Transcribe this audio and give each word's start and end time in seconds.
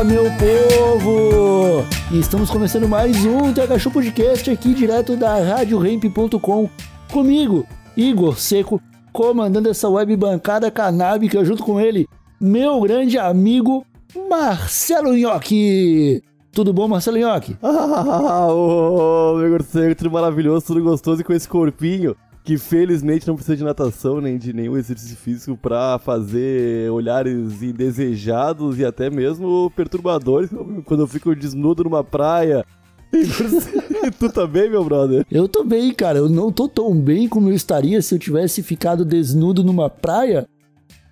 Fala, 0.00 0.12
meu 0.12 0.24
povo! 0.24 1.84
E 2.10 2.20
estamos 2.20 2.48
começando 2.48 2.88
mais 2.88 3.22
um 3.26 3.52
TH 3.52 3.78
Show 3.78 3.92
Podcast 3.92 4.50
aqui 4.50 4.72
direto 4.72 5.14
da 5.14 5.34
RadioRamp.com 5.34 6.70
comigo, 7.12 7.66
Igor 7.94 8.38
Seco, 8.38 8.80
comandando 9.12 9.68
essa 9.68 9.90
web 9.90 10.16
bancada 10.16 10.70
canábica 10.70 11.44
junto 11.44 11.62
com 11.62 11.78
ele, 11.78 12.08
meu 12.40 12.80
grande 12.80 13.18
amigo 13.18 13.84
Marcelo 14.30 15.14
Nhoque. 15.14 16.22
Tudo 16.50 16.72
bom, 16.72 16.88
Marcelo 16.88 17.18
Nhoque? 17.18 17.58
Ah, 17.62 18.46
ô, 18.50 19.36
meu 19.36 19.50
morcego, 19.50 19.94
tudo 19.94 20.10
maravilhoso, 20.10 20.64
tudo 20.64 20.82
gostoso 20.82 21.20
e 21.20 21.24
com 21.24 21.34
esse 21.34 21.46
corpinho 21.46 22.16
que 22.42 22.56
felizmente 22.56 23.26
não 23.28 23.34
precisa 23.34 23.56
de 23.56 23.64
natação 23.64 24.20
nem 24.20 24.38
de 24.38 24.52
nenhum 24.52 24.76
exercício 24.76 25.16
físico 25.16 25.56
pra 25.56 25.98
fazer 25.98 26.90
olhares 26.90 27.62
indesejados 27.62 28.78
e 28.78 28.84
até 28.84 29.10
mesmo 29.10 29.70
perturbadores 29.76 30.50
quando 30.84 31.00
eu 31.00 31.06
fico 31.06 31.34
desnudo 31.34 31.84
numa 31.84 32.04
praia. 32.04 32.64
E 34.02 34.10
tu 34.10 34.30
também, 34.30 34.70
meu 34.70 34.82
brother? 34.82 35.26
Eu 35.30 35.46
tô 35.46 35.62
bem, 35.62 35.92
cara. 35.92 36.16
Eu 36.16 36.28
não 36.30 36.50
tô 36.50 36.66
tão 36.66 36.94
bem 36.94 37.28
como 37.28 37.50
eu 37.50 37.54
estaria 37.54 38.00
se 38.00 38.14
eu 38.14 38.18
tivesse 38.18 38.62
ficado 38.62 39.04
desnudo 39.04 39.62
numa 39.62 39.90
praia, 39.90 40.48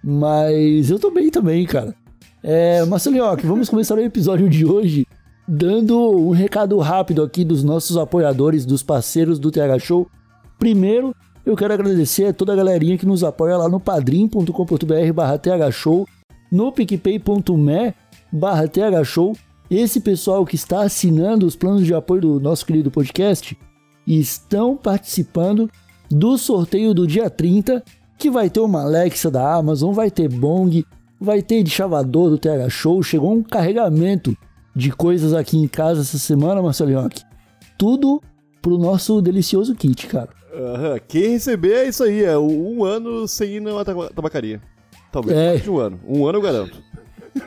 mas 0.03 0.89
eu 0.89 0.99
tô 0.99 1.11
bem 1.11 1.31
também, 1.31 1.67
cara. 1.67 1.95
É, 2.43 2.83
Marcelo 2.87 3.17
Nhoque, 3.17 3.47
vamos 3.47 3.69
começar 3.69 3.95
o 3.95 4.01
episódio 4.01 4.49
de 4.49 4.65
hoje 4.65 5.07
dando 5.47 5.99
um 5.99 6.31
recado 6.31 6.79
rápido 6.79 7.23
aqui 7.23 7.45
dos 7.45 7.65
nossos 7.65 7.97
apoiadores, 7.97 8.65
dos 8.65 8.83
parceiros 8.83 9.39
do 9.39 9.51
TH 9.51 9.79
Show. 9.79 10.09
Primeiro, 10.59 11.15
eu 11.47 11.57
quero 11.57 11.73
agradecer 11.73 12.27
a 12.27 12.33
toda 12.33 12.53
a 12.53 12.57
galerinha 12.57 12.99
que 12.99 13.07
nos 13.07 13.25
apoia 13.25 13.57
lá 13.57 13.69
no 13.69 13.81
padrim.com.br 13.81 15.13
barra 15.15 15.39
thshow, 15.39 16.07
no 16.51 16.73
picpay.me 16.73 17.95
barra 18.33 18.65
thshow. 18.69 19.35
Esse 19.71 20.01
pessoal 20.01 20.45
que 20.45 20.57
está 20.57 20.83
assinando 20.83 21.47
os 21.47 21.55
planos 21.55 21.85
de 21.85 21.95
apoio 21.95 22.21
do 22.21 22.41
nosso 22.41 22.67
querido 22.67 22.91
podcast 22.91 23.57
estão 24.07 24.77
participando 24.77 25.71
do 26.11 26.39
sorteio 26.39 26.95
do 26.95 27.07
dia 27.07 27.29
30, 27.29 27.85
que 28.17 28.31
vai 28.31 28.49
ter 28.49 28.61
uma 28.61 28.83
Alexa 28.83 29.31
da 29.31 29.55
Amazon, 29.55 29.93
vai 29.93 30.11
ter 30.11 30.29
Bong, 30.29 30.85
vai 31.21 31.43
ter 31.43 31.63
de 31.63 31.71
chavador 31.71 32.31
do 32.31 32.39
TH 32.39 32.69
Show, 32.71 33.03
chegou 33.03 33.33
um 33.33 33.43
carregamento 33.43 34.37
de 34.75 34.91
coisas 34.91 35.35
aqui 35.35 35.59
em 35.59 35.69
casa 35.69 36.01
essa 36.01 36.19
semana, 36.19 36.63
Marcelinho. 36.63 37.09
Tudo 37.77 38.23
pro 38.63 38.79
nosso 38.79 39.21
delicioso 39.21 39.75
kit, 39.75 40.07
cara. 40.07 40.38
Aham, 40.59 40.99
Quem 41.07 41.31
receber 41.31 41.73
é 41.75 41.89
isso 41.89 42.03
aí, 42.03 42.25
é 42.25 42.37
um 42.39 42.85
ano 42.85 43.27
sem 43.29 43.57
ir 43.57 43.61
na 43.61 43.85
taba- 43.85 44.11
tabacaria. 44.15 44.61
Talvez, 45.13 45.67
É. 45.67 45.71
um 45.71 45.79
ano. 45.79 46.01
Um 46.07 46.27
ano 46.27 46.39
eu 46.39 46.43
garanto. 46.43 46.83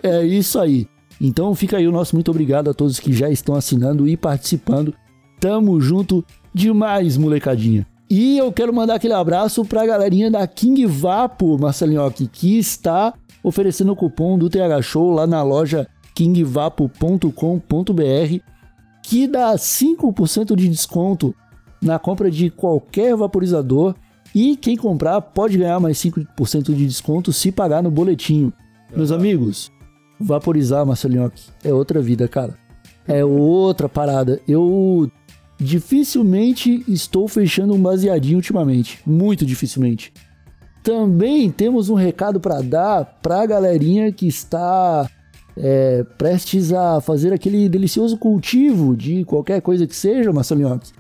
É 0.02 0.24
isso 0.24 0.60
aí. 0.60 0.88
Então 1.20 1.54
fica 1.54 1.78
aí 1.78 1.88
o 1.88 1.92
nosso 1.92 2.16
muito 2.16 2.32
obrigado 2.32 2.70
a 2.70 2.74
todos 2.74 3.00
que 3.00 3.12
já 3.14 3.30
estão 3.30 3.54
assinando 3.56 4.08
e 4.08 4.16
participando. 4.18 4.94
Tamo 5.40 5.80
junto 5.82 6.24
demais, 6.54 7.18
molecadinha. 7.18 7.86
E 8.10 8.38
eu 8.38 8.52
quero 8.52 8.74
mandar 8.74 8.96
aquele 8.96 9.14
abraço 9.14 9.64
pra 9.66 9.86
galerinha 9.86 10.32
da 10.32 10.46
King 10.48 10.86
Vapo, 10.86 11.58
Marcelinhoque, 11.60 12.28
que 12.28 12.58
está 12.58 13.14
oferecendo 13.44 13.92
o 13.92 13.96
cupom 13.96 14.38
do 14.38 14.50
TH 14.50 14.82
Show 14.82 15.12
lá 15.12 15.26
na 15.28 15.44
loja 15.44 15.88
kingvapo.com.br, 16.14 18.40
que 19.04 19.28
dá 19.28 19.54
5% 19.58 20.56
de 20.56 20.68
desconto 20.68 21.34
na 21.82 21.98
compra 21.98 22.30
de 22.30 22.50
qualquer 22.50 23.16
vaporizador. 23.16 23.96
E 24.34 24.56
quem 24.56 24.78
comprar 24.78 25.20
pode 25.20 25.58
ganhar 25.58 25.80
mais 25.80 25.98
5% 25.98 26.74
de 26.74 26.88
desconto 26.88 27.34
se 27.34 27.52
pagar 27.52 27.84
no 27.84 27.92
boletinho. 27.92 28.54
Meus 28.96 29.12
amigos, 29.12 29.72
vaporizar, 30.20 30.86
Marcelinhoque, 30.86 31.44
é 31.64 31.74
outra 31.74 32.02
vida, 32.02 32.28
cara. 32.28 32.58
É 33.08 33.26
outra 33.26 33.90
parada. 33.90 34.40
Eu 34.48 35.12
dificilmente 35.60 36.84
estou 36.88 37.28
fechando 37.28 37.74
um 37.74 37.82
baseadinho 37.82 38.38
ultimamente. 38.38 39.00
Muito 39.06 39.46
dificilmente. 39.46 40.14
Também 40.82 41.52
temos 41.52 41.90
um 41.90 41.96
recado 41.96 42.40
para 42.40 42.62
dar 42.62 43.20
pra 43.22 43.46
galerinha 43.46 44.12
que 44.12 44.28
está 44.28 45.10
é, 45.56 46.04
prestes 46.18 46.74
a 46.74 47.02
fazer 47.02 47.34
aquele 47.34 47.70
delicioso 47.70 48.18
cultivo 48.18 48.96
de 48.96 49.24
qualquer 49.26 49.62
coisa 49.62 49.86
que 49.86 49.96
seja, 49.96 50.34
Marcelinhoque. 50.34 50.92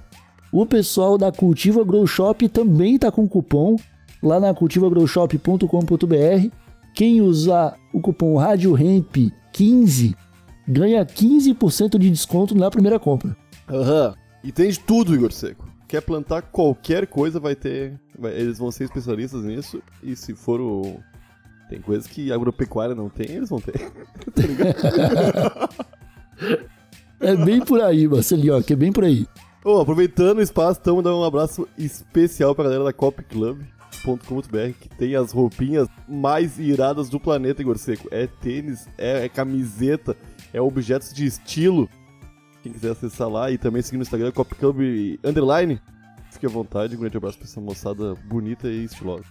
O 0.52 0.66
pessoal 0.66 1.18
da 1.18 1.32
Cultiva 1.32 1.84
Grow 1.84 2.06
Shop 2.06 2.48
também 2.50 2.98
tá 2.98 3.12
com 3.12 3.28
cupom 3.28 3.78
lá 4.22 4.40
na 4.40 4.54
cultivagrowshop.com.br. 4.54 6.48
Quem 6.94 7.22
usar 7.22 7.78
o 7.94 8.02
cupom 8.02 8.36
RadioRamp15 8.36 10.16
ganha 10.68 11.06
15% 11.06 11.98
de 11.98 12.10
desconto 12.10 12.54
na 12.56 12.70
primeira 12.70 13.00
compra. 13.00 13.36
Aham. 13.70 14.14
E 14.44 14.52
tem 14.52 14.70
de 14.70 14.80
tudo, 14.80 15.14
Igor 15.16 15.32
Seco. 15.32 15.70
Quer 15.88 16.02
plantar 16.02 16.42
qualquer 16.42 17.08
coisa, 17.08 17.40
vai 17.40 17.56
ter. 17.56 18.00
vai- 18.18 18.34
eles 18.34 18.58
vão 18.58 18.72
ser 18.72 18.86
especialistas 18.86 19.44
nisso. 19.44 19.82
E 20.04 20.16
se 20.16 20.34
for 20.34 20.60
o. 20.60 21.00
Tem 21.70 21.80
coisas 21.80 22.06
que 22.08 22.32
a 22.32 22.36
agropecuária 22.36 22.94
não 22.96 23.08
tem, 23.10 23.30
eles 23.32 23.50
vão 23.50 23.60
ter. 23.62 23.74
tá 24.36 24.42
ligado? 24.42 25.70
É 27.20 27.36
bem 27.36 27.60
por 27.64 27.80
aí, 27.80 28.08
Marcelinho, 28.08 28.64
que 28.64 28.74
é 28.74 28.76
bem 28.76 28.92
por 28.92 29.04
aí. 29.04 29.28
Ô, 29.64 29.80
aproveitando 29.80 30.40
o 30.40 30.42
espaço, 30.42 30.80
estamos 30.80 31.04
dando 31.04 31.20
um 31.20 31.24
abraço 31.24 31.68
especial 31.78 32.56
pra 32.56 32.64
galera 32.64 32.84
da 32.84 32.92
copclub.com.br 32.92 34.72
que 34.80 34.90
tem 34.90 35.16
as 35.16 35.32
roupinhas 35.32 35.88
mais 36.10 36.58
iradas 36.58 37.10
do 37.10 37.20
planeta, 37.20 37.62
Igor 37.62 37.78
Seco. 37.78 38.08
É 38.10 38.26
tênis, 38.26 38.90
é, 38.98 39.26
é 39.26 39.30
camiseta, 39.30 40.18
é 40.52 40.60
objetos 40.60 41.14
de 41.14 41.28
estilo. 41.28 41.88
Quem 42.64 42.72
quiser 42.72 42.92
acessar 42.92 43.30
lá 43.30 43.52
e 43.52 43.58
também 43.60 43.84
seguir 43.84 43.98
no 43.98 44.04
Instagram, 44.04 44.32
copclub 44.32 45.20
underline. 45.24 45.80
Fique 46.32 46.48
à 46.48 46.50
vontade, 46.50 46.96
um 46.96 47.00
grande 47.00 47.18
abraço 47.18 47.38
pra 47.38 47.46
essa 47.46 47.62
moçada 47.62 48.16
bonita 48.28 48.68
e 48.68 48.86
estilosa. 48.86 49.26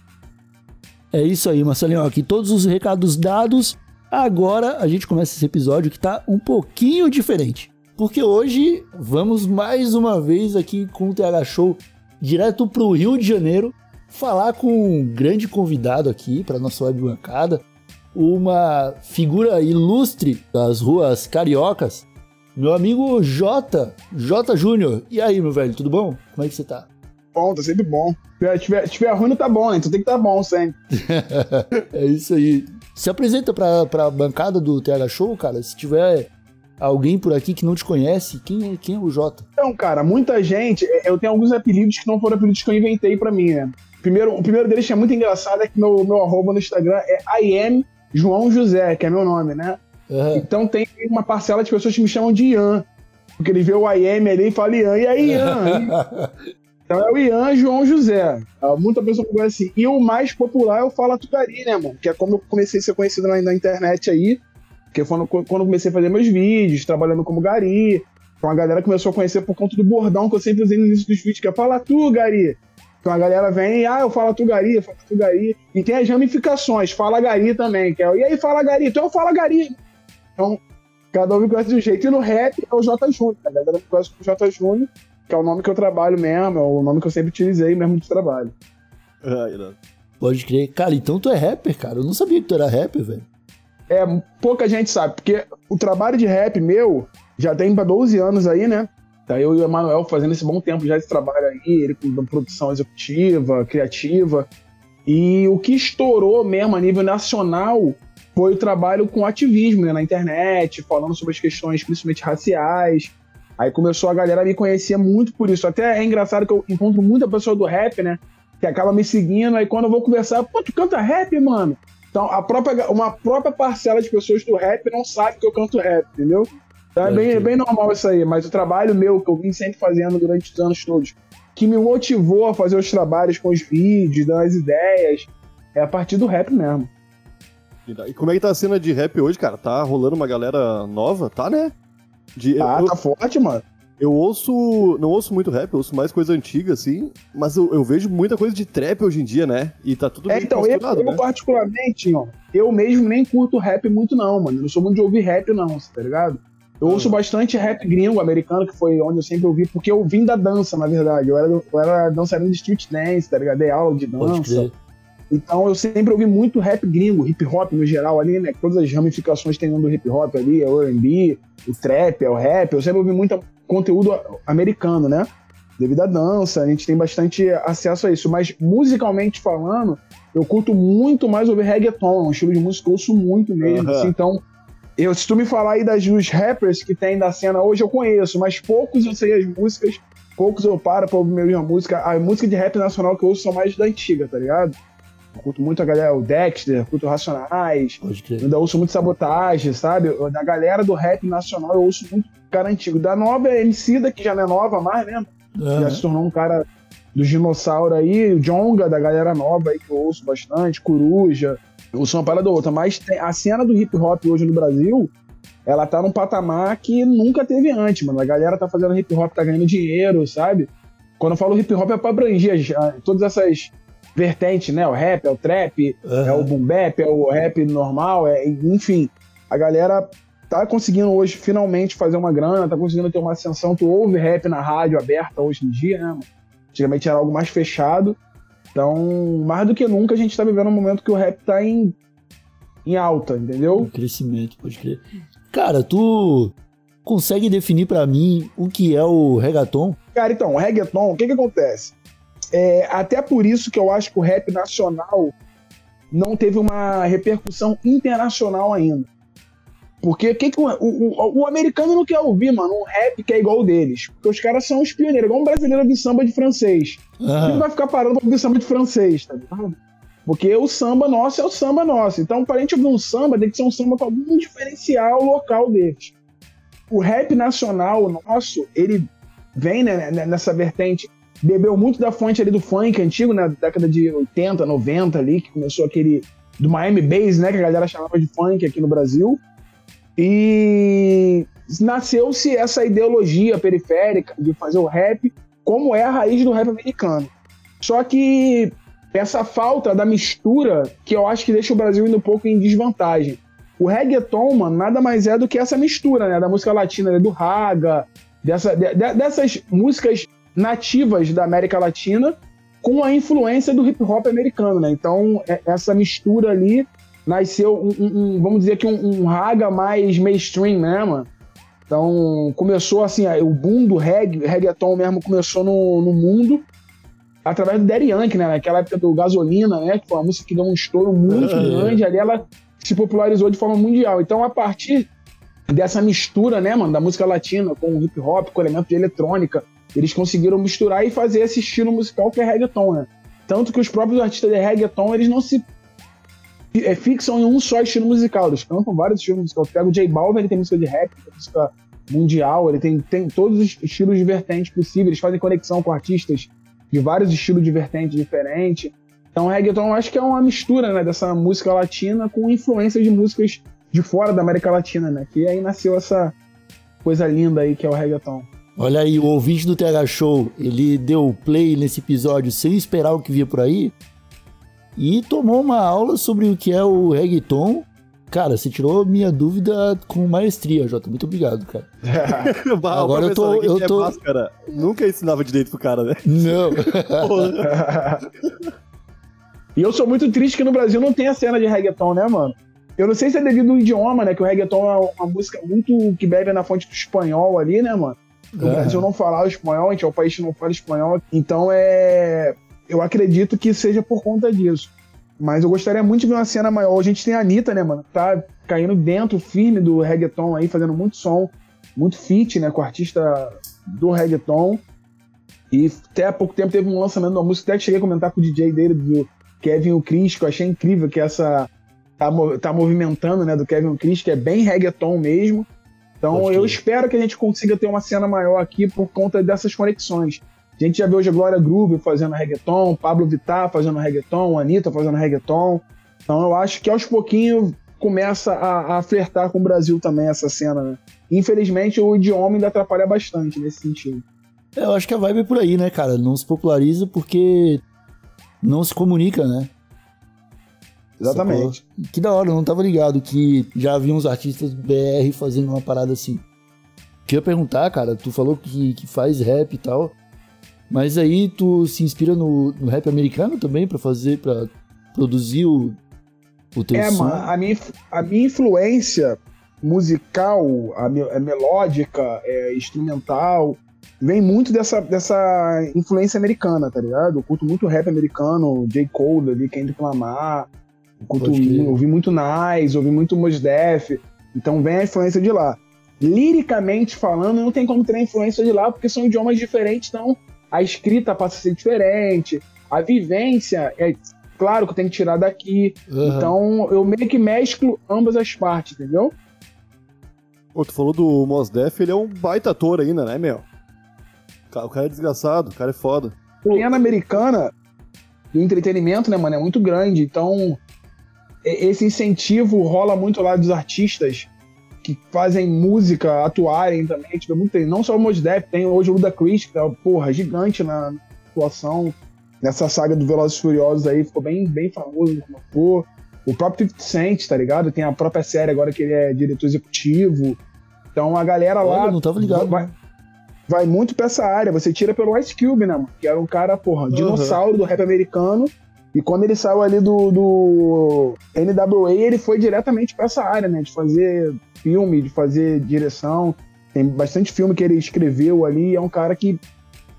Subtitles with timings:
[1.11, 3.77] É isso aí, Marcelinho, aqui todos os recados dados.
[4.09, 7.70] Agora a gente começa esse episódio que tá um pouquinho diferente.
[8.01, 11.77] Porque hoje vamos mais uma vez aqui com o TH Show
[12.19, 13.71] direto pro Rio de Janeiro
[14.07, 17.61] falar com um grande convidado aqui para nossa web bancada,
[18.15, 22.07] uma figura ilustre das ruas cariocas,
[22.57, 25.03] meu amigo Jota, Jota Júnior.
[25.07, 26.17] E aí, meu velho, tudo bom?
[26.33, 26.87] Como é que você tá?
[27.35, 28.15] Bom, tá sempre bom.
[28.39, 29.77] Se tiver, tiver ruim, não tá bom, né?
[29.77, 30.75] Então tem que tá bom sempre.
[31.93, 32.65] É isso aí.
[32.95, 35.61] Se apresenta pra, pra bancada do TH Show, cara.
[35.61, 36.31] Se tiver
[36.81, 39.45] alguém por aqui que não te conhece, quem é, quem é o Jota?
[39.53, 40.85] Então, cara, muita gente.
[41.05, 43.71] Eu tenho alguns apelidos que não foram apelidos que eu inventei pra mim, né?
[44.01, 46.99] Primeiro, o primeiro deles que é muito engraçado é que meu, meu arroba no Instagram
[47.05, 49.77] é IM João José, que é meu nome, né?
[50.09, 50.37] Aham.
[50.37, 52.83] Então tem uma parcela de pessoas que me chamam de Ian.
[53.37, 54.97] Porque ele vê o IM ali e fala Ian.
[54.97, 56.29] E aí, Ian?
[56.91, 58.41] Então é o Ian João José.
[58.61, 59.73] Ah, Muita pessoa conhece assim.
[59.77, 61.97] E o mais popular é o Fala Tugari, né, mano?
[62.01, 64.41] Que é como eu comecei a ser conhecido na, na internet aí.
[64.93, 68.03] Que foi quando, quando eu comecei a fazer meus vídeos, trabalhando como gari.
[68.37, 70.87] Então a galera começou a conhecer por conta do bordão que eu sempre usei no
[70.87, 72.57] início dos vídeos, que é Fala Tu, gari.
[73.01, 75.57] Então a galera vem, ah, eu falo tu gari, eu falo tu gari.
[75.73, 79.09] E tem as ramificações, fala gari também, que é, e aí fala gari, então eu
[79.09, 79.75] falo gari.
[80.33, 80.59] Então,
[81.11, 82.05] cada um me conhece de um jeito.
[82.05, 84.87] E no rap é o J Júnior, a galera me conhece como J Júnior,
[85.27, 87.73] que é o nome que eu trabalho mesmo, é o nome que eu sempre utilizei
[87.73, 88.53] mesmo de trabalho.
[89.23, 89.77] Ah, irado.
[90.19, 90.67] Pode crer.
[90.67, 91.97] Cara, então tu é rapper, cara.
[91.97, 93.23] Eu não sabia que tu era rapper, velho.
[93.91, 94.05] É,
[94.39, 98.65] pouca gente sabe, porque o trabalho de rap meu já tem pra 12 anos aí,
[98.65, 98.87] né?
[99.27, 102.25] Tá eu e o Emanuel fazendo esse bom tempo já esse trabalho aí, ele com
[102.25, 104.47] produção executiva, criativa.
[105.05, 107.93] E o que estourou mesmo a nível nacional
[108.33, 113.11] foi o trabalho com ativismo né, na internet, falando sobre as questões principalmente raciais.
[113.57, 115.67] Aí começou a galera me conhecer muito por isso.
[115.67, 118.17] Até é engraçado que eu encontro muita pessoa do rap, né?
[118.57, 121.75] Que acaba me seguindo, aí quando eu vou conversar, pô, tu canta rap, mano?
[122.11, 125.79] Então, a própria, uma própria parcela de pessoas do rap não sabe que eu canto
[125.79, 126.45] rap, entendeu?
[126.91, 129.53] Então é bem, é bem normal isso aí, mas o trabalho meu, que eu vim
[129.53, 131.15] sempre fazendo durante os anos todos,
[131.55, 135.25] que me motivou a fazer os trabalhos com os vídeos, dando as ideias,
[135.73, 136.87] é a partir do rap mesmo.
[137.87, 139.57] E como é que tá a cena de rap hoje, cara?
[139.57, 141.29] Tá rolando uma galera nova?
[141.29, 141.71] Tá, né?
[142.35, 143.63] De, Ah, eu, tá forte, mano.
[144.01, 144.97] Eu ouço.
[144.99, 147.11] Não ouço muito rap, eu ouço mais coisa antiga, assim.
[147.33, 149.71] Mas eu, eu vejo muita coisa de trap hoje em dia, né?
[149.85, 151.15] E tá tudo É, bem então, eu, eu né?
[151.15, 154.57] particularmente, ó, eu mesmo nem curto rap muito não, mano.
[154.57, 156.39] Eu não sou muito de ouvir rap não, tá ligado?
[156.81, 157.11] Eu ouço Ah.
[157.11, 160.75] bastante rap gringo, americano, que foi onde eu sempre ouvi, porque eu vim da dança,
[160.75, 161.29] na verdade.
[161.29, 163.59] Eu era, eu era dançarino de street dance, tá ligado?
[163.59, 164.71] Dei aula de dança.
[165.31, 168.51] Então eu sempre ouvi muito rap gringo, hip hop no geral ali, né?
[168.59, 171.37] Todas as ramificações tem do hip hop ali, é o R&B,
[171.69, 172.73] o trap, é o rap.
[172.73, 173.39] Eu sempre ouvi muito
[173.71, 175.25] conteúdo americano, né?
[175.79, 178.29] Devido à dança, a gente tem bastante acesso a isso.
[178.29, 179.97] Mas musicalmente falando,
[180.35, 183.55] eu curto muito mais ouvir reggaeton, é um estilo de música que eu ouço muito
[183.55, 183.89] mesmo.
[183.89, 183.97] Aham.
[183.97, 184.07] assim.
[184.09, 184.43] então,
[184.97, 187.87] eu, se tu me falar aí das, dos rappers que tem da cena hoje, eu
[187.87, 189.97] conheço, mas poucos eu sei as músicas,
[190.35, 192.01] poucos eu paro pra ouvir mesmo a música.
[192.01, 194.75] A música de rap nacional que eu ouço são mais da antiga, tá ligado?
[195.33, 200.09] Eu curto muito a galera, o Dexter, curto Racionais, ainda ouço muito sabotagem, sabe?
[200.29, 202.99] Da galera do rap nacional, eu ouço muito cara antigo.
[202.99, 205.25] Da nova é MC, que já não é nova mais, né?
[205.57, 205.89] Já Aham.
[205.89, 206.65] se tornou um cara
[207.15, 211.57] do dinossauro aí, o Jonga, da galera nova aí que eu ouço bastante, Coruja.
[211.91, 214.53] Eu ouço uma parada ou outra, mas tem- a cena do hip hop hoje no
[214.53, 215.09] Brasil,
[215.65, 218.21] ela tá num patamar que nunca teve antes, mano.
[218.21, 220.69] A galera tá fazendo hip hop, tá ganhando dinheiro, sabe?
[221.19, 222.57] Quando eu falo hip hop é pra abranger
[223.03, 223.71] todas essas
[224.15, 224.87] vertentes, né?
[224.87, 226.27] O rap, é o trap, Aham.
[226.27, 229.09] é o boom bap, é o rap normal, é, enfim.
[229.49, 230.09] A galera
[230.51, 233.73] tá conseguindo hoje finalmente fazer uma grana, tá conseguindo ter uma ascensão.
[233.73, 236.19] Tu ouve rap na rádio aberta hoje em dia, né?
[236.69, 238.17] Antigamente era algo mais fechado.
[238.69, 241.63] Então, mais do que nunca, a gente tá vivendo um momento que o rap tá
[241.63, 241.95] em,
[242.85, 243.89] em alta, entendeu?
[243.93, 244.99] crescimento, pode crer.
[245.53, 246.51] Cara, tu
[247.01, 249.95] consegue definir pra mim o que é o reggaeton?
[250.13, 251.93] Cara, então, o reggaeton, o que que acontece?
[252.51, 255.33] É, até por isso que eu acho que o rap nacional
[256.11, 259.07] não teve uma repercussão internacional ainda.
[260.01, 263.33] Porque o que que o, o, o- americano não quer ouvir, mano, um rap que
[263.33, 264.07] é igual o deles.
[264.07, 266.97] Porque os caras são os pioneiros, igual um brasileiro ouvir samba de francês.
[267.19, 267.59] Ele não Aham.
[267.59, 269.75] vai ficar parando pra ouvir samba de francês, tá ligado?
[270.25, 272.19] Porque o samba nosso é o samba nosso.
[272.21, 275.69] Então, pra gente ouvir um samba, tem que ser um samba com algum diferencial local
[275.71, 276.13] deles.
[276.89, 279.07] O rap nacional nosso, ele
[279.55, 281.07] vem né, né, nessa vertente,
[281.43, 285.51] bebeu muito da fonte ali do funk antigo, na década de 80, 90 ali, que
[285.51, 286.21] começou aquele
[286.59, 289.39] do Miami Bass, né, que a galera chamava de funk aqui no Brasil.
[290.17, 291.45] E
[291.79, 295.31] nasceu-se essa ideologia periférica de fazer o rap
[295.63, 297.29] como é a raiz do rap americano.
[297.79, 298.71] Só que
[299.13, 302.59] essa falta da mistura que eu acho que deixa o Brasil indo um pouco em
[302.59, 303.37] desvantagem.
[303.79, 306.39] O reggaeton, mano, nada mais é do que essa mistura, né?
[306.39, 308.05] Da música latina, né, do raga,
[308.43, 312.37] dessa, de- de- dessas músicas nativas da América Latina
[312.81, 314.91] com a influência do hip hop americano, né?
[314.91, 316.87] Então, é- essa mistura ali
[317.25, 321.27] nasceu, um, um- vamos dizer que um, um raga mais mainstream, né, mano?
[321.85, 326.63] Então, começou assim, o boom do reggae, reggaeton mesmo começou no, no mundo
[327.43, 328.47] através do Daddy Yankee, né?
[328.47, 329.99] Naquela época do Gasolina, né?
[329.99, 331.63] Que foi uma música que deu um estouro muito É.
[331.69, 332.45] grande, ali ela
[332.79, 334.21] se popularizou de forma mundial.
[334.21, 335.09] Então, a partir
[335.67, 339.63] dessa mistura, né, mano, da música latina com o hip hop, com elemento de eletrônica,
[339.95, 343.07] eles conseguiram misturar e fazer esse estilo musical que é reggaeton, né?
[343.47, 345.63] Tanto que os próprios artistas de reggaeton, eles não se
[346.73, 349.67] é, fixam em um só estilo musical, eles cantam vários estilos musicais.
[349.67, 351.71] Tu pega o J Balvin, ele tem música de rap, tem música
[352.09, 356.49] mundial, ele tem, tem todos os estilos de vertentes possíveis, eles fazem conexão com artistas
[356.91, 358.91] de vários estilos de vertente diferentes.
[359.31, 363.09] Então, reggaeton eu acho que é uma mistura né, dessa música latina com influência de
[363.09, 363.61] músicas
[363.91, 365.27] de fora da América Latina, né?
[365.31, 366.33] Que aí nasceu essa
[367.03, 368.43] coisa linda aí que é o reggaeton.
[368.77, 373.19] Olha aí, o ouvinte do TH Show, ele deu play nesse episódio sem esperar o
[373.19, 373.91] que via por aí
[374.97, 377.83] e tomou uma aula sobre o que é o reggaeton.
[378.29, 381.09] Cara, você tirou minha dúvida com maestria, Jota.
[381.09, 381.85] Muito obrigado, cara.
[382.97, 386.15] Agora eu tô- eu é tô- máscara, Nunca ensinava direito pro cara, né?
[386.25, 386.71] Não.
[389.75, 392.27] E eu sou muito triste que no Brasil não tem a cena de reggaeton, né,
[392.27, 392.53] mano?
[392.97, 394.35] Eu não sei se é devido ao idioma, né?
[394.35, 397.95] Que o reggaeton é uma música muito que bebe na fonte do espanhol ali, né,
[397.95, 398.17] mano?
[398.53, 398.73] No Aham.
[398.75, 401.21] Brasil não falar o espanhol, a gente é um país que não fala espanhol.
[401.31, 402.53] Então é.
[402.87, 404.89] Eu acredito que seja por conta disso.
[405.39, 406.99] Mas eu gostaria muito de ver uma cena maior.
[406.99, 408.05] A gente tem a Anitta, né, mano?
[408.13, 411.49] Tá caindo dentro firme do reggaeton aí, fazendo muito som,
[411.97, 413.51] muito feat, né, com o artista
[413.87, 414.77] do reggaeton.
[415.71, 418.01] E até há pouco tempo teve um lançamento de uma música, até que cheguei a
[418.01, 419.27] comentar com o DJ dele, do
[419.61, 421.69] Kevin o Chris, que eu achei incrível que essa.
[422.17, 422.29] Tá,
[422.61, 425.65] tá movimentando, né, do Kevin o Chris, que é bem reggaeton mesmo.
[426.19, 429.73] Então eu espero que a gente consiga ter uma cena maior aqui por conta dessas
[429.73, 430.39] conexões.
[430.83, 434.91] A gente já vê hoje a Glória Groove fazendo reggaeton, Pablo Vittar fazendo reggaeton, Anitta
[434.91, 435.79] fazendo reggaeton.
[436.23, 440.49] Então eu acho que aos pouquinhos começa a, a flertar com o Brasil também essa
[440.49, 440.97] cena, né?
[441.29, 444.23] Infelizmente o idioma ainda atrapalha bastante nesse sentido.
[444.75, 446.17] Eu acho que a vibe é por aí, né, cara?
[446.17, 447.79] Não se populariza porque
[448.61, 449.69] não se comunica, né?
[451.19, 451.85] Exatamente.
[452.11, 455.81] Que da hora, eu não tava ligado que já havia uns artistas BR fazendo uma
[455.81, 456.39] parada assim.
[457.27, 460.11] Queria perguntar, cara, tu falou que, que faz rap e tal,
[460.91, 464.65] mas aí tu se inspira no, no rap americano também pra fazer, pra
[465.15, 465.91] produzir o,
[466.75, 467.23] o teu É, som?
[467.23, 467.77] mano, a minha,
[468.11, 469.37] a minha influência
[469.81, 473.75] musical, a, me- a melódica, é, instrumental,
[474.21, 477.39] vem muito dessa, dessa influência americana, tá ligado?
[477.39, 479.07] Eu curto muito rap americano, J.
[479.11, 480.67] Cole ali, Kendrick Lamar,
[481.19, 484.11] eu curto, ouvi muito Nice, ouvi muito Mos Def,
[484.55, 485.77] então vem a influência de lá.
[486.19, 490.37] Liricamente falando, não tem como ter a influência de lá, porque são idiomas diferentes, então
[490.71, 494.15] a escrita passa a ser diferente, a vivência é
[494.57, 496.37] claro que eu tenho que tirar daqui, Aham.
[496.37, 499.33] então eu meio que mesclo ambas as partes, entendeu?
[500.73, 503.61] Pô, tu falou do Mos Def, ele é um baita ator ainda, né, meu?
[504.73, 506.31] O cara é desgraçado, o cara é foda.
[506.65, 507.73] A cena americana
[508.53, 510.77] do entretenimento, né, mano, é muito grande, então
[511.65, 514.47] esse incentivo rola muito lá dos artistas
[515.01, 519.13] que fazem música atuarem também, tipo, muito, não só o Mos Def, tem hoje o
[519.13, 521.13] Ludacris, que é, porra, gigante na
[521.49, 522.13] atuação
[522.61, 526.05] nessa saga do Velozes Furiosos aí, ficou bem, bem famoso como ator.
[526.45, 527.91] O próprio 50 Cent, tá ligado?
[527.91, 530.57] Tem a própria série agora que ele é diretor executivo.
[531.11, 532.67] Então a galera lá Olha, não tava ligado.
[532.67, 532.89] vai,
[533.67, 534.71] vai muito pra essa área.
[534.71, 536.09] Você tira pelo Ice Cube, né, mano?
[536.19, 538.65] Que era um cara, porra, dinossauro do rap americano.
[539.13, 543.81] E quando ele saiu ali do, do NWA, ele foi diretamente pra essa área, né?
[543.81, 546.55] De fazer filme, de fazer direção.
[546.93, 548.95] Tem bastante filme que ele escreveu ali.
[548.95, 549.59] É um cara que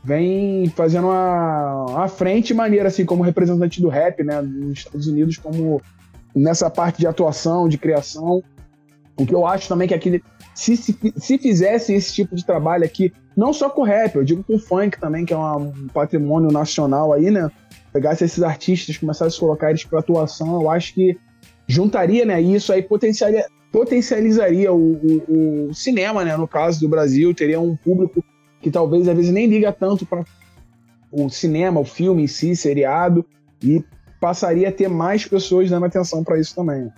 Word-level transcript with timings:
vem 0.04 0.69
fazendo 0.71 1.09
uma, 1.09 1.87
uma 1.88 2.09
frente 2.09 2.52
maneira, 2.52 2.88
assim, 2.88 3.04
como 3.04 3.23
representante 3.23 3.81
do 3.81 3.88
rap, 3.88 4.23
né? 4.23 4.40
Nos 4.40 4.78
Estados 4.78 5.07
Unidos, 5.07 5.37
como 5.37 5.81
nessa 6.35 6.71
parte 6.71 6.99
de 6.99 7.07
atuação, 7.07 7.69
de 7.69 7.78
criação. 7.78 8.42
O 9.16 9.26
que 9.26 9.35
eu 9.35 9.47
acho 9.47 9.69
também 9.69 9.87
que 9.87 9.95
aqui, 9.95 10.23
se, 10.54 10.76
se, 10.76 10.97
se 11.16 11.38
fizesse 11.38 11.92
esse 11.92 12.14
tipo 12.14 12.35
de 12.35 12.45
trabalho 12.45 12.85
aqui, 12.85 13.12
não 13.37 13.52
só 13.52 13.69
com 13.69 13.83
rap, 13.83 14.16
eu 14.16 14.25
digo 14.25 14.42
com 14.42 14.59
funk 14.59 14.99
também, 14.99 15.25
que 15.25 15.33
é 15.33 15.37
um 15.37 15.88
patrimônio 15.92 16.50
nacional 16.50 17.12
aí, 17.12 17.31
né? 17.31 17.50
Pegasse 17.92 18.25
esses 18.25 18.42
artistas, 18.42 18.97
começasse 18.97 19.37
a 19.37 19.40
colocar 19.40 19.71
eles 19.71 19.85
para 19.85 20.00
atuação, 20.00 20.61
eu 20.61 20.71
acho 20.71 20.95
que 20.95 21.19
juntaria, 21.66 22.25
né? 22.25 22.40
Isso 22.40 22.73
aí 22.73 22.83
potenciaria, 22.83 23.47
potencializaria 23.73 24.73
o, 24.73 24.93
o- 24.93 25.69
o 25.71 25.75
cinema, 25.75 26.23
né? 26.25 26.37
No 26.37 26.47
caso 26.47 26.79
do 26.81 26.88
Brasil, 26.88 27.35
teria 27.35 27.59
um 27.59 27.75
público 27.75 28.23
que 28.61 28.71
talvez 28.71 29.09
às 29.09 29.17
vezes 29.17 29.33
nem 29.33 29.47
liga 29.49 29.73
tanto 29.73 30.07
para 30.07 30.25
o 31.11 31.29
cinema, 31.29 31.81
o 31.81 31.85
filme 31.85 32.23
em 32.23 32.26
si, 32.29 32.55
seriado, 32.55 33.25
e 33.62 33.83
passaria 34.21 34.69
a 34.69 34.73
ter 34.73 34.88
mais 34.88 35.26
pessoas 35.26 35.69
dando 35.69 35.87
atenção 35.87 36.23
para 36.23 36.38
isso 36.38 36.55
também. 36.55 36.88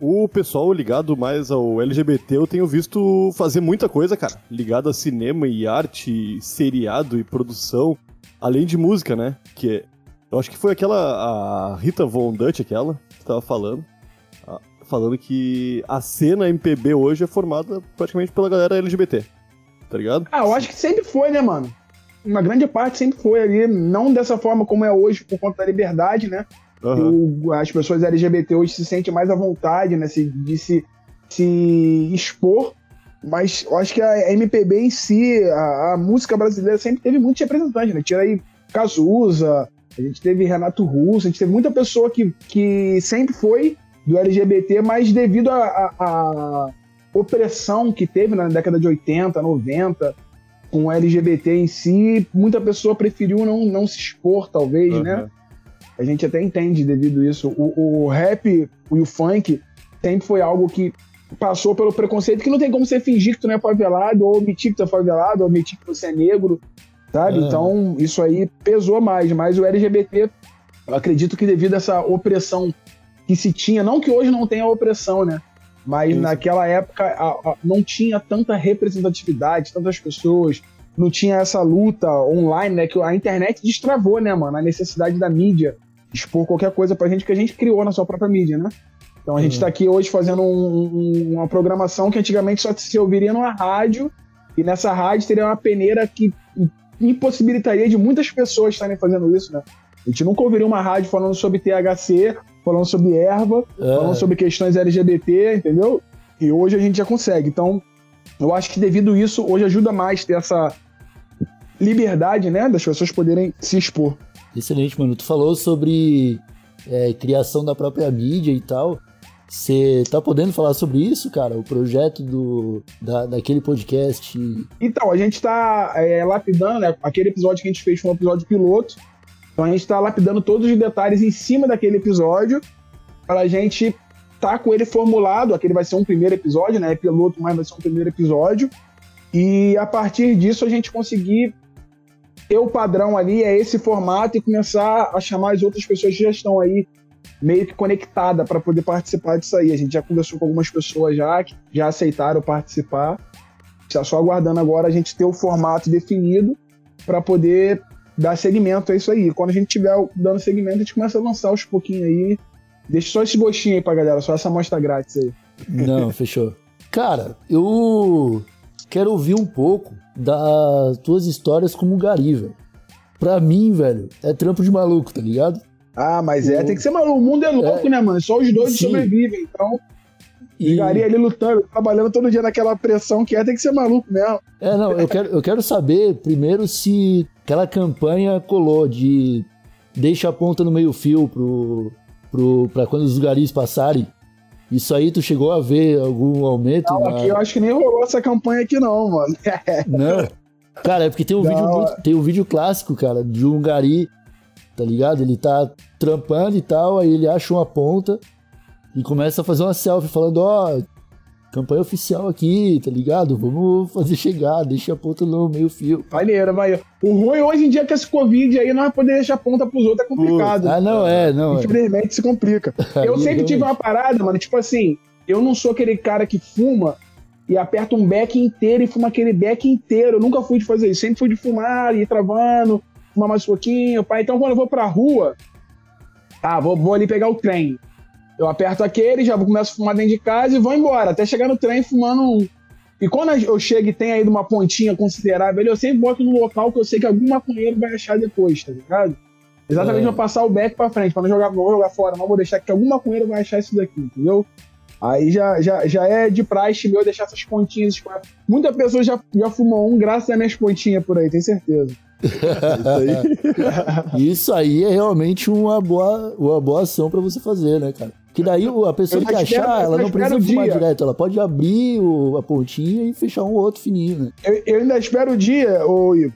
O 0.00 0.28
pessoal 0.28 0.72
ligado 0.72 1.16
mais 1.16 1.50
ao 1.50 1.80
LGBT, 1.80 2.36
eu 2.36 2.46
tenho 2.46 2.66
visto 2.66 3.30
fazer 3.34 3.60
muita 3.60 3.88
coisa, 3.88 4.16
cara. 4.16 4.34
Ligado 4.50 4.88
a 4.90 4.92
cinema 4.92 5.46
e 5.48 5.66
arte, 5.66 6.38
seriado 6.42 7.18
e 7.18 7.24
produção. 7.24 7.96
Além 8.38 8.66
de 8.66 8.76
música, 8.76 9.16
né? 9.16 9.36
Que 9.54 9.76
é- 9.76 9.84
eu 10.30 10.38
acho 10.38 10.50
que 10.50 10.56
foi 10.58 10.72
aquela. 10.72 10.96
A 11.72 11.76
Rita 11.76 12.04
Von 12.04 12.32
Dutch, 12.34 12.60
aquela, 12.60 13.00
que 13.18 13.24
tava 13.24 13.40
falando. 13.40 13.82
Falando 14.88 15.18
que 15.18 15.82
a 15.88 16.00
cena 16.00 16.48
MPB 16.48 16.94
hoje 16.94 17.24
é 17.24 17.26
formada 17.26 17.80
praticamente 17.96 18.32
pela 18.32 18.48
galera 18.48 18.76
LGBT. 18.78 19.24
Tá 19.90 19.98
ligado? 19.98 20.26
Ah, 20.32 20.40
eu 20.40 20.54
acho 20.54 20.68
que 20.68 20.74
sempre 20.74 21.04
foi, 21.04 21.30
né, 21.30 21.40
mano? 21.40 21.72
Uma 22.24 22.42
grande 22.42 22.66
parte 22.66 22.98
sempre 22.98 23.18
foi 23.20 23.40
ali, 23.40 23.66
não 23.66 24.12
dessa 24.12 24.36
forma 24.36 24.64
como 24.66 24.84
é 24.84 24.92
hoje, 24.92 25.24
por 25.24 25.38
conta 25.38 25.58
da 25.58 25.66
liberdade, 25.66 26.28
né? 26.28 26.44
O- 27.44 27.52
as 27.52 27.70
pessoas 27.70 28.02
LGBT 28.02 28.54
hoje 28.54 28.74
se 28.74 28.84
sentem 28.84 29.12
mais 29.14 29.30
à 29.30 29.34
vontade, 29.34 29.96
né? 29.96 30.06
se- 30.08 30.30
de 30.30 30.58
se, 30.58 30.84
se 31.28 32.10
expor. 32.12 32.72
Mas 33.24 33.64
eu 33.68 33.76
acho 33.78 33.92
que 33.94 34.02
a 34.02 34.32
MPB 34.32 34.78
em 34.80 34.90
si, 34.90 35.42
a, 35.44 35.94
a 35.94 35.96
música 35.96 36.36
brasileira 36.36 36.78
sempre 36.78 37.00
teve 37.02 37.18
muitos 37.18 37.40
representantes, 37.40 37.94
né? 37.94 38.02
Tira 38.02 38.20
aí 38.22 38.40
Cazuza, 38.72 39.68
a 39.98 40.02
gente 40.02 40.20
teve 40.20 40.44
Renato 40.44 40.84
Russo, 40.84 41.26
a 41.26 41.30
gente 41.30 41.38
teve 41.38 41.50
muita 41.50 41.70
pessoa 41.70 42.10
que, 42.10 42.32
que 42.46 43.00
sempre 43.00 43.34
foi 43.34 43.76
do 44.06 44.18
LGBT, 44.18 44.82
mas 44.82 45.12
devido 45.12 45.50
à 45.50 46.70
opressão 47.12 47.92
que 47.92 48.06
teve 48.06 48.34
na 48.34 48.48
década 48.48 48.78
de 48.78 48.86
80, 48.86 49.40
90, 49.40 50.14
com 50.70 50.84
o 50.84 50.92
LGBT 50.92 51.54
em 51.54 51.66
si, 51.66 52.26
muita 52.32 52.60
pessoa 52.60 52.94
preferiu 52.94 53.44
não, 53.44 53.64
não 53.66 53.86
se 53.86 53.98
expor, 53.98 54.48
talvez, 54.48 54.94
né? 55.02 55.14
Aham. 55.14 55.30
A 55.98 56.04
gente 56.04 56.26
até 56.26 56.42
entende 56.42 56.84
devido 56.84 57.22
a 57.22 57.30
isso. 57.30 57.48
O, 57.56 58.04
o 58.04 58.08
rap 58.08 58.46
e 58.46 58.68
o 58.90 59.06
funk 59.06 59.62
sempre 60.02 60.26
foi 60.26 60.42
algo 60.42 60.68
que 60.68 60.92
passou 61.38 61.74
pelo 61.74 61.92
preconceito, 61.92 62.42
que 62.42 62.50
não 62.50 62.58
tem 62.58 62.70
como 62.70 62.84
você 62.84 63.00
fingir 63.00 63.34
que 63.34 63.40
tu 63.40 63.48
não 63.48 63.54
é 63.54 63.58
favelado, 63.58 64.24
ou 64.24 64.36
omitir 64.36 64.72
que 64.72 64.76
tu 64.76 64.82
é 64.82 64.86
favelado, 64.86 65.42
ou 65.42 65.48
omitir 65.48 65.78
que 65.78 65.86
você 65.86 66.08
é 66.08 66.12
negro, 66.12 66.60
sabe? 67.12 67.38
Então, 67.38 67.96
isso 67.98 68.22
aí 68.22 68.48
pesou 68.62 69.00
mais. 69.00 69.32
Mas 69.32 69.58
o 69.58 69.64
LGBT, 69.64 70.30
eu 70.86 70.94
acredito 70.94 71.36
que 71.36 71.46
devido 71.46 71.74
a 71.74 71.78
essa 71.78 72.00
opressão 72.00 72.72
que 73.26 73.34
se 73.36 73.52
tinha, 73.52 73.82
não 73.82 74.00
que 74.00 74.10
hoje 74.10 74.30
não 74.30 74.46
tenha 74.46 74.66
opressão, 74.66 75.24
né? 75.24 75.40
Mas 75.84 76.10
Isso. 76.12 76.20
naquela 76.20 76.66
época 76.66 77.04
a- 77.04 77.50
a- 77.50 77.54
não 77.62 77.82
tinha 77.82 78.18
tanta 78.20 78.56
representatividade, 78.56 79.72
tantas 79.72 79.98
pessoas 79.98 80.62
não 80.96 81.10
tinha 81.10 81.36
essa 81.36 81.60
luta 81.62 82.10
online, 82.10 82.74
né? 82.74 82.86
Que 82.86 83.00
a 83.02 83.14
internet 83.14 83.60
destravou, 83.62 84.20
né, 84.20 84.34
mano? 84.34 84.56
A 84.56 84.62
necessidade 84.62 85.18
da 85.18 85.28
mídia 85.28 85.76
expor 86.12 86.46
qualquer 86.46 86.70
coisa 86.72 86.96
pra 86.96 87.08
gente 87.08 87.24
que 87.24 87.32
a 87.32 87.36
gente 87.36 87.52
criou 87.52 87.84
na 87.84 87.92
sua 87.92 88.06
própria 88.06 88.28
mídia, 88.28 88.56
né? 88.56 88.70
Então 89.22 89.36
a 89.36 89.42
gente 89.42 89.58
tá 89.60 89.66
aqui 89.66 89.88
hoje 89.88 90.08
fazendo 90.08 90.40
um- 90.40 90.46
um- 90.84 91.32
uma 91.34 91.48
programação 91.48 92.10
que 92.10 92.18
antigamente 92.18 92.62
só 92.62 92.72
se 92.74 92.98
ouviria 92.98 93.32
numa 93.32 93.50
rádio, 93.50 94.10
e 94.56 94.62
nessa 94.64 94.92
rádio 94.92 95.26
teria 95.28 95.44
uma 95.44 95.56
peneira 95.56 96.06
que 96.06 96.32
impossibilitaria 97.00 97.88
de 97.88 97.96
muitas 97.96 98.30
pessoas 98.30 98.74
estarem 98.74 98.96
fazendo 98.96 99.34
isso, 99.36 99.52
né? 99.52 99.62
A 100.06 100.10
gente 100.10 100.24
nunca 100.24 100.42
ouviria 100.42 100.66
uma 100.66 100.80
rádio 100.80 101.10
falando 101.10 101.34
sobre 101.34 101.58
THC, 101.58 102.36
falando 102.66 102.84
sobre 102.84 103.12
erva, 103.16 103.62
É. 103.80 103.94
falando 103.96 104.16
sobre 104.16 104.34
questões 104.34 104.74
LGBT, 104.76 105.54
entendeu? 105.54 106.02
E 106.40 106.50
hoje 106.50 106.74
a 106.74 106.80
gente 106.80 106.96
já 106.98 107.04
consegue. 107.04 107.48
Então, 107.48 107.80
eu 108.40 108.52
acho 108.52 108.70
que 108.70 108.80
devido 108.80 109.12
a 109.12 109.18
isso, 109.18 109.46
hoje 109.48 109.64
ajuda 109.64 109.92
mais 109.92 110.24
ter 110.24 110.34
essa 110.36 110.74
liberdade, 111.80 112.50
né, 112.50 112.68
das 112.68 112.84
pessoas 112.84 113.12
poderem 113.12 113.54
se 113.60 113.78
expor. 113.78 114.16
Excelente, 114.54 114.98
mano. 114.98 115.14
Tu 115.14 115.24
falou 115.24 115.54
sobre 115.54 116.40
é, 116.90 117.12
criação 117.12 117.64
da 117.64 117.74
própria 117.74 118.10
mídia 118.10 118.50
e 118.52 118.60
tal. 118.60 118.98
Você 119.48 120.02
tá 120.10 120.20
podendo 120.20 120.52
falar 120.52 120.74
sobre 120.74 120.98
isso, 120.98 121.30
cara? 121.30 121.56
O 121.56 121.62
projeto 121.62 122.20
do, 122.20 122.82
da, 123.00 123.26
daquele 123.26 123.60
podcast. 123.60 124.36
Então, 124.80 125.12
a 125.12 125.16
gente 125.16 125.40
tá 125.40 125.92
é, 125.94 126.24
lapidando, 126.24 126.80
né? 126.80 126.96
Aquele 127.00 127.28
episódio 127.28 127.62
que 127.62 127.68
a 127.68 127.72
gente 127.72 127.84
fez 127.84 128.00
foi 128.00 128.10
um 128.10 128.14
episódio 128.14 128.44
piloto. 128.44 128.96
Então 129.56 129.64
a 129.64 129.70
gente 129.70 129.86
tá 129.86 129.98
lapidando 129.98 130.42
todos 130.42 130.70
os 130.70 130.78
detalhes 130.78 131.22
em 131.22 131.30
cima 131.30 131.66
daquele 131.66 131.96
episódio 131.96 132.60
para 133.26 133.40
a 133.40 133.48
gente 133.48 133.96
tá 134.38 134.58
com 134.58 134.74
ele 134.74 134.84
formulado. 134.84 135.54
Aquele 135.54 135.72
vai 135.72 135.82
ser 135.82 135.96
um 135.96 136.04
primeiro 136.04 136.34
episódio, 136.34 136.78
né? 136.78 136.92
É 136.92 136.94
piloto, 136.94 137.40
mas 137.40 137.56
vai 137.56 137.64
ser 137.64 137.72
um 137.72 137.78
primeiro 137.78 138.10
episódio. 138.10 138.68
E 139.32 139.74
a 139.78 139.86
partir 139.86 140.34
disso 140.34 140.66
a 140.66 140.68
gente 140.68 140.92
conseguir 140.92 141.54
ter 142.46 142.58
o 142.58 142.66
padrão 142.66 143.16
ali, 143.16 143.42
é 143.42 143.58
esse 143.58 143.78
formato, 143.78 144.36
e 144.36 144.42
começar 144.42 145.10
a 145.14 145.20
chamar 145.20 145.54
as 145.54 145.62
outras 145.62 145.86
pessoas 145.86 146.14
que 146.14 146.22
já 146.22 146.30
estão 146.30 146.60
aí 146.60 146.86
meio 147.40 147.66
que 147.66 147.72
conectada 147.72 148.44
para 148.44 148.60
poder 148.60 148.82
participar 148.82 149.38
disso 149.38 149.56
aí. 149.56 149.72
A 149.72 149.76
gente 149.78 149.94
já 149.94 150.02
conversou 150.02 150.38
com 150.38 150.44
algumas 150.44 150.68
pessoas 150.68 151.16
já 151.16 151.42
que 151.42 151.54
já 151.72 151.86
aceitaram 151.86 152.42
participar. 152.42 153.18
Está 153.88 154.04
só 154.04 154.18
aguardando 154.18 154.60
agora 154.60 154.86
a 154.86 154.90
gente 154.90 155.16
ter 155.16 155.24
o 155.24 155.32
formato 155.32 155.88
definido 155.88 156.54
para 157.06 157.22
poder 157.22 157.82
dar 158.16 158.36
segmento 158.36 158.92
a 158.92 158.96
isso 158.96 159.10
aí. 159.10 159.32
Quando 159.32 159.50
a 159.50 159.52
gente 159.52 159.68
tiver 159.68 159.94
dando 160.14 160.38
segmento, 160.38 160.76
a 160.76 160.78
gente 160.78 160.94
começa 160.94 161.18
a 161.18 161.22
lançar 161.22 161.48
aos 161.48 161.64
pouquinhos 161.64 162.04
aí. 162.04 162.38
Deixa 162.88 163.10
só 163.10 163.22
esse 163.22 163.36
gostinho 163.36 163.74
aí 163.76 163.82
pra 163.82 163.94
galera, 163.94 164.20
só 164.20 164.34
essa 164.34 164.48
amostra 164.48 164.78
grátis 164.80 165.16
aí. 165.16 165.32
Não, 165.68 166.10
fechou. 166.12 166.54
Cara, 166.90 167.36
eu 167.50 168.42
quero 168.88 169.10
ouvir 169.10 169.34
um 169.34 169.44
pouco 169.44 169.92
das 170.16 170.98
tuas 170.98 171.26
histórias 171.26 171.74
como 171.74 171.96
gari, 171.96 172.34
velho. 172.34 172.54
Pra 173.18 173.40
mim, 173.40 173.72
velho, 173.72 174.08
é 174.22 174.32
trampo 174.32 174.62
de 174.62 174.70
maluco, 174.70 175.12
tá 175.12 175.20
ligado? 175.20 175.60
Ah, 175.94 176.20
mas 176.22 176.48
é, 176.48 176.62
tem 176.62 176.74
que 176.76 176.82
ser 176.82 176.90
maluco. 176.90 177.18
O 177.18 177.22
mundo 177.22 177.44
é 177.44 177.50
louco, 177.50 177.88
né, 177.88 178.00
mano? 178.00 178.20
Só 178.20 178.38
os 178.38 178.52
dois 178.52 178.76
Sim. 178.76 178.86
sobrevivem. 178.86 179.42
Então, 179.50 179.78
E- 180.60 180.68
ligaria 180.70 181.06
ali 181.06 181.16
lutando, 181.16 181.62
trabalhando 181.72 182.10
todo 182.10 182.30
dia 182.30 182.42
naquela 182.42 182.76
pressão 182.76 183.24
que 183.24 183.34
é, 183.34 183.42
tem 183.42 183.54
que 183.54 183.60
ser 183.60 183.72
maluco 183.72 184.06
mesmo. 184.12 184.38
É, 184.60 184.76
não, 184.76 184.92
eu 184.92 185.08
quero, 185.08 185.28
eu 185.30 185.42
quero 185.42 185.62
saber 185.62 186.14
primeiro 186.16 186.68
se 186.68 187.26
aquela 187.46 187.64
campanha 187.64 188.40
colou 188.40 188.88
de 188.88 189.44
deixa 189.94 190.28
a 190.28 190.32
ponta 190.32 190.64
no 190.64 190.70
meio 190.72 190.92
fio 190.92 191.28
pro, 191.28 191.92
pro, 192.28 192.68
pra 192.72 192.86
quando 192.88 193.02
os 193.04 193.18
garis 193.20 193.52
passarem. 193.52 194.04
Isso 194.70 194.92
aí 194.92 195.12
tu 195.12 195.22
chegou 195.22 195.52
a 195.52 195.60
ver 195.60 196.00
algum 196.00 196.44
aumento? 196.44 196.92
Não, 196.92 197.00
na- 197.02 197.10
aqui 197.10 197.28
eu 197.28 197.36
acho 197.36 197.52
que 197.52 197.60
nem 197.60 197.70
rolou 197.72 198.02
essa 198.02 198.20
campanha 198.20 198.62
aqui, 198.62 198.80
não, 198.80 199.08
mano. 199.10 199.36
Não. 199.86 200.26
Cara, 200.82 201.04
é 201.04 201.08
porque 201.08 201.24
tem 201.24 201.36
um, 201.36 201.42
Não. 201.44 201.50
vídeo 201.54 201.68
muito- 201.68 202.02
tem 202.02 202.14
um 202.16 202.20
vídeo 202.20 202.44
clássico, 202.44 202.96
cara, 202.96 203.22
de 203.22 203.46
um 203.46 203.62
gari, 203.62 204.08
tá 204.76 204.84
ligado? 204.84 205.22
Ele 205.22 205.36
tá 205.36 205.70
trampando 206.00 206.56
e 206.56 206.60
tal, 206.60 206.98
aí 206.98 207.14
ele 207.14 207.28
acha 207.28 207.54
uma 207.54 207.64
ponta 207.64 208.18
e 208.94 209.02
começa 209.04 209.40
a 209.40 209.44
fazer 209.44 209.62
uma 209.62 209.72
selfie 209.72 210.08
falando, 210.08 210.38
ó, 210.38 210.78
campanha 211.56 211.80
oficial 211.80 212.28
aqui, 212.28 212.78
tá 212.84 212.90
ligado? 212.90 213.36
Vamos 213.36 213.90
fazer 213.90 214.14
chegar, 214.14 214.62
deixa 214.64 214.92
a 214.92 214.96
ponta 214.96 215.24
no 215.24 215.48
meio 215.48 215.70
fio. 215.70 216.04
Maneiro, 216.12 216.52
maneiro. 216.52 216.82
O 217.02 217.12
ruim 217.12 217.40
hoje 217.40 217.64
em 217.64 217.70
dia 217.70 217.80
é 217.80 217.84
que 217.84 217.94
esse 217.94 218.06
Covid 218.06 218.58
aí 218.58 218.72
não 218.74 218.82
vai 218.82 218.92
poder 218.92 219.14
deixar 219.14 219.38
ponta 219.38 219.66
pros 219.66 219.84
outros, 219.86 220.04
é 220.04 220.08
complicado. 220.08 220.66
Ah, 220.66 220.80
não, 220.80 221.06
é, 221.06 221.32
não. 221.32 221.58
É. 221.58 221.64
Infelizmente 221.64 222.14
se 222.14 222.22
complica. 222.22 222.74
Eu 222.96 223.16
sempre 223.18 223.44
tive 223.44 223.62
uma 223.62 223.74
parada, 223.74 224.22
mano, 224.22 224.38
tipo 224.38 224.56
assim, 224.56 224.98
eu 225.26 225.40
não 225.40 225.54
sou 225.54 225.70
aquele 225.70 225.96
cara 225.96 226.26
que 226.26 226.38
fuma 226.38 226.96
e 227.48 227.56
aperta 227.56 227.94
um 227.96 228.06
beck 228.06 228.38
inteiro 228.38 228.82
e 228.82 228.86
fuma 228.86 229.08
aquele 229.08 229.32
beck 229.32 229.66
inteiro. 229.66 230.18
Eu 230.18 230.20
nunca 230.20 230.42
fui 230.42 230.58
de 230.58 230.64
fazer 230.64 230.88
isso. 230.88 231.00
Sempre 231.00 231.18
fui 231.18 231.28
de 231.28 231.36
fumar, 231.36 231.96
ir 231.96 232.06
travando, 232.06 232.82
fumar 233.14 233.28
mais 233.30 233.42
um 233.44 233.46
pouquinho, 233.46 234.04
pai. 234.04 234.22
Então 234.22 234.38
quando 234.38 234.50
eu 234.50 234.56
vou 234.56 234.66
pra 234.66 234.84
rua, 234.84 235.36
ah, 236.42 236.60
vou, 236.60 236.76
vou 236.76 236.94
ali 236.94 237.06
pegar 237.06 237.28
o 237.28 237.34
trem. 237.34 237.78
Eu 238.38 238.48
aperto 238.48 238.84
aquele, 238.84 239.24
já 239.24 239.36
começo 239.38 239.72
a 239.72 239.76
fumar 239.76 239.94
dentro 239.94 240.12
de 240.12 240.18
casa 240.18 240.56
e 240.56 240.60
vou 240.60 240.74
embora. 240.74 241.10
Até 241.10 241.24
chegar 241.24 241.48
no 241.48 241.56
trem 241.56 241.82
fumando 241.82 242.22
um. 242.22 242.48
E 243.00 243.08
quando 243.08 243.30
eu 243.32 243.58
chego 243.58 243.88
e 243.88 243.92
tem 243.92 244.12
aí 244.12 244.22
uma 244.22 244.44
pontinha 244.44 244.96
considerável, 244.96 245.64
eu 245.64 245.76
sempre 245.76 245.98
boto 245.98 246.22
no 246.24 246.38
local 246.40 246.72
que 246.72 246.78
eu 246.78 246.84
sei 246.84 246.98
que 246.98 247.06
algum 247.06 247.28
maconheiro 247.28 247.78
vai 247.78 247.94
achar 247.94 248.18
depois, 248.18 248.64
tá 248.64 248.72
ligado? 248.72 249.16
Exatamente 249.68 250.02
É. 250.04 250.06
pra 250.06 250.12
passar 250.12 250.44
o 250.44 250.50
back 250.50 250.76
pra 250.76 250.88
frente, 250.88 251.12
pra 251.12 251.22
não 251.22 251.28
jogar, 251.28 251.48
não 251.48 251.56
vou 251.56 251.72
jogar 251.72 251.90
fora, 251.90 252.16
não 252.16 252.26
vou 252.28 252.36
deixar 252.36 252.60
que 252.60 252.70
algum 252.70 252.88
maconheiro 252.88 253.26
vai 253.26 253.40
achar 253.40 253.58
isso 253.58 253.74
daqui, 253.76 254.00
entendeu? 254.00 254.46
Aí 255.00 255.30
já, 255.30 255.60
já, 255.60 255.86
já 255.86 256.06
é 256.08 256.30
de 256.30 256.42
praxe 256.42 256.88
meu 256.88 257.04
deixar 257.04 257.24
essas 257.24 257.44
pontinhas. 257.44 258.02
Muita 258.48 258.72
pessoa 258.72 259.02
já, 259.02 259.18
já 259.34 259.50
fumou 259.50 259.92
um 259.92 259.98
graças 259.98 260.30
às 260.30 260.36
minhas 260.36 260.54
pontinhas 260.54 261.04
por 261.04 261.18
aí, 261.18 261.28
tenho 261.28 261.42
certeza. 261.42 261.94
Isso 264.16 264.52
aí 264.52 264.84
é 264.84 264.88
realmente 264.90 265.50
uma 265.50 265.80
boa, 265.80 266.34
uma 266.38 266.60
boa 266.60 266.82
ação 266.82 267.10
pra 267.10 267.20
você 267.20 267.40
fazer, 267.40 267.78
né, 267.80 267.92
cara? 267.92 268.12
Que 268.32 268.42
daí 268.42 268.66
a 268.66 268.92
pessoa 268.92 269.24
que 269.24 269.32
espero- 269.34 269.62
achar, 269.64 269.82
ela 269.84 269.98
não 269.98 270.10
precisa 270.10 270.40
fumar 270.40 270.64
dia. 270.64 270.72
direto, 270.74 271.04
ela 271.04 271.14
pode 271.14 271.40
abrir 271.40 272.00
o- 272.00 272.36
a 272.36 272.42
pontinha 272.42 273.04
e 273.08 273.12
fechar 273.14 273.42
um 273.44 273.52
outro 273.54 273.80
fininho, 273.80 274.24
né? 274.24 274.30
Eu, 274.44 274.62
eu 274.66 274.80
ainda 274.80 274.98
espero 274.98 275.32
o 275.32 275.36
dia, 275.36 275.86
ô 275.86 276.14
Igor, 276.14 276.32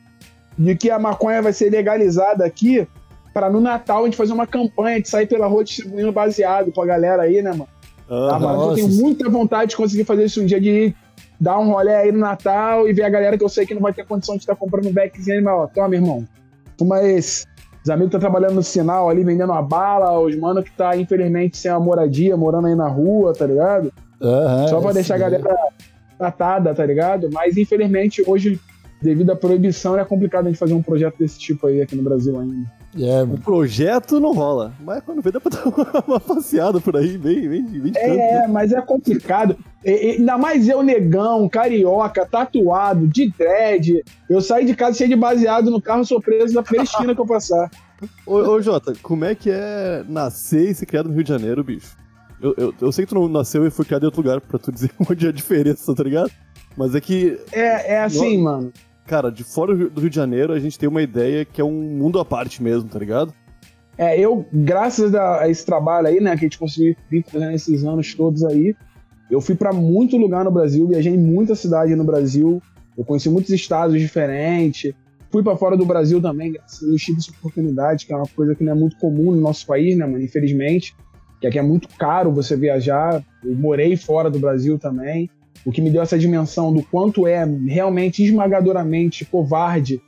de 0.59 0.75
que 0.77 0.91
a 0.91 0.99
maconha 0.99 1.43
vai 1.43 1.53
ser 1.53 1.71
legalizada 1.71 2.45
aqui 2.45 2.87
para 3.35 3.51
no 3.51 3.61
Natal 3.61 4.03
a 4.03 4.05
gente 4.07 4.17
fazer 4.17 4.33
uma 4.33 4.47
campanha 4.47 5.01
de 5.01 5.09
sair 5.09 5.27
pela 5.27 5.47
rua 5.47 5.63
distribuindo 5.63 6.11
baseado 6.11 6.73
pra 6.73 6.87
galera 6.87 7.23
aí, 7.23 7.43
né, 7.43 7.51
mano? 7.53 7.69
Ah, 8.11 8.29
Tá, 8.31 8.39
mano? 8.39 8.71
Eu 8.71 8.75
tenho 8.75 8.89
muita 8.89 9.29
vontade 9.31 9.71
de 9.71 9.77
conseguir 9.77 10.05
fazer 10.05 10.25
isso 10.25 10.43
um 10.43 10.47
dia, 10.47 10.61
de 10.61 10.95
dar 11.41 11.59
um 11.59 11.71
rolê 11.73 11.95
aí 11.95 12.13
no 12.13 12.19
Natal 12.19 12.89
e 12.89 12.93
ver 12.93 13.05
a 13.05 13.09
galera 13.09 13.39
que 13.39 13.45
eu 13.45 13.49
sei 13.49 13.65
que 13.65 13.73
não 13.75 13.81
vai 13.81 13.93
ter 13.93 14.05
condição 14.05 14.35
de 14.35 14.43
estar 14.43 14.57
comprando 14.57 14.87
um 14.89 14.93
backzinho, 14.93 15.43
mas 15.45 15.55
ó, 15.55 15.67
toma, 15.67 15.95
irmão, 15.95 16.27
toma 16.77 17.03
esse. 17.05 17.47
Os 17.83 17.89
amigos 17.89 18.11
que 18.11 18.17
estão 18.17 18.21
trabalhando 18.31 18.57
no 18.57 18.63
sinal 18.63 19.09
ali, 19.09 19.25
vendendo 19.25 19.51
uma 19.51 19.63
bala, 19.63 20.19
os 20.21 20.37
mano 20.37 20.63
que 20.63 20.71
tá, 20.73 20.95
infelizmente, 20.97 21.57
sem 21.57 21.71
uma 21.71 21.81
moradia, 21.81 22.37
morando 22.37 22.67
aí 22.67 22.75
na 22.75 22.89
rua, 22.89 23.33
tá 23.33 23.47
ligado? 23.47 23.91
Aham, 24.21 24.69
Só 24.69 24.81
pra 24.83 24.93
deixar 24.93 25.15
a 25.15 25.19
galera 25.19 25.57
tratada, 26.19 26.75
tá 26.75 26.85
ligado? 26.85 27.31
Mas 27.33 27.57
infelizmente 27.57 28.23
hoje, 28.27 28.61
devido 29.01 29.31
à 29.31 29.37
proibição, 29.37 29.99
é 29.99 30.05
complicado 30.05 30.45
a 30.47 30.49
gente 30.51 30.59
fazer 30.59 30.75
um 30.75 30.83
projeto 30.83 31.17
desse 31.19 31.39
tipo 31.39 31.67
aí 31.69 31.81
aqui 31.81 31.97
no 31.97 32.03
Brasil 32.03 32.39
ainda. 32.39 32.71
É, 32.99 33.23
O 33.23 33.39
projeto 33.39 34.19
não 34.19 34.33
rola, 34.33 34.73
mas 34.81 35.03
quando 35.05 35.23
vê 35.23 35.31
dá 35.31 35.41
pra 35.41 35.51
dar 35.55 36.05
uma, 36.07 36.19
passeada 36.19 36.81
por 36.81 36.97
aí, 36.97 37.17
bem, 37.17 37.49
bem, 37.49 37.63
bem 37.63 37.83
de 37.83 37.93
canto. 37.93 38.09
né? 38.17 38.31
É, 38.45 38.49
mas 38.49 38.73
é 38.73 38.81
complicado. 38.81 39.57
E- 39.85 39.91
e- 39.91 40.11
ainda 40.19 40.37
mais 40.37 40.69
eu, 40.69 40.83
negão, 40.83 41.49
carioca, 41.49 42.27
tatuado, 42.27 43.07
de 43.07 43.31
dread. 43.31 44.03
Eu 44.29 44.41
saí 44.41 44.65
de 44.67 44.75
casa 44.75 44.99
cheio 44.99 45.11
de 45.11 45.17
baseado 45.17 45.71
no 45.71 45.81
carro, 45.81 46.05
sou 46.05 46.21
preso 46.21 46.53
na 46.55 46.63
primeira 46.63 46.85
esquina 46.85 47.15
que 47.15 47.21
eu 47.21 47.27
passar. 47.27 47.71
Ô, 48.27 48.35
ô, 48.37 48.61
Jota, 48.63 48.93
como 49.03 49.25
é 49.25 49.35
que 49.35 49.51
é 49.53 50.03
nascer 50.09 50.71
e 50.71 50.75
ser 50.75 50.87
criado 50.87 51.09
no 51.09 51.15
Rio 51.15 51.23
de 51.23 51.29
Janeiro, 51.29 51.63
bicho? 51.63 51.97
Eu, 52.43 52.55
eu, 52.57 52.75
eu 52.81 52.91
sei 52.91 53.05
que 53.05 53.11
tu 53.11 53.15
não 53.21 53.29
nasceu 53.29 53.67
e 53.67 53.71
foi 53.71 53.85
criado 53.85 54.03
em 54.03 54.07
outro 54.07 54.23
lugar 54.23 54.41
pra 54.41 54.59
tu 54.59 54.73
dizer 54.73 54.91
onde 55.09 55.27
é 55.27 55.29
a 55.29 55.33
diferença, 55.33 55.95
tá 55.95 56.03
ligado? 56.03 56.31
Mas 56.77 56.95
é 56.95 57.01
que, 57.01 57.39
É, 57.53 57.95
é 57.95 58.03
assim, 58.03 58.43
mano. 58.43 58.73
Cara, 59.11 59.29
de 59.29 59.43
fora 59.43 59.75
do 59.75 60.01
Rio- 60.01 60.09
de 60.09 60.15
Janeiro 60.15 60.53
a 60.53 60.61
gente 60.61 60.79
tem 60.79 60.89
uma 60.89 61.03
ideia 61.03 61.45
que 61.45 61.61
é 61.61 61.65
um 61.65 61.83
mundo 61.83 62.21
à 62.21 62.25
parte 62.25 62.63
mesmo, 62.63 62.89
tá 62.89 62.97
ligado? 62.97 63.35
É, 63.99 64.17
eu, 64.19 64.47
graças 64.53 65.13
a, 65.17 65.49
esse 65.51 65.67
trabalho 65.67 66.07
aí, 66.07 66.21
né, 66.21 66.31
que 66.37 66.45
a 66.45 66.49
gente 66.49 66.59
conseguiu 66.59 66.95
vir 67.11 67.25
fazendo 67.27 67.51
esses 67.51 67.85
anos 67.85 68.15
todos 68.15 68.45
aí, 68.45 68.73
eu 69.29 69.41
fui 69.41 69.57
pra 69.57 69.73
muito 69.73 70.17
lugar 70.17 70.45
no 70.45 70.51
Brasil, 70.53 70.87
viajei 70.87 71.13
em 71.13 71.19
muita 71.19 71.57
cidade 71.57 71.97
no 71.97 72.05
Brasil, 72.05 72.63
eu 72.97 73.05
conheci 73.05 73.29
muitos 73.29 73.51
estados 73.51 73.99
diferentes, 74.01 74.95
fui 75.29 75.43
pra 75.43 75.57
fora 75.57 75.77
do 75.77 75.85
Brasil 75.85 76.23
também, 76.23 76.53
graças 76.53 76.89
a 76.89 76.97
tive 76.97 77.19
essa 77.19 77.33
oportunidade, 77.33 78.07
que 78.07 78.13
é 78.13 78.17
uma 78.17 78.29
coisa 78.29 78.55
que 78.55 78.63
não 78.63 78.73
é 78.73 78.77
muito 78.77 78.97
comum 78.97 79.33
no 79.33 79.41
nosso 79.41 79.67
país, 79.67 79.97
né, 79.99 80.07
mano, 80.07 80.23
infelizmente, 80.23 80.95
que 81.41 81.49
aqui 81.49 81.59
é 81.59 81.63
muito 81.63 81.89
caro 81.99 82.33
você 82.33 82.57
viajar, 82.57 83.23
eu 83.45 83.57
morei 83.57 83.97
fora 83.97 84.31
do 84.31 84.39
Brasil 84.39 84.79
também, 84.79 85.29
o 85.65 85.71
que 85.71 85.81
me 85.81 85.91
deu 85.91 86.03
essa 86.03 86.19
dimensão 86.19 86.73
do 86.73 86.83
quanto 86.83 87.27
é 87.27 87.45
realmente 87.45 88.25
esmagadoramente 88.25 89.25
covarde 89.25 90.01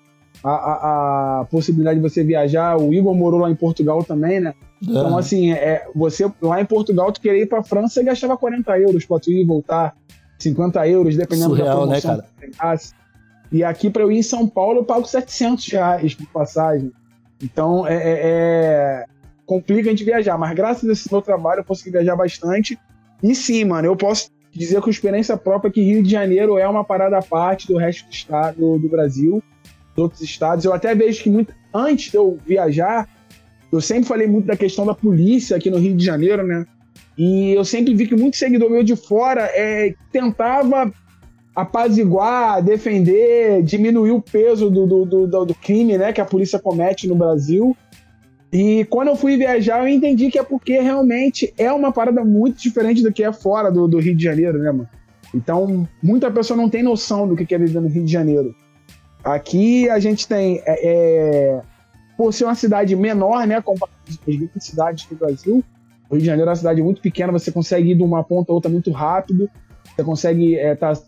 a, 0.42 0.50
a, 0.50 1.40
a 1.40 1.44
possibilidade 1.44 2.00
de 2.00 2.08
você 2.08 2.24
viajar. 2.24 2.76
O 2.76 2.92
Igor 2.92 3.14
morou 3.14 3.40
lá 3.40 3.50
em 3.50 3.54
Portugal 3.54 4.02
também, 4.02 4.40
né? 4.40 4.54
Então, 4.82 5.08
Aham. 5.08 5.18
assim, 5.18 5.52
é, 5.52 5.86
você 5.94 6.30
lá 6.40 6.60
em 6.60 6.64
Portugal, 6.64 7.12
tu 7.12 7.20
queria 7.20 7.42
ir 7.42 7.46
pra 7.46 7.62
França, 7.62 7.94
você 7.94 8.04
gastava 8.04 8.36
40 8.36 8.78
euros 8.80 9.04
pra 9.04 9.20
tu 9.20 9.30
ir 9.30 9.42
e 9.42 9.44
voltar, 9.44 9.94
50 10.38 10.88
euros, 10.88 11.16
dependendo 11.16 11.50
Surreal, 11.50 11.86
da 11.86 11.94
né, 11.94 12.00
promoção 12.00 12.10
cara? 12.10 12.22
que 12.22 12.28
você 12.28 12.46
pegasse. 12.50 12.94
E 13.52 13.62
aqui 13.62 13.90
para 13.90 14.02
eu 14.02 14.10
ir 14.10 14.18
em 14.18 14.22
São 14.22 14.48
Paulo 14.48 14.80
eu 14.80 14.84
pago 14.84 15.06
700 15.06 15.68
reais 15.68 16.14
por 16.14 16.26
passagem. 16.28 16.90
Então 17.40 17.86
é, 17.86 17.94
é, 17.94 18.20
é, 18.24 19.04
complica 19.46 19.88
a 19.88 19.90
gente 19.90 20.04
viajar, 20.04 20.38
mas 20.38 20.54
graças 20.54 20.88
a 20.88 20.92
esse 20.92 21.12
meu 21.12 21.22
trabalho 21.22 21.60
eu 21.60 21.64
consegui 21.64 21.90
viajar 21.90 22.16
bastante. 22.16 22.78
E 23.22 23.34
sim, 23.34 23.64
mano, 23.64 23.86
eu 23.86 23.94
posso 23.96 24.30
dizer 24.52 24.80
com 24.80 24.90
experiência 24.90 25.36
própria 25.36 25.70
que 25.70 25.82
Rio 25.82 26.02
de 26.02 26.10
Janeiro 26.10 26.58
é 26.58 26.68
uma 26.68 26.84
parada 26.84 27.18
à 27.18 27.22
parte 27.22 27.66
do 27.66 27.78
resto 27.78 28.06
do 28.06 28.12
estado 28.12 28.78
do 28.78 28.88
Brasil, 28.88 29.42
dos 29.94 30.04
outros 30.04 30.20
estados. 30.20 30.64
Eu 30.64 30.72
até 30.72 30.94
vejo 30.94 31.22
que 31.22 31.30
muito 31.30 31.54
antes 31.74 32.10
de 32.10 32.16
eu 32.16 32.38
viajar, 32.46 33.08
eu 33.72 33.80
sempre 33.80 34.04
falei 34.04 34.26
muito 34.26 34.46
da 34.46 34.56
questão 34.56 34.84
da 34.84 34.94
polícia 34.94 35.56
aqui 35.56 35.70
no 35.70 35.78
Rio 35.78 35.96
de 35.96 36.04
Janeiro, 36.04 36.46
né? 36.46 36.66
E 37.16 37.52
eu 37.52 37.64
sempre 37.64 37.94
vi 37.94 38.06
que 38.06 38.14
muito 38.14 38.36
seguidor 38.36 38.70
meu 38.70 38.82
de 38.82 38.96
fora 38.96 39.50
é, 39.54 39.94
tentava 40.10 40.92
apaziguar, 41.54 42.62
defender, 42.62 43.62
diminuir 43.62 44.10
o 44.10 44.22
peso 44.22 44.70
do, 44.70 44.86
do, 44.86 45.26
do, 45.26 45.44
do, 45.44 45.54
crime 45.54 45.98
né, 45.98 46.12
que 46.12 46.20
a 46.20 46.24
polícia 46.24 46.58
comete 46.58 47.06
no 47.06 47.14
Brasil. 47.14 47.76
E 48.52 48.84
quando 48.84 49.08
eu 49.08 49.16
fui 49.16 49.36
viajar, 49.36 49.80
eu 49.80 49.88
entendi 49.88 50.30
que 50.30 50.38
é 50.38 50.42
porque 50.42 50.78
realmente 50.78 51.54
é 51.56 51.72
uma 51.72 51.90
parada 51.90 52.22
muito 52.22 52.60
diferente 52.60 53.02
do 53.02 53.10
que 53.10 53.24
é 53.24 53.32
fora 53.32 53.70
do, 53.70 53.88
do 53.88 53.98
Rio 53.98 54.14
de 54.14 54.22
Janeiro, 54.22 54.58
né, 54.58 54.70
mano? 54.70 54.88
Então, 55.34 55.88
muita 56.02 56.30
pessoa 56.30 56.54
não 56.54 56.68
tem 56.68 56.82
noção 56.82 57.26
do 57.26 57.34
que 57.34 57.54
é 57.54 57.58
viver 57.58 57.80
no 57.80 57.88
Rio 57.88 58.04
de 58.04 58.12
Janeiro. 58.12 58.54
Aqui 59.24 59.88
a 59.88 59.98
gente 59.98 60.28
tem, 60.28 60.60
é, 60.66 60.80
é, 60.84 61.62
por 62.16 62.34
ser 62.34 62.44
uma 62.44 62.54
cidade 62.54 62.94
menor, 62.94 63.46
né, 63.46 63.60
comparado 63.62 63.96
com 64.04 64.30
as 64.30 64.36
grandes 64.36 64.66
cidades 64.66 65.06
do 65.06 65.16
Brasil, 65.16 65.64
o 66.10 66.14
Rio 66.14 66.20
de 66.20 66.26
Janeiro 66.26 66.50
é 66.50 66.50
uma 66.50 66.56
cidade 66.56 66.82
muito 66.82 67.00
pequena, 67.00 67.32
você 67.32 67.50
consegue 67.50 67.92
ir 67.92 67.94
de 67.94 68.02
uma 68.02 68.22
ponta 68.22 68.52
a 68.52 68.54
outra 68.54 68.70
muito 68.70 68.90
rápido. 68.90 69.48
Você 69.96 70.04
consegue 70.04 70.56
estar 70.56 70.92
é, 70.92 70.94
tá 70.94 71.02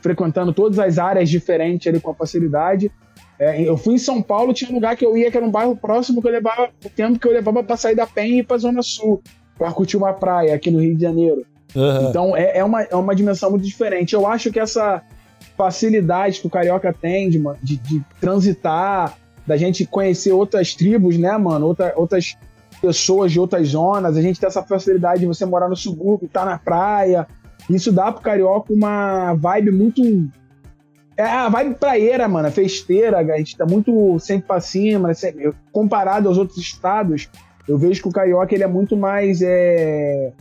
frequentando 0.00 0.52
todas 0.52 0.78
as 0.78 0.98
áreas 0.98 1.28
diferentes 1.28 1.86
ali 1.86 2.00
com 2.00 2.14
facilidade. 2.14 2.90
É, 3.38 3.60
eu 3.62 3.76
fui 3.76 3.94
em 3.94 3.98
São 3.98 4.22
Paulo, 4.22 4.54
tinha 4.54 4.70
um 4.70 4.74
lugar 4.74 4.96
que 4.96 5.04
eu 5.04 5.16
ia, 5.16 5.30
que 5.30 5.36
era 5.36 5.44
um 5.44 5.50
bairro 5.50 5.76
próximo, 5.76 6.22
que 6.22 6.28
eu 6.28 6.32
levava 6.32 6.70
o 6.84 6.88
tempo 6.88 7.18
que 7.18 7.28
eu 7.28 7.32
levava 7.32 7.62
para 7.62 7.76
sair 7.76 7.94
da 7.94 8.06
Penha 8.06 8.36
e 8.36 8.38
ir 8.38 8.46
pra 8.46 8.56
Zona 8.56 8.82
Sul, 8.82 9.22
para 9.58 9.72
curtir 9.72 9.96
uma 9.96 10.12
praia 10.12 10.54
aqui 10.54 10.70
no 10.70 10.80
Rio 10.80 10.94
de 10.94 11.02
Janeiro. 11.02 11.44
Uhum. 11.74 12.08
Então 12.08 12.36
é, 12.36 12.58
é, 12.58 12.64
uma, 12.64 12.82
é 12.82 12.96
uma 12.96 13.14
dimensão 13.14 13.50
muito 13.50 13.64
diferente. 13.64 14.14
Eu 14.14 14.26
acho 14.26 14.50
que 14.50 14.58
essa 14.58 15.02
facilidade 15.56 16.40
que 16.40 16.46
o 16.46 16.50
carioca 16.50 16.92
tem 16.92 17.28
de, 17.28 17.42
de, 17.62 17.76
de 17.76 18.02
transitar, 18.20 19.16
da 19.46 19.56
gente 19.56 19.86
conhecer 19.86 20.32
outras 20.32 20.74
tribos, 20.74 21.16
né, 21.18 21.36
mano? 21.36 21.66
Outra, 21.66 21.92
outras 21.96 22.36
pessoas 22.80 23.32
de 23.32 23.40
outras 23.40 23.68
zonas, 23.68 24.16
a 24.16 24.22
gente 24.22 24.40
tem 24.40 24.46
essa 24.46 24.62
facilidade 24.62 25.20
de 25.20 25.26
você 25.26 25.46
morar 25.46 25.68
no 25.68 25.76
subúrbio, 25.76 26.26
estar 26.26 26.40
tá 26.40 26.46
na 26.46 26.58
praia, 26.58 27.26
isso 27.70 27.92
dá 27.92 28.12
pro 28.12 28.22
carioca 28.22 28.72
uma 28.72 29.34
vibe 29.34 29.70
muito. 29.70 30.02
É 31.16 31.24
a 31.24 31.48
vibe 31.48 31.76
praieira, 31.76 32.28
mano, 32.28 32.50
festeira, 32.50 33.18
a 33.18 33.38
gente 33.38 33.56
tá 33.56 33.64
muito 33.64 34.18
sempre 34.18 34.46
pra 34.46 34.60
cima. 34.60 35.14
Sempre... 35.14 35.52
Comparado 35.72 36.28
aos 36.28 36.36
outros 36.36 36.58
estados, 36.58 37.28
eu 37.66 37.78
vejo 37.78 38.02
que 38.02 38.08
o 38.08 38.12
carioca 38.12 38.54
ele 38.54 38.64
é 38.64 38.68
muito 38.68 38.96
mais 38.96 39.40
é... 39.42 40.32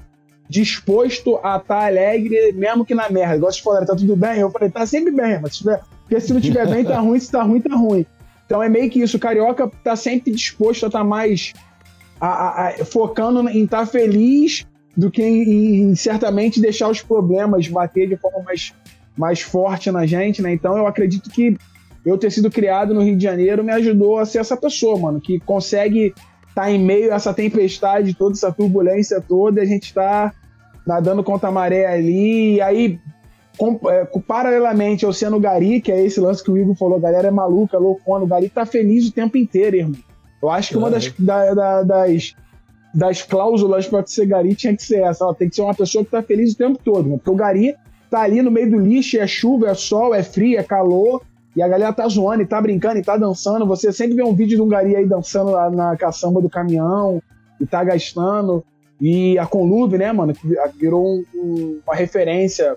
disposto 0.50 1.38
a 1.38 1.58
estar 1.58 1.62
tá 1.62 1.86
alegre, 1.86 2.52
mesmo 2.54 2.86
que 2.86 2.94
na 2.94 3.10
merda. 3.10 3.38
Igual 3.38 3.52
vocês 3.52 3.64
falaram, 3.64 3.86
tá 3.86 3.96
tudo 3.96 4.16
bem? 4.16 4.40
Eu 4.40 4.52
falei, 4.52 4.70
tá 4.70 4.86
sempre 4.86 5.12
bem, 5.12 5.40
mas 5.42 5.54
se 5.54 5.60
tiver... 5.60 5.82
porque 6.02 6.20
se 6.20 6.34
não 6.34 6.42
tiver 6.42 6.68
bem, 6.68 6.84
tá 6.84 7.00
ruim, 7.00 7.20
se 7.20 7.32
tá 7.32 7.42
ruim, 7.42 7.62
tá 7.62 7.76
ruim. 7.76 8.06
Então 8.46 8.62
é 8.62 8.70
meio 8.70 8.90
que 8.90 9.02
isso, 9.02 9.18
o 9.18 9.20
carioca 9.20 9.72
tá 9.84 9.96
sempre 9.96 10.32
disposto 10.32 10.84
a 10.84 10.88
estar 10.88 11.00
tá 11.00 11.06
mais 11.06 11.54
a, 12.20 12.28
a, 12.28 12.68
a, 12.68 12.86
focando 12.86 13.48
em 13.50 13.64
estar 13.64 13.80
tá 13.80 13.86
feliz 13.86 14.66
do 14.96 15.12
que 15.12 15.22
em, 15.22 15.82
em, 15.82 15.96
certamente 15.96 16.62
deixar 16.62 16.90
os 16.90 17.02
problemas 17.02 17.68
bater 17.68 18.08
de 18.08 18.16
forma 18.16 18.42
mais, 18.44 18.74
mais 19.18 19.42
forte 19.42 19.92
na 19.92 20.06
gente, 20.06 20.42
né? 20.42 20.52
Então 20.52 20.78
eu 20.78 20.88
acredito 20.88 21.30
que 21.30 21.58
eu 22.06 22.18
ter 22.18 22.32
sido 22.32 22.52
criado 22.52 22.94
no 22.94 23.02
Rio 23.02 23.16
de 23.16 23.24
Janeiro 23.24 23.64
me 23.64 23.72
ajudou 23.72 24.20
a 24.20 24.26
ser 24.26 24.40
essa 24.40 24.56
pessoa, 24.56 25.00
mano, 25.00 25.20
que 25.20 25.40
consegue 25.40 26.14
estar 26.48 26.64
tá 26.64 26.72
em 26.72 26.84
meio 26.84 27.12
a 27.12 27.16
essa 27.16 27.34
tempestade, 27.34 28.14
toda 28.14 28.34
essa 28.34 28.52
turbulência 28.52 29.20
toda, 29.20 29.60
e 29.60 29.64
a 29.64 29.66
gente 29.66 29.86
está 29.86 30.34
nadando 30.86 31.24
contra 31.24 31.50
a 31.50 31.52
maré 31.52 31.88
ali, 31.88 32.56
e 32.56 32.62
aí 32.62 33.00
com, 33.58 33.80
é, 33.90 34.06
paralelamente 34.28 35.06
ao 35.06 35.14
sendo 35.14 35.38
o 35.38 35.40
Gari, 35.40 35.82
que 35.82 35.92
é 35.92 36.06
esse 36.06 36.20
lance 36.20 36.44
que 36.44 36.52
o 36.52 36.58
Igor 36.58 36.76
falou, 36.76 36.98
a 36.98 37.02
galera 37.02 37.30
é 37.30 37.32
maluca, 37.32 37.78
loucona, 37.78 38.24
o 38.24 38.28
Gari 38.28 38.50
tá 38.50 38.66
feliz 38.66 39.08
o 39.08 39.12
tempo 39.12 39.38
inteiro, 39.38 39.78
irmão. 39.78 40.00
Eu 40.44 40.50
acho 40.50 40.70
que 40.70 40.78
uma 40.78 40.92
das, 40.92 41.12
da, 41.18 41.54
da, 41.54 41.84
das 41.84 42.36
das 42.96 43.22
cláusulas 43.22 43.88
para 43.88 44.06
ser 44.08 44.26
gari 44.26 44.56
tinha 44.56 44.76
que 44.76 44.82
ser 44.82 45.02
essa. 45.02 45.26
Ela 45.26 45.36
tem 45.36 45.50
que 45.50 45.56
ser 45.56 45.62
uma 45.62 45.76
pessoa 45.76 46.04
que 46.04 46.08
está 46.08 46.24
feliz 46.24 46.54
o 46.54 46.58
tempo 46.58 46.80
todo, 46.82 47.10
né? 47.10 47.18
Porque 47.18 47.30
o 47.30 47.36
gari 47.36 47.76
tá 48.10 48.22
ali 48.22 48.42
no 48.42 48.52
meio 48.52 48.70
do 48.70 48.80
lixo, 48.80 49.18
é 49.18 49.28
chuva, 49.28 49.70
é 49.70 49.74
sol, 49.74 50.14
é 50.14 50.24
frio, 50.24 50.60
é 50.60 50.64
calor, 50.64 51.22
e 51.56 51.62
a 51.62 51.68
galera 51.68 51.94
tá 51.94 52.08
zoando, 52.08 52.44
e 52.44 52.46
tá 52.46 52.62
brincando, 52.62 52.98
e 52.98 53.04
tá 53.04 53.18
dançando. 53.18 53.66
Você 53.66 53.92
sempre 53.92 54.16
vê 54.16 54.24
um 54.24 54.36
vídeo 54.36 54.58
de 54.58 54.62
um 54.62 54.68
gari 54.68 54.96
aí 54.96 55.06
dançando 55.06 55.52
lá 55.52 55.70
na 55.70 55.96
caçamba 55.96 56.42
do 56.42 56.50
caminhão, 56.50 57.22
e 57.60 57.66
tá 57.66 57.84
gastando. 57.84 58.64
E 59.00 59.38
a 59.38 59.46
Conlube, 59.46 59.98
né, 59.98 60.12
mano, 60.12 60.34
que 60.34 60.48
virou 60.78 61.06
um, 61.06 61.26
um, 61.36 61.82
uma 61.86 61.96
referência 61.96 62.76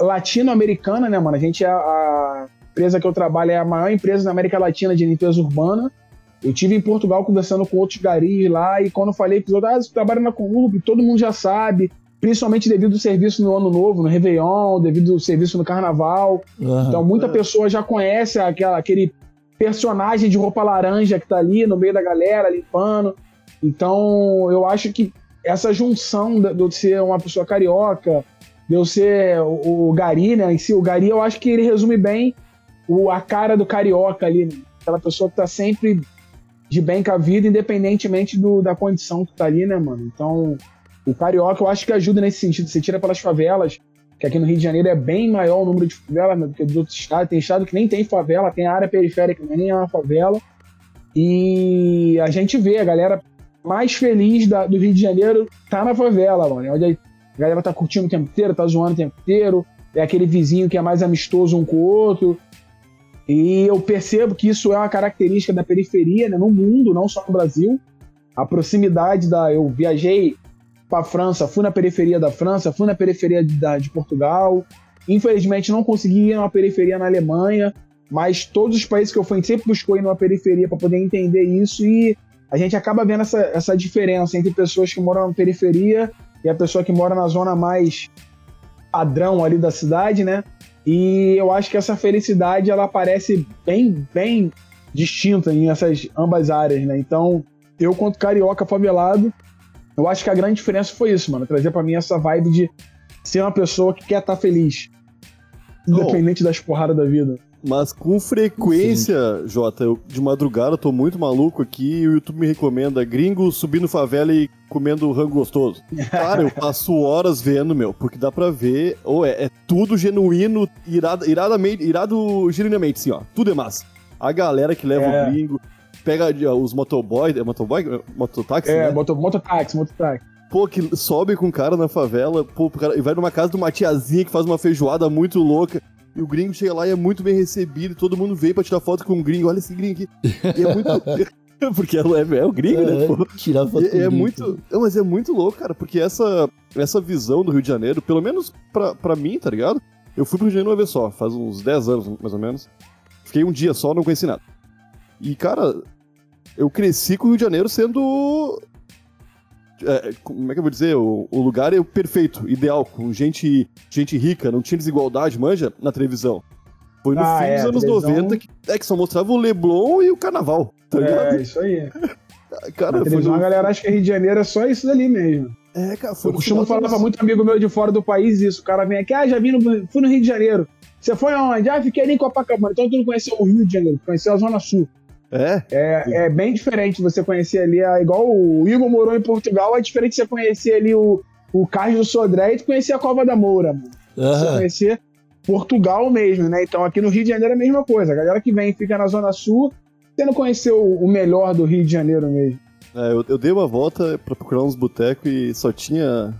latino-americana, 0.00 1.08
né, 1.08 1.18
mano? 1.18 1.36
A 1.36 1.40
gente 1.40 1.64
é 1.64 1.68
a, 1.68 1.76
a 1.76 2.46
empresa 2.70 3.00
que 3.00 3.06
eu 3.06 3.12
trabalho 3.12 3.50
é 3.50 3.56
a 3.56 3.64
maior 3.64 3.90
empresa 3.90 4.24
na 4.24 4.30
América 4.30 4.58
Latina 4.58 4.94
de 4.94 5.04
limpeza 5.04 5.40
urbana. 5.40 5.90
Eu 6.42 6.52
tive 6.52 6.74
em 6.74 6.80
Portugal 6.80 7.24
conversando 7.24 7.66
com 7.66 7.78
outros 7.78 8.00
garis 8.00 8.48
lá 8.48 8.80
e 8.80 8.90
quando 8.90 9.08
eu 9.08 9.14
falei 9.14 9.44
ah, 9.64 9.74
você 9.74 9.92
trabalha 9.92 10.20
na 10.20 10.30
Conurb, 10.30 10.80
todo 10.80 11.02
mundo 11.02 11.18
já 11.18 11.32
sabe, 11.32 11.90
principalmente 12.20 12.68
devido 12.68 12.94
ao 12.94 12.98
serviço 12.98 13.42
no 13.42 13.56
Ano 13.56 13.70
Novo, 13.70 14.02
no 14.02 14.08
Réveillon, 14.08 14.80
devido 14.80 15.12
ao 15.12 15.20
serviço 15.20 15.56
no 15.56 15.64
Carnaval. 15.64 16.42
Uhum. 16.58 16.88
Então 16.88 17.04
muita 17.04 17.28
pessoa 17.28 17.68
já 17.68 17.82
conhece 17.82 18.38
aquela, 18.38 18.76
aquele 18.76 19.12
personagem 19.58 20.28
de 20.28 20.36
roupa 20.36 20.62
laranja 20.62 21.18
que 21.18 21.28
tá 21.28 21.36
ali 21.36 21.66
no 21.66 21.76
meio 21.76 21.92
da 21.92 22.02
galera, 22.02 22.50
limpando. 22.50 23.14
Então 23.62 24.50
eu 24.50 24.66
acho 24.66 24.92
que 24.92 25.12
essa 25.44 25.72
junção 25.72 26.40
de 26.40 26.60
eu 26.60 26.70
ser 26.70 27.02
uma 27.02 27.18
pessoa 27.18 27.46
carioca, 27.46 28.24
de 28.68 28.74
eu 28.74 28.84
ser 28.84 29.40
o, 29.40 29.88
o 29.88 29.92
Gari, 29.92 30.36
né? 30.36 30.52
Em 30.52 30.58
si, 30.58 30.74
o 30.74 30.82
Gari 30.82 31.08
eu 31.08 31.22
acho 31.22 31.40
que 31.40 31.50
ele 31.50 31.62
resume 31.62 31.96
bem 31.96 32.34
o, 32.88 33.10
a 33.10 33.20
cara 33.20 33.56
do 33.56 33.64
carioca 33.64 34.26
ali, 34.26 34.46
né? 34.46 34.52
aquela 34.80 34.98
pessoa 34.98 35.30
que 35.30 35.36
tá 35.36 35.46
sempre 35.46 36.00
de 36.68 36.80
bem 36.80 37.02
com 37.02 37.12
a 37.12 37.18
vida, 37.18 37.46
independentemente 37.46 38.38
do, 38.38 38.60
da 38.60 38.74
condição 38.74 39.24
que 39.24 39.32
tá 39.32 39.46
ali, 39.46 39.64
né, 39.64 39.78
mano? 39.78 40.10
Então, 40.14 40.56
o 41.10 41.14
carioca 41.14 41.62
eu 41.62 41.68
acho 41.68 41.86
que 41.86 41.92
ajuda 41.92 42.20
nesse 42.20 42.38
sentido. 42.38 42.68
Você 42.68 42.80
tira 42.80 43.00
pelas 43.00 43.18
favelas, 43.18 43.78
que 44.18 44.26
aqui 44.26 44.38
no 44.38 44.46
Rio 44.46 44.56
de 44.56 44.62
Janeiro 44.62 44.88
é 44.88 44.94
bem 44.94 45.30
maior 45.30 45.62
o 45.62 45.64
número 45.64 45.86
de 45.86 45.94
favelas 45.94 46.38
né, 46.38 46.46
do 46.46 46.54
que 46.54 46.64
dos 46.64 46.76
outros 46.76 46.96
estados. 46.96 47.28
Tem 47.28 47.38
estado 47.38 47.64
que 47.64 47.74
nem 47.74 47.88
tem 47.88 48.04
favela, 48.04 48.50
tem 48.50 48.66
área 48.66 48.88
periférica, 48.88 49.42
nem 49.48 49.70
é 49.70 49.74
uma 49.74 49.88
favela. 49.88 50.40
E 51.14 52.18
a 52.20 52.30
gente 52.30 52.58
vê 52.58 52.78
a 52.78 52.84
galera 52.84 53.22
mais 53.64 53.94
feliz 53.94 54.46
da, 54.46 54.66
do 54.66 54.78
Rio 54.78 54.92
de 54.92 55.00
Janeiro 55.00 55.48
tá 55.70 55.84
na 55.84 55.94
favela, 55.94 56.48
mano. 56.48 56.74
Onde 56.74 56.84
a 56.84 57.40
galera 57.40 57.62
tá 57.62 57.72
curtindo 57.72 58.06
o 58.06 58.10
tempo 58.10 58.24
inteiro, 58.24 58.54
tá 58.54 58.66
zoando 58.66 58.92
o 58.92 58.96
tempo 58.96 59.14
inteiro. 59.20 59.64
É 59.94 60.02
aquele 60.02 60.26
vizinho 60.26 60.68
que 60.68 60.76
é 60.76 60.82
mais 60.82 61.02
amistoso 61.02 61.58
um 61.58 61.64
com 61.64 61.76
o 61.76 61.86
outro. 61.86 62.38
E 63.28 63.66
eu 63.66 63.80
percebo 63.80 64.34
que 64.34 64.48
isso 64.48 64.72
é 64.72 64.76
uma 64.76 64.88
característica 64.88 65.52
da 65.52 65.62
periferia, 65.62 66.28
né, 66.28 66.38
no 66.38 66.50
mundo, 66.50 66.94
não 66.94 67.08
só 67.08 67.24
no 67.26 67.32
Brasil. 67.32 67.78
A 68.34 68.46
proximidade 68.46 69.28
da. 69.28 69.52
Eu 69.52 69.68
viajei 69.68 70.36
para 70.88 71.00
a 71.00 71.04
França, 71.04 71.46
fui 71.46 71.62
na 71.62 71.70
periferia 71.70 72.18
da 72.18 72.30
França, 72.30 72.72
fui 72.72 72.86
na 72.86 72.94
periferia 72.94 73.44
de, 73.44 73.54
da, 73.54 73.78
de 73.78 73.90
Portugal. 73.90 74.64
Infelizmente 75.06 75.70
não 75.70 75.84
consegui 75.84 76.30
ir 76.30 76.34
numa 76.34 76.50
periferia 76.50 76.98
na 76.98 77.06
Alemanha, 77.06 77.74
mas 78.10 78.44
todos 78.44 78.76
os 78.76 78.84
países 78.84 79.12
que 79.12 79.18
eu 79.18 79.24
fui, 79.24 79.42
sempre 79.42 79.66
buscou 79.66 79.96
ir 79.96 80.02
numa 80.02 80.16
periferia 80.16 80.68
para 80.68 80.78
poder 80.78 80.98
entender 80.98 81.42
isso 81.42 81.84
e 81.84 82.16
a 82.50 82.56
gente 82.56 82.74
acaba 82.74 83.04
vendo 83.04 83.20
essa, 83.20 83.40
essa 83.40 83.76
diferença 83.76 84.36
entre 84.36 84.50
pessoas 84.50 84.92
que 84.92 85.00
moram 85.00 85.28
na 85.28 85.34
periferia 85.34 86.10
e 86.42 86.48
a 86.48 86.54
pessoa 86.54 86.82
que 86.82 86.92
mora 86.92 87.14
na 87.14 87.28
zona 87.28 87.54
mais 87.54 88.08
padrão 88.90 89.44
ali 89.44 89.58
da 89.58 89.70
cidade, 89.70 90.24
né? 90.24 90.42
E 90.86 91.34
eu 91.36 91.52
acho 91.52 91.70
que 91.70 91.76
essa 91.76 91.94
felicidade 91.94 92.70
ela 92.70 92.84
aparece 92.84 93.46
bem, 93.66 94.06
bem 94.14 94.50
distinta 94.94 95.52
em 95.52 95.68
essas 95.68 96.08
ambas 96.16 96.48
áreas, 96.48 96.82
né? 96.86 96.98
Então, 96.98 97.44
eu 97.78 97.94
quanto 97.94 98.18
carioca 98.18 98.64
favelado, 98.64 99.32
eu 99.98 100.06
acho 100.08 100.22
que 100.22 100.30
a 100.30 100.34
grande 100.34 100.54
diferença 100.54 100.94
foi 100.94 101.12
isso, 101.12 101.30
mano, 101.32 101.46
trazer 101.46 101.72
para 101.72 101.82
mim 101.82 101.94
essa 101.94 102.18
vibe 102.18 102.50
de 102.50 102.70
ser 103.24 103.42
uma 103.42 103.52
pessoa 103.52 103.92
que 103.92 104.06
quer 104.06 104.20
estar 104.20 104.36
tá 104.36 104.40
feliz, 104.40 104.88
independente 105.86 106.42
oh. 106.42 106.46
das 106.46 106.60
porradas 106.60 106.96
da 106.96 107.04
vida. 107.04 107.36
Mas 107.66 107.92
com 107.92 108.20
frequência, 108.20 109.40
Sim. 109.40 109.48
Jota, 109.48 109.82
eu, 109.82 109.98
de 110.06 110.20
madrugada 110.20 110.74
eu 110.74 110.78
tô 110.78 110.92
muito 110.92 111.18
maluco 111.18 111.60
aqui 111.60 112.02
e 112.02 112.08
o 112.08 112.12
YouTube 112.12 112.38
me 112.38 112.46
recomenda 112.46 113.04
gringo 113.04 113.50
subindo 113.50 113.88
favela 113.88 114.32
e 114.32 114.48
comendo 114.68 115.10
rango 115.10 115.34
gostoso. 115.34 115.82
Cara, 116.08 116.42
eu 116.42 116.50
passo 116.52 116.94
horas 116.94 117.40
vendo, 117.40 117.74
meu, 117.74 117.92
porque 117.92 118.16
dá 118.16 118.30
pra 118.30 118.50
ver, 118.50 118.96
ou 119.02 119.26
é, 119.26 119.30
é 119.30 119.50
tudo 119.66 119.96
genuíno, 119.96 120.68
irado, 120.86 121.28
iradamente, 121.28 121.82
irado 121.82 122.48
genuinamente, 122.52 123.00
assim, 123.00 123.10
ó. 123.10 123.22
Tudo 123.34 123.50
é 123.50 123.54
massa. 123.54 123.84
A 124.20 124.30
galera 124.30 124.76
que 124.76 124.86
leva 124.86 125.04
é. 125.04 125.28
o 125.28 125.32
gringo, 125.32 125.60
pega 126.04 126.54
os 126.54 126.72
motoboys, 126.74 127.36
é 127.36 127.42
motoboy? 127.42 127.84
Mototáxi? 128.16 128.70
É, 128.70 128.88
né? 128.88 128.90
moto, 128.90 129.14
mototáxi, 129.14 129.76
mototáxi. 129.76 130.24
Pô, 130.50 130.66
que 130.66 130.96
sobe 130.96 131.36
com 131.36 131.46
um 131.46 131.50
cara 131.50 131.76
na 131.76 131.88
favela, 131.88 132.42
pô, 132.42 132.70
cara, 132.70 132.96
e 132.98 133.02
vai 133.02 133.14
numa 133.14 133.30
casa 133.30 133.50
de 133.50 133.56
uma 133.56 133.70
tiazinha 133.70 134.24
que 134.24 134.30
faz 134.30 134.46
uma 134.46 134.56
feijoada 134.56 135.10
muito 135.10 135.38
louca. 135.38 135.82
E 136.16 136.22
o 136.22 136.26
gringo 136.26 136.54
chega 136.54 136.72
lá 136.72 136.86
e 136.86 136.90
é 136.90 136.94
muito 136.96 137.22
bem 137.22 137.34
recebido, 137.34 137.94
todo 137.94 138.16
mundo 138.16 138.34
veio 138.34 138.54
pra 138.54 138.64
tirar 138.64 138.80
foto 138.80 139.04
com 139.04 139.20
o 139.20 139.22
gringo. 139.22 139.48
Olha 139.48 139.58
esse 139.58 139.74
gringo 139.74 140.02
aqui. 140.02 140.08
E 140.58 140.64
é 140.64 140.74
muito. 140.74 140.88
porque 141.74 141.98
é, 141.98 142.00
é, 142.00 142.38
é 142.38 142.44
o 142.46 142.52
gringo, 142.52 142.80
né? 142.82 143.06
Pô? 143.06 143.26
tirar 143.36 143.66
foto 143.66 143.88
com 143.88 143.96
É, 143.96 144.00
gringo. 144.00 144.12
muito. 144.16 144.58
Não, 144.70 144.80
mas 144.80 144.96
é 144.96 145.02
muito 145.02 145.32
louco, 145.32 145.58
cara, 145.58 145.74
porque 145.74 146.00
essa, 146.00 146.48
essa 146.74 147.00
visão 147.00 147.44
do 147.44 147.52
Rio 147.52 147.62
de 147.62 147.68
Janeiro, 147.68 148.00
pelo 148.00 148.22
menos 148.22 148.52
pra, 148.72 148.94
pra 148.94 149.14
mim, 149.14 149.38
tá 149.38 149.50
ligado? 149.50 149.80
Eu 150.16 150.24
fui 150.24 150.38
pro 150.38 150.46
Rio 150.46 150.50
de 150.50 150.54
Janeiro 150.54 150.70
uma 150.70 150.76
vez 150.76 150.88
só, 150.88 151.10
faz 151.10 151.34
uns 151.34 151.62
10 151.62 151.88
anos, 151.88 152.08
mais 152.20 152.32
ou 152.32 152.38
menos. 152.38 152.68
Fiquei 153.24 153.44
um 153.44 153.52
dia 153.52 153.74
só, 153.74 153.92
não 153.92 154.02
conheci 154.02 154.24
nada. 154.26 154.40
E, 155.20 155.34
cara, 155.34 155.74
eu 156.56 156.68
cresci 156.70 157.16
com 157.16 157.26
o 157.26 157.30
Rio 157.30 157.36
de 157.38 157.44
Janeiro 157.44 157.68
sendo. 157.68 158.60
é, 159.84 160.10
como 160.22 160.50
é 160.50 160.54
que 160.54 160.58
eu 160.58 160.62
vou 160.62 160.70
dizer? 160.70 160.96
O, 160.96 161.28
o 161.30 161.40
lugar 161.42 161.72
é 161.72 161.78
o 161.78 161.84
perfeito, 161.84 162.48
ideal, 162.48 162.84
com 162.84 163.12
gente, 163.12 163.68
gente 163.90 164.16
rica, 164.18 164.50
não 164.50 164.62
tinha 164.62 164.78
desigualdade, 164.78 165.38
manja, 165.38 165.72
na 165.80 165.92
televisão. 165.92 166.42
Foi 167.02 167.14
no 167.14 167.20
Ah, 167.20 167.38
fim 167.38 167.44
é, 167.44 167.56
dos 167.56 167.64
anos 167.66 167.80
televisão- 167.84 168.10
90 168.10 168.36
que, 168.38 168.48
é, 168.68 168.78
que 168.78 168.84
só 168.86 168.96
mostrava 168.96 169.30
o 169.32 169.36
Leblon 169.36 170.02
e 170.02 170.10
o 170.10 170.16
Carnaval. 170.16 170.74
Tá 170.90 170.98
ligado? 171.00 171.36
É, 171.36 171.42
isso 171.42 171.60
aí. 171.60 171.90
Cara, 172.76 172.98
Na 172.98 173.04
televisão 173.04 173.32
no- 173.32 173.38
a 173.38 173.40
galera 173.42 173.68
acha 173.68 173.82
que 173.82 173.90
Rio 173.90 174.00
de 174.00 174.08
Janeiro 174.08 174.40
é 174.40 174.44
só 174.44 174.66
isso 174.66 174.86
dali 174.86 175.06
mesmo. 175.06 175.54
É, 175.74 175.94
cara, 175.96 176.14
foi 176.14 176.30
Eu 176.30 176.34
costumo 176.36 176.64
falar 176.64 176.80
dos 176.80 176.90
pra 176.90 176.98
muito 176.98 177.20
amigo 177.20 177.44
meu 177.44 177.58
de 177.58 177.68
fora 177.68 177.92
do 177.92 178.02
país 178.02 178.40
isso. 178.40 178.62
O 178.62 178.64
cara 178.64 178.86
vem 178.86 178.98
aqui, 178.98 179.12
ah, 179.12 179.26
já 179.28 179.38
vim 179.38 179.52
no, 179.52 179.60
fui 179.88 180.00
no 180.00 180.08
Rio 180.08 180.20
de 180.22 180.26
Janeiro. 180.26 180.66
Você 180.98 181.14
foi 181.14 181.34
aonde? 181.34 181.68
Ah, 181.68 181.80
fiquei 181.80 182.02
ali 182.02 182.14
em 182.14 182.18
Copacabana. 182.18 182.72
Então 182.72 182.88
tu 182.88 182.96
não 182.96 183.04
conheceu 183.04 183.36
o 183.38 183.44
Rio 183.44 183.66
de 183.66 183.72
Janeiro, 183.72 184.00
conheceu 184.04 184.32
a 184.32 184.36
Zona 184.38 184.58
Sul. 184.58 184.88
É, 185.30 185.62
É, 185.70 186.24
é 186.24 186.30
bem 186.30 186.54
diferente 186.54 187.02
você 187.02 187.22
conhecer 187.22 187.58
ali, 187.58 187.80
é 187.80 188.00
igual 188.02 188.26
o 188.26 188.66
Igor 188.68 188.88
morou 188.88 189.14
em 189.14 189.20
Portugal, 189.20 189.76
é 189.76 189.80
diferente 189.80 190.14
você 190.14 190.26
conhecer 190.26 190.74
ali 190.74 190.94
o, 190.94 191.22
o 191.52 191.68
do 191.94 192.04
Sodré 192.04 192.54
e 192.54 192.58
conhecer 192.62 192.92
a 192.92 192.98
Cova 192.98 193.24
da 193.24 193.36
Moura, 193.36 193.72
mano. 193.72 193.90
Você 194.16 194.46
conhecer 194.56 195.00
Portugal 195.46 196.10
mesmo, 196.10 196.48
né? 196.48 196.62
Então 196.62 196.84
aqui 196.84 197.00
no 197.00 197.08
Rio 197.08 197.24
de 197.24 197.30
Janeiro 197.30 197.52
é 197.52 197.56
a 197.56 197.58
mesma 197.58 197.84
coisa. 197.84 198.12
A 198.12 198.16
galera 198.16 198.40
que 198.40 198.52
vem 198.52 198.70
e 198.70 198.74
fica 198.74 198.98
na 198.98 199.06
Zona 199.06 199.32
Sul, 199.32 199.72
você 200.14 200.24
não 200.24 200.34
conheceu 200.34 200.82
o 200.82 201.08
melhor 201.08 201.54
do 201.54 201.64
Rio 201.64 201.84
de 201.84 201.92
Janeiro 201.92 202.28
mesmo. 202.28 202.58
é, 202.94 203.12
eu, 203.12 203.24
eu 203.28 203.38
dei 203.38 203.52
uma 203.52 203.66
volta 203.66 204.18
pra 204.18 204.34
procurar 204.34 204.62
uns 204.62 204.74
botecos 204.74 205.30
e 205.30 205.54
só 205.54 205.72
tinha. 205.72 206.34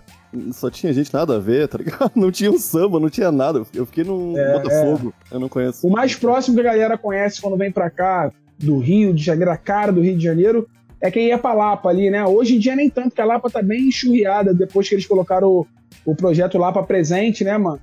Só 0.51 0.69
tinha 0.69 0.93
gente 0.93 1.11
nada 1.11 1.37
a 1.37 1.39
ver, 1.39 1.67
tá 1.67 1.79
ligado? 1.79 2.11
Não 2.15 2.29
tinha 2.31 2.51
um 2.51 2.59
samba, 2.59 2.99
não 2.99 3.09
tinha 3.09 3.31
nada. 3.31 3.63
Eu 3.73 3.83
fiquei 3.87 4.03
num 4.03 4.37
É, 4.37 4.53
Botafogo, 4.53 5.11
eu 5.31 5.39
não 5.39 5.49
conheço. 5.49 5.87
O 5.87 5.89
mais 5.89 6.13
próximo 6.15 6.53
que 6.53 6.61
a 6.61 6.71
galera 6.71 6.99
conhece 6.99 7.41
quando 7.41 7.57
vem 7.57 7.71
pra 7.71 7.89
cá, 7.89 8.31
do 8.59 8.77
Rio 8.77 9.13
de 9.13 9.23
Janeiro, 9.23 9.51
a 9.51 9.57
cara 9.57 9.91
do 9.91 10.01
Rio 10.01 10.17
de 10.17 10.23
Janeiro, 10.23 10.67
é 11.01 11.09
quem 11.09 11.27
ia 11.27 11.37
pra 11.37 11.53
Lapa 11.53 11.89
ali, 11.89 12.09
né? 12.09 12.23
Hoje 12.25 12.55
em 12.55 12.59
dia 12.59 12.75
nem 12.75 12.89
tanto, 12.89 13.09
porque 13.09 13.21
a 13.21 13.25
Lapa 13.25 13.49
tá 13.49 13.61
bem 13.61 13.87
enxurriada 13.87 14.53
depois 14.53 14.87
que 14.87 14.95
eles 14.95 15.05
colocaram 15.05 15.47
o, 15.49 15.67
o 16.05 16.13
projeto 16.15 16.57
Lapa 16.57 16.83
Presente, 16.83 17.43
né, 17.43 17.57
mano? 17.57 17.79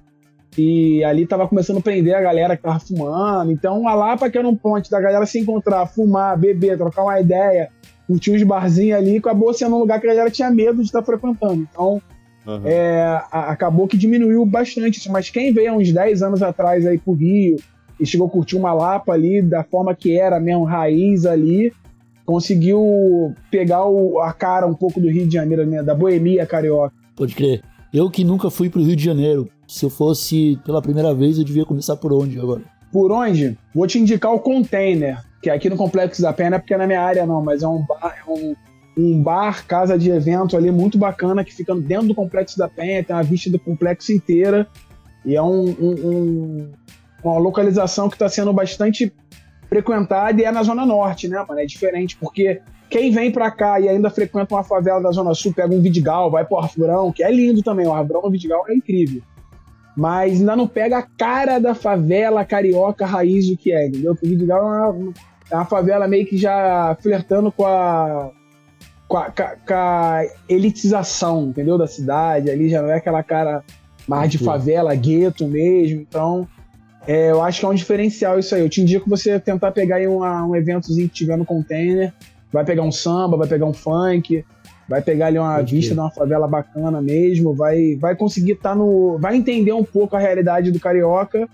E 0.59 1.03
ali 1.05 1.27
tava 1.27 1.47
começando 1.49 1.79
a 1.79 1.83
prender 1.83 2.15
a 2.15 2.21
galera 2.21 2.57
que 2.57 2.63
tava 2.63 2.79
fumando. 2.79 3.51
Então 3.53 3.87
a 3.89 3.95
Lapa, 3.95 4.31
que 4.31 4.39
era 4.39 4.47
um 4.49 4.57
ponte 4.57 4.91
da 4.91 5.01
galera 5.01 5.25
se 5.27 5.39
encontrar, 5.39 5.87
fumar, 5.87 6.39
beber, 6.39 6.77
trocar 6.79 7.03
uma 7.05 7.21
ideia, 7.21 7.69
curtir 8.07 8.33
uns 8.33 8.43
barzinhos 8.43 8.99
ali, 8.99 9.17
acabou 9.19 9.53
sendo 9.53 9.77
um 9.77 9.81
lugar 9.81 10.01
que 10.01 10.07
a 10.07 10.11
galera 10.11 10.31
tinha 10.31 10.51
medo 10.51 10.77
de 10.79 10.85
estar 10.87 11.03
frequentando. 11.03 11.67
Então 11.71 12.01
Aham. 12.47 12.63
é, 12.67 13.03
a- 13.31 13.51
acabou 13.51 13.87
que 13.89 13.97
diminuiu 13.99 14.45
bastante 14.47 14.99
isso. 14.99 15.11
Mas 15.13 15.29
quem 15.31 15.53
veio 15.53 15.73
há 15.73 15.75
uns 15.77 15.93
10 15.93 16.23
anos 16.23 16.43
atrás 16.43 16.87
aí 16.87 16.97
pro 16.99 17.13
Rio 17.15 17.57
e 17.99 18.07
chegou 18.07 18.27
a 18.27 18.31
curtir 18.31 18.57
uma 18.57 18.73
Lapa 18.73 19.13
ali, 19.13 19.41
da 19.43 19.63
forma 19.65 19.95
que 19.95 20.19
era 20.19 20.39
mesmo, 20.41 20.65
raiz 20.65 21.25
ali, 21.27 21.73
conseguiu 22.25 23.35
pegar 23.51 23.87
o- 23.87 24.19
a 24.21 24.33
cara 24.33 24.67
um 24.67 24.75
pouco 24.75 25.01
do 25.01 25.09
Rio 25.09 25.27
de 25.27 25.33
Janeiro, 25.35 25.65
né? 25.65 25.83
Da 25.83 25.95
boemia 25.95 26.45
carioca. 26.45 26.93
Pode 27.15 27.35
crer. 27.35 27.63
Eu 27.95 28.11
que 28.11 28.25
nunca 28.25 28.51
fui 28.51 28.69
pro 28.69 28.83
Rio 28.83 28.97
de 28.97 29.05
Janeiro. 29.05 29.49
Se 29.67 29.85
eu 29.85 29.91
fosse 29.91 30.59
pela 30.65 30.83
primeira 30.83 31.15
vez, 31.15 31.39
eu 31.39 31.45
devia 31.45 31.65
começar 31.65 31.97
por 31.97 32.13
onde 32.13 32.39
agora? 32.39 32.63
Por 32.93 33.11
onde? 33.13 33.57
Vou 33.75 33.87
te 33.87 33.99
indicar 33.99 34.33
o 34.35 34.41
Container, 34.41 35.19
que 35.43 35.49
é 35.49 35.55
aqui 35.55 35.71
no 35.71 35.77
Complexo 35.77 36.21
da 36.21 36.33
Penha, 36.33 36.51
não 36.51 36.57
é 36.57 36.59
porque 36.61 36.75
é 36.75 36.79
na 36.79 36.87
minha 36.87 37.01
área 37.01 37.25
não, 37.27 37.43
mas 37.43 37.63
é 37.63 37.69
um 37.69 37.85
bar, 37.87 38.17
é 38.27 38.31
um, 38.31 38.55
um 38.97 39.23
bar, 39.23 39.67
casa 39.67 39.99
de 39.99 40.11
evento 40.11 40.57
ali 40.57 40.71
muito 40.71 40.99
bacana, 40.99 41.45
que 41.45 41.55
fica 41.55 41.75
dentro 41.75 42.09
do 42.09 42.15
Complexo 42.15 42.59
da 42.59 42.69
Penha, 42.69 43.03
tem 43.05 43.15
uma 43.15 43.23
vista 43.23 43.51
do 43.51 43.59
complexo 43.59 44.13
inteira, 44.13 44.67
e 45.25 45.35
é 45.37 45.43
um, 45.43 45.65
um- 45.81 46.09
um- 46.09 46.71
uma 47.23 47.39
localização 47.39 48.09
que 48.09 48.15
está 48.17 48.29
sendo 48.29 48.53
bastante 48.53 49.13
frequentada 49.69 50.41
e 50.41 50.45
é 50.45 50.51
na 50.53 50.63
Zona 50.63 50.87
Norte, 50.87 51.29
né, 51.29 51.45
mano? 51.49 51.61
É 51.61 51.67
diferente, 51.67 52.17
porque 52.17 52.61
quem 52.89 53.11
vem 53.11 53.31
pra 53.33 53.51
cá 53.51 53.81
e 53.81 53.89
ainda 53.89 54.09
frequenta 54.11 54.55
uma 54.55 54.63
favela 54.63 55.01
da 55.03 55.11
Zona 55.11 55.35
Sul, 55.35 55.53
pega 55.53 55.75
um 55.75 55.81
Vidigal, 55.83 56.31
vai 56.31 56.45
pro 56.45 56.59
Arfurão, 56.59 57.11
que 57.11 57.23
é 57.25 57.31
lindo 57.33 57.63
também, 57.63 57.87
o 57.87 57.93
Arfurão 57.93 58.23
no 58.23 58.31
Vidigal 58.31 58.65
é 58.69 58.75
incrível 58.75 59.23
mas 59.99 60.41
ainda 60.41 60.55
não 60.55 60.69
pega 60.69 60.99
a 60.99 61.03
cara 61.03 61.59
da 61.59 61.75
favela 61.75 62.45
carioca 62.45 63.07
raiz 63.07 63.49
do 63.49 63.57
que 63.57 63.73
é, 63.73 63.87
entendeu? 63.87 64.13
Porque 64.15 64.27
o 64.27 64.29
Vidigal 64.29 64.61
é 64.63 64.91
uma, 64.91 65.13
é 65.51 65.55
uma 65.55 65.65
favela 65.65 66.07
meio 66.07 66.27
que 66.27 66.37
já 66.37 66.95
flertando 67.01 67.51
com 67.51 67.65
a, 67.65 68.31
com 69.09 69.17
a, 69.17 69.31
com 69.31 69.73
a- 69.75 70.23
elitização, 70.51 71.47
entendeu? 71.47 71.79
Da 71.79 71.87
cidade, 71.87 72.51
ali 72.51 72.69
já 72.69 72.83
não 72.83 72.91
é 72.91 72.97
aquela 72.97 73.23
cara 73.23 73.65
mais 74.07 74.31
de 74.31 74.37
favela, 74.37 74.95
gueto 74.95 75.49
mesmo, 75.49 76.03
então 76.03 76.47
é, 77.07 77.31
eu 77.31 77.43
acho 77.43 77.61
que 77.61 77.67
é 77.67 77.69
um 77.69 77.75
diferencial 77.75 78.39
isso 78.39 78.55
aí. 78.55 78.61
Eu 78.61 78.69
te 78.69 78.81
indico 78.81 79.09
você 79.09 79.39
tentar 79.39 79.73
pegar 79.73 79.97
aí 79.97 80.07
uma- 80.07 80.45
um 80.47 80.55
eventozinho 80.57 81.09
que 81.09 81.15
tiver 81.15 81.37
no 81.37 81.45
container, 81.45 82.13
vai 82.53 82.65
pegar 82.65 82.83
um 82.83 82.93
samba, 82.93 83.37
vai 83.37 83.47
pegar 83.49 83.67
um 83.67 83.73
funk, 83.73 84.45
vai 84.89 85.03
pegar 85.03 85.27
ali 85.27 85.39
uma 85.39 85.57
Pode 85.57 85.75
vista 85.75 85.95
de 85.95 86.01
uma 86.01 86.11
favela 86.11 86.47
bacana 86.47 87.01
mesmo, 87.03 87.55
vai, 87.55 87.97
vai 87.97 88.15
conseguir 88.17 88.53
estar 88.53 88.75
no. 88.75 89.19
vai 89.19 89.37
entender 89.37 89.73
um 89.73 89.85
pouco 89.85 90.17
a 90.17 90.19
realidade 90.19 90.71
do 90.71 90.81
carioca. 90.81 91.49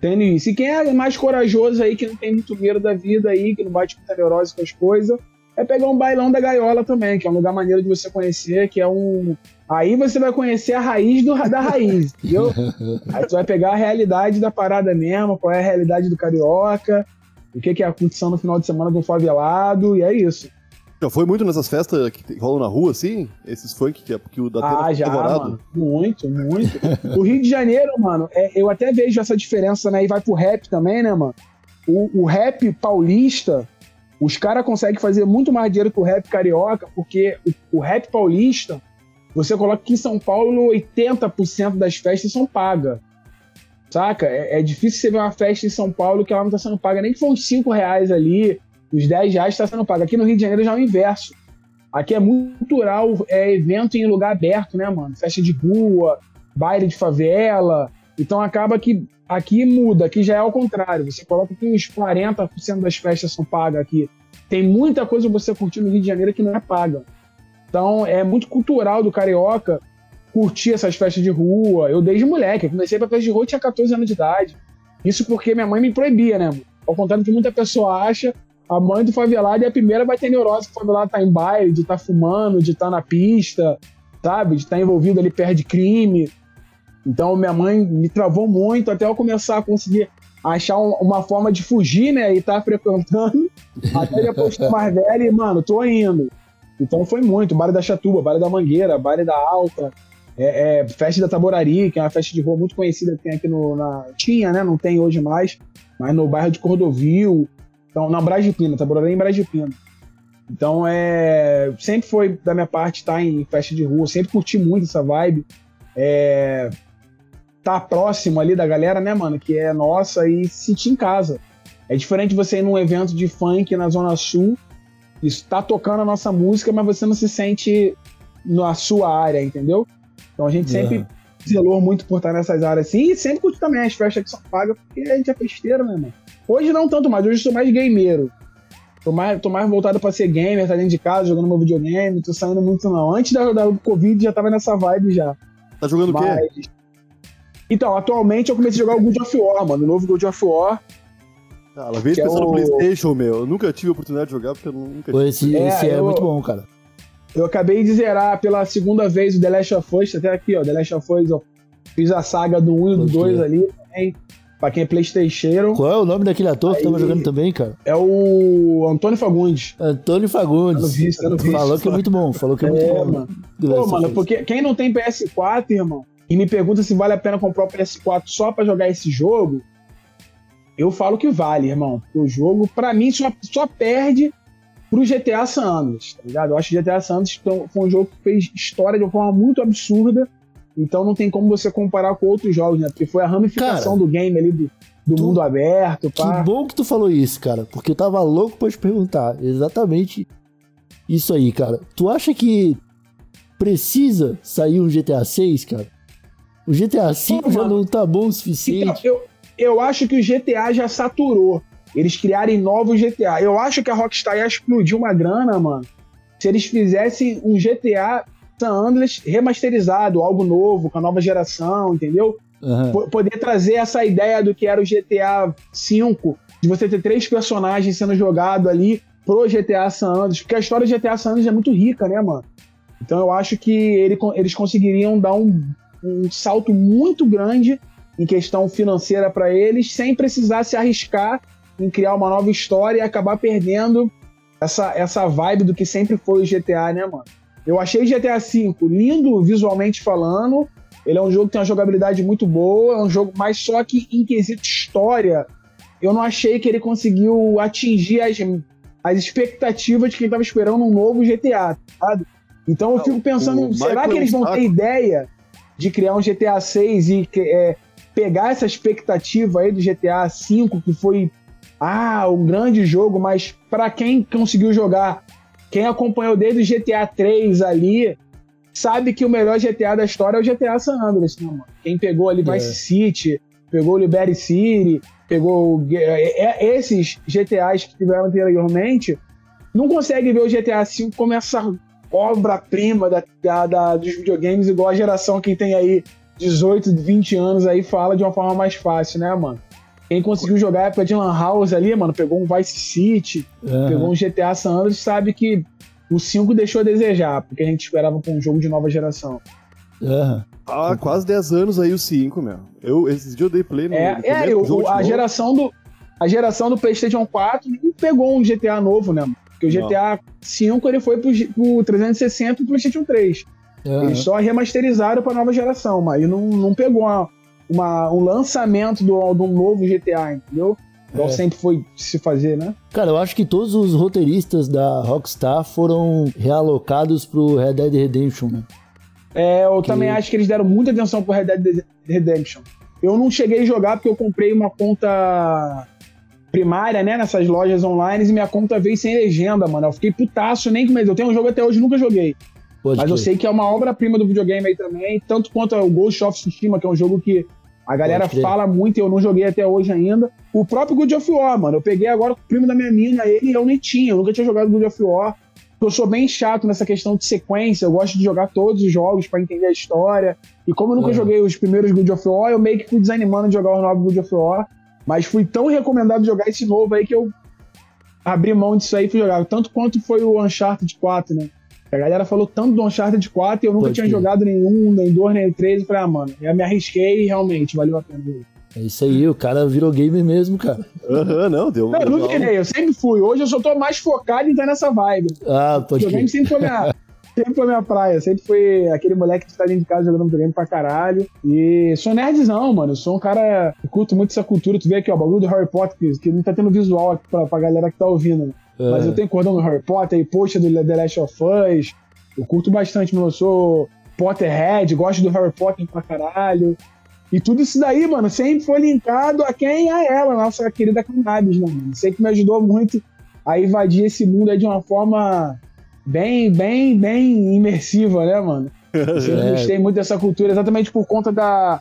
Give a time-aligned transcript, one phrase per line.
[0.00, 0.50] Tendo isso.
[0.50, 3.64] E quem é mais corajoso aí, que não tem muito medo da vida aí, que
[3.64, 5.18] não bate muita neurose com as coisas,
[5.56, 8.68] é pegar um bailão da gaiola também, que é um lugar maneiro de você conhecer,
[8.68, 9.34] que é um.
[9.68, 12.52] Aí você vai conhecer a raiz do, da raiz, entendeu?
[13.12, 17.06] Aí você vai pegar a realidade da parada mesmo, qual é a realidade do carioca,
[17.54, 20.48] o que, que é a condição no final de semana do favelado, e é isso.
[21.00, 23.28] Já foi muito nessas festas que rolam na rua, assim?
[23.46, 25.58] Esses funk que, que o da Ah, já, mano.
[25.74, 26.78] Muito, muito.
[27.18, 30.04] o Rio de Janeiro, mano, é, eu até vejo essa diferença, né?
[30.04, 31.34] E vai pro rap também, né, mano?
[31.86, 33.68] O, o rap paulista,
[34.18, 38.10] os caras conseguem fazer muito mais dinheiro que o rap carioca, porque o, o rap
[38.10, 38.80] paulista,
[39.34, 43.00] você coloca que em São Paulo 80% das festas são pagas.
[43.90, 44.26] Saca?
[44.26, 46.78] É, é difícil você ver uma festa em São Paulo que ela não tá sendo
[46.78, 48.60] paga, nem que for uns 5 reais ali,
[48.92, 50.04] os 10 reais tá sendo pago.
[50.04, 51.34] Aqui no Rio de Janeiro já é o inverso.
[51.92, 55.16] Aqui é muito cultural, é evento em lugar aberto, né, mano?
[55.16, 56.18] Festa de rua,
[56.54, 57.90] baile de favela.
[58.18, 61.04] Então acaba que aqui muda, aqui já é ao contrário.
[61.10, 64.08] Você coloca que uns 40% das festas são pagas aqui.
[64.48, 67.04] Tem muita coisa você curtir no Rio de Janeiro que não é paga.
[67.74, 69.80] Então é muito cultural do carioca
[70.32, 71.90] curtir essas festas de rua.
[71.90, 74.56] Eu desde moleque, comecei pra festa de rua, tinha 14 anos de idade.
[75.04, 76.50] Isso porque minha mãe me proibia, né?
[76.86, 78.32] Ao contrário do que muita pessoa acha,
[78.68, 81.28] a mãe do favelado é a primeira vai ter neurose que o favelado tá em
[81.32, 83.76] baile, de tá fumando, de tá na pista,
[84.22, 84.54] sabe?
[84.54, 86.30] De tá envolvido ali perto de crime.
[87.04, 90.08] Então minha mãe me travou muito até eu começar a conseguir
[90.44, 92.32] achar um- uma forma de fugir, né?
[92.32, 93.50] E estar frequentando.
[93.96, 96.30] até depois que mais velho, e, mano, tô indo.
[96.80, 97.54] Então foi muito.
[97.54, 99.92] Baile da Chatuba, Baile da Mangueira, Baile da Alta,
[100.36, 103.34] é, é, Festa da Taborari, que é uma festa de rua muito conhecida que tem
[103.34, 103.76] aqui no.
[103.76, 104.62] Na, tinha, né?
[104.64, 105.58] Não tem hoje mais,
[105.98, 107.48] mas no bairro de Cordovil.
[107.90, 109.68] Então, na Brás de Pina, Taborari em Brás de Pina.
[110.50, 114.84] Então, é, sempre foi da minha parte estar em festa de rua, sempre curti muito
[114.84, 115.46] essa vibe.
[115.96, 116.70] É,
[117.62, 121.40] tá próximo ali da galera, né, mano, que é nossa e se sentir em casa.
[121.88, 124.58] É diferente você ir num evento de funk na Zona Sul,
[125.26, 127.96] isso tá tocando a nossa música, mas você não se sente
[128.44, 129.86] na sua área, entendeu?
[130.34, 131.06] Então a gente sempre Uhum.
[131.46, 134.40] zelou muito por estar nessas áreas assim, e sempre curto também as festas que são
[134.50, 136.12] pagas, porque a gente é festeiro, né, mano?
[136.46, 138.30] Hoje não tanto mais, hoje eu sou mais gameiro.
[139.02, 142.22] Tô mais, tô mais voltado pra ser gamer, tá dentro de casa, jogando meu videogame,
[142.22, 143.14] tô saindo muito não.
[143.14, 145.36] Antes da, da Covid já tava nessa vibe já.
[145.78, 146.24] Tá jogando o quê?
[146.24, 146.70] Mas...
[147.68, 149.84] Então, atualmente eu comecei a jogar o God of War, mano.
[149.84, 150.82] O novo God of War.
[151.76, 153.34] Ah, ela veio Que é pensando no o- Playstation, meu.
[153.40, 155.28] Eu nunca tive a oportunidade de jogar porque eu nunca tive.
[155.28, 156.64] esse, É, esse é eu- muito bom, cara.
[157.34, 160.62] Eu acabei de zerar pela segunda vez o The Last of Us, até aqui, ó.
[160.62, 161.40] The Last of Us, ó.
[161.94, 163.44] Fiz a saga do 1 e do Pode 2 crer.
[163.44, 164.16] ali também.
[164.60, 165.74] Pra quem é Playstation.
[165.74, 167.74] Qual é o nome daquele ator que tava Aí- jogando também, cara?
[167.84, 169.74] É o Antônio Fagundes.
[169.78, 170.80] Antônio Fagundes.
[170.82, 171.52] Tá visto, tá no visto.
[171.52, 173.04] Falou que é muito bom, falou que é muito É, bom.
[173.04, 173.28] mano.
[173.60, 177.38] Pô, mano, porque quem não tem PS4, irmão, e me pergunta se vale a pena
[177.38, 179.60] comprar o PS4 só pra jogar esse jogo,
[180.76, 182.00] eu falo que vale, irmão.
[182.00, 184.32] Porque o jogo, pra mim, só, só perde
[184.90, 186.50] pro GTA San Andreas, tá ligado?
[186.50, 189.10] Eu acho que GTA San Andreas então, foi um jogo que fez história de uma
[189.10, 190.28] forma muito absurda,
[190.76, 192.88] então não tem como você comparar com outros jogos, né?
[192.88, 194.70] Porque foi a ramificação Cara, do game ali, do,
[195.06, 196.42] do tu- mundo aberto, Que pá.
[196.42, 200.26] bom que tu falou isso, cara, porque eu tava louco pra te perguntar exatamente
[201.08, 201.80] isso aí, cara.
[201.96, 202.76] Tu acha que
[203.58, 205.86] precisa sair um GTA 6, cara?
[206.66, 209.06] O GTA 5 Pô, já não tá bom o Então, suficiente.
[209.06, 209.22] eu,
[209.58, 211.62] eu acho que o GTA já saturou.
[211.94, 213.40] Eles criarem novos GTA.
[213.40, 215.84] Eu acho que a Rockstar ia explodir uma grana, mano.
[216.40, 218.24] Se eles fizessem um GTA
[218.58, 222.36] San Andreas remasterizado, algo novo, com a nova geração, entendeu?
[222.92, 227.28] Po- Poder trazer essa ideia do que era o GTA V, de você ter três
[227.28, 231.46] personagens sendo jogado ali pro GTA San Andreas, porque a história do GTA San Andreas
[231.46, 232.44] é muito rica, né, mano?
[233.02, 235.62] Então eu acho que ele- eles conseguiriam dar um,
[236.02, 237.78] um salto muito grande
[238.18, 241.40] em questão financeira para eles, sem precisar se arriscar
[241.78, 244.10] em criar uma nova história e acabar perdendo
[244.60, 247.24] essa, essa vibe do que sempre foi o GTA, né, mano?
[247.66, 250.68] Eu achei GTA V lindo visualmente falando.
[251.04, 253.82] Ele é um jogo que tem uma jogabilidade muito boa, é um jogo, mas só
[253.82, 255.46] que em quesito história,
[256.00, 258.36] eu não achei que ele conseguiu atingir as,
[259.02, 262.26] as expectativas de quem tava esperando um novo GTA, sabe?
[262.66, 265.28] Então eu Não, fico pensando, o será que eles vão ter ideia
[265.76, 267.76] de criar um GTA 6 e é,
[268.14, 271.30] pegar essa expectativa aí do GTA 5 que foi
[271.80, 275.24] ah, um grande jogo, mas pra quem conseguiu jogar,
[275.70, 278.16] quem acompanhou desde o GTA 3 ali,
[278.72, 281.64] sabe que o melhor GTA da história é o GTA San Andreas, né, mano?
[281.82, 282.72] Quem pegou ali Vice É.
[282.72, 289.18] City, pegou o Liberty City, pegou o- é- é- esses GTAs que tiveram anteriormente,
[289.74, 291.74] não consegue ver o GTA V como essa
[292.12, 296.04] obra-prima da, da- da- dos videogames, igual a geração que tem aí
[296.38, 299.60] 18, 20 anos aí fala de uma forma mais fácil, né, mano?
[300.08, 303.88] Quem conseguiu jogar a época de Lan House ali, mano, pegou um Vice City, Aham.
[303.88, 305.64] pegou um GTA San Andreas, sabe que
[306.10, 309.40] o 5 deixou a desejar, porque a gente esperava com um jogo de nova geração.
[310.02, 310.44] Aham.
[310.66, 312.58] Há quase 10 anos aí o 5, meu.
[312.82, 315.02] Eu, esses dias eu dei play no, É, no é de a novo.
[315.02, 315.70] geração do
[316.20, 319.22] a geração do PlayStation 4 não pegou um GTA novo, né?
[319.22, 319.36] mano?
[319.50, 319.88] Porque o Não.
[319.88, 323.44] GTA 5 ele foi pro, pro 360 e pro PlayStation 3.
[323.86, 324.04] Aham.
[324.04, 327.28] Eles só remasterizaram pra nova geração, mas não, não pegou uma,
[327.68, 330.76] uma- um lançamento do, do novo GTA, entendeu?
[331.12, 331.32] Igual É.
[331.32, 332.74] sempre foi se fazer, né?
[332.92, 338.48] Cara, eu acho que todos os roteiristas da Rockstar foram realocados pro Red Dead Redemption,
[338.48, 338.62] né?
[339.34, 342.62] É, eu Que- também acho que eles deram muita atenção pro Red Dead Redemption.
[343.02, 345.86] Eu não cheguei a jogar porque eu comprei uma conta
[346.50, 349.88] primária, né, nessas lojas online e minha conta veio sem legenda, mano.
[349.88, 351.10] Eu fiquei putaço, nem com medo.
[351.10, 352.36] Eu tenho um jogo até hoje, nunca joguei.
[352.84, 353.24] Pode Mas eu crer.
[353.24, 356.78] sei que é uma obra-prima do videogame aí também, tanto quanto o Ghost of Tsushima,
[356.78, 357.46] que é um jogo que
[357.86, 360.30] a galera fala muito e eu não joguei até hoje ainda.
[360.52, 361.78] O próprio God of War, mano.
[361.78, 364.32] Eu peguei agora com o primo da minha mina, ele eu nem tinha, eu nunca
[364.34, 365.34] tinha jogado God of War.
[365.80, 369.26] Eu sou bem chato nessa questão de sequência, eu gosto de jogar todos os jogos
[369.26, 370.36] pra entender a história.
[370.68, 371.14] E como eu nunca É.
[371.14, 374.04] joguei os primeiros God of War, eu meio que fui desanimando de jogar os novos
[374.14, 374.68] God of War.
[375.06, 377.28] Mas fui tão recomendado jogar esse novo aí que eu
[378.24, 379.44] abri mão disso aí e fui jogar.
[379.46, 381.48] Tanto quanto foi o Uncharted 4, né?
[381.96, 384.12] A galera falou tanto do Uncharted 4 e eu nunca Pode tinha crer.
[384.16, 385.80] jogado nenhum, nem dois, nem três.
[385.80, 388.22] Eu falei, ah, mano, eu me arrisquei e realmente valeu a pena.
[388.76, 390.84] É isso aí, o cara virou gamer mesmo, cara.
[391.08, 391.90] Aham, não, deu.
[391.90, 393.20] Não, eu nunca virei, eu sempre fui.
[393.20, 395.28] Hoje eu só tô mais focado em estar nessa vibe.
[395.46, 396.42] Ah, pode Videogame crer.
[396.42, 396.94] sempre foi minha,
[397.36, 398.20] sempre foi minha praia.
[398.20, 401.24] Sempre foi aquele moleque que tá dentro de casa jogando videogame pra caralho.
[401.44, 402.92] E sou nerdzão, mano.
[402.92, 404.76] Eu sou um cara que curto muito essa cultura.
[404.76, 407.12] Tu vê aqui, ó, o bagulho do Harry Potter, que, que não tá tendo visual
[407.12, 408.52] aqui pra, pra galera que tá ouvindo.
[408.78, 408.90] Né?
[408.90, 409.08] Mas É.
[409.08, 411.94] eu tenho cordão do Harry Potter e poxa do The Last of Us.
[412.36, 413.28] Eu curto bastante, mano.
[413.28, 416.76] Eu sou Potterhead, gosto do Harry Potter pra caralho.
[417.32, 419.90] E tudo isso daí, mano, sempre foi linkado a quem?
[419.90, 421.94] A ela, nossa querida cannabis, né, mano?
[421.94, 423.02] Sempre me ajudou muito
[423.44, 425.58] a invadir esse mundo aí de uma forma
[426.06, 428.70] bem, bem, bem imersiva, né, mano?
[428.92, 429.02] Eu
[429.48, 429.50] É.
[429.50, 431.80] gostei muito dessa cultura, exatamente por conta da,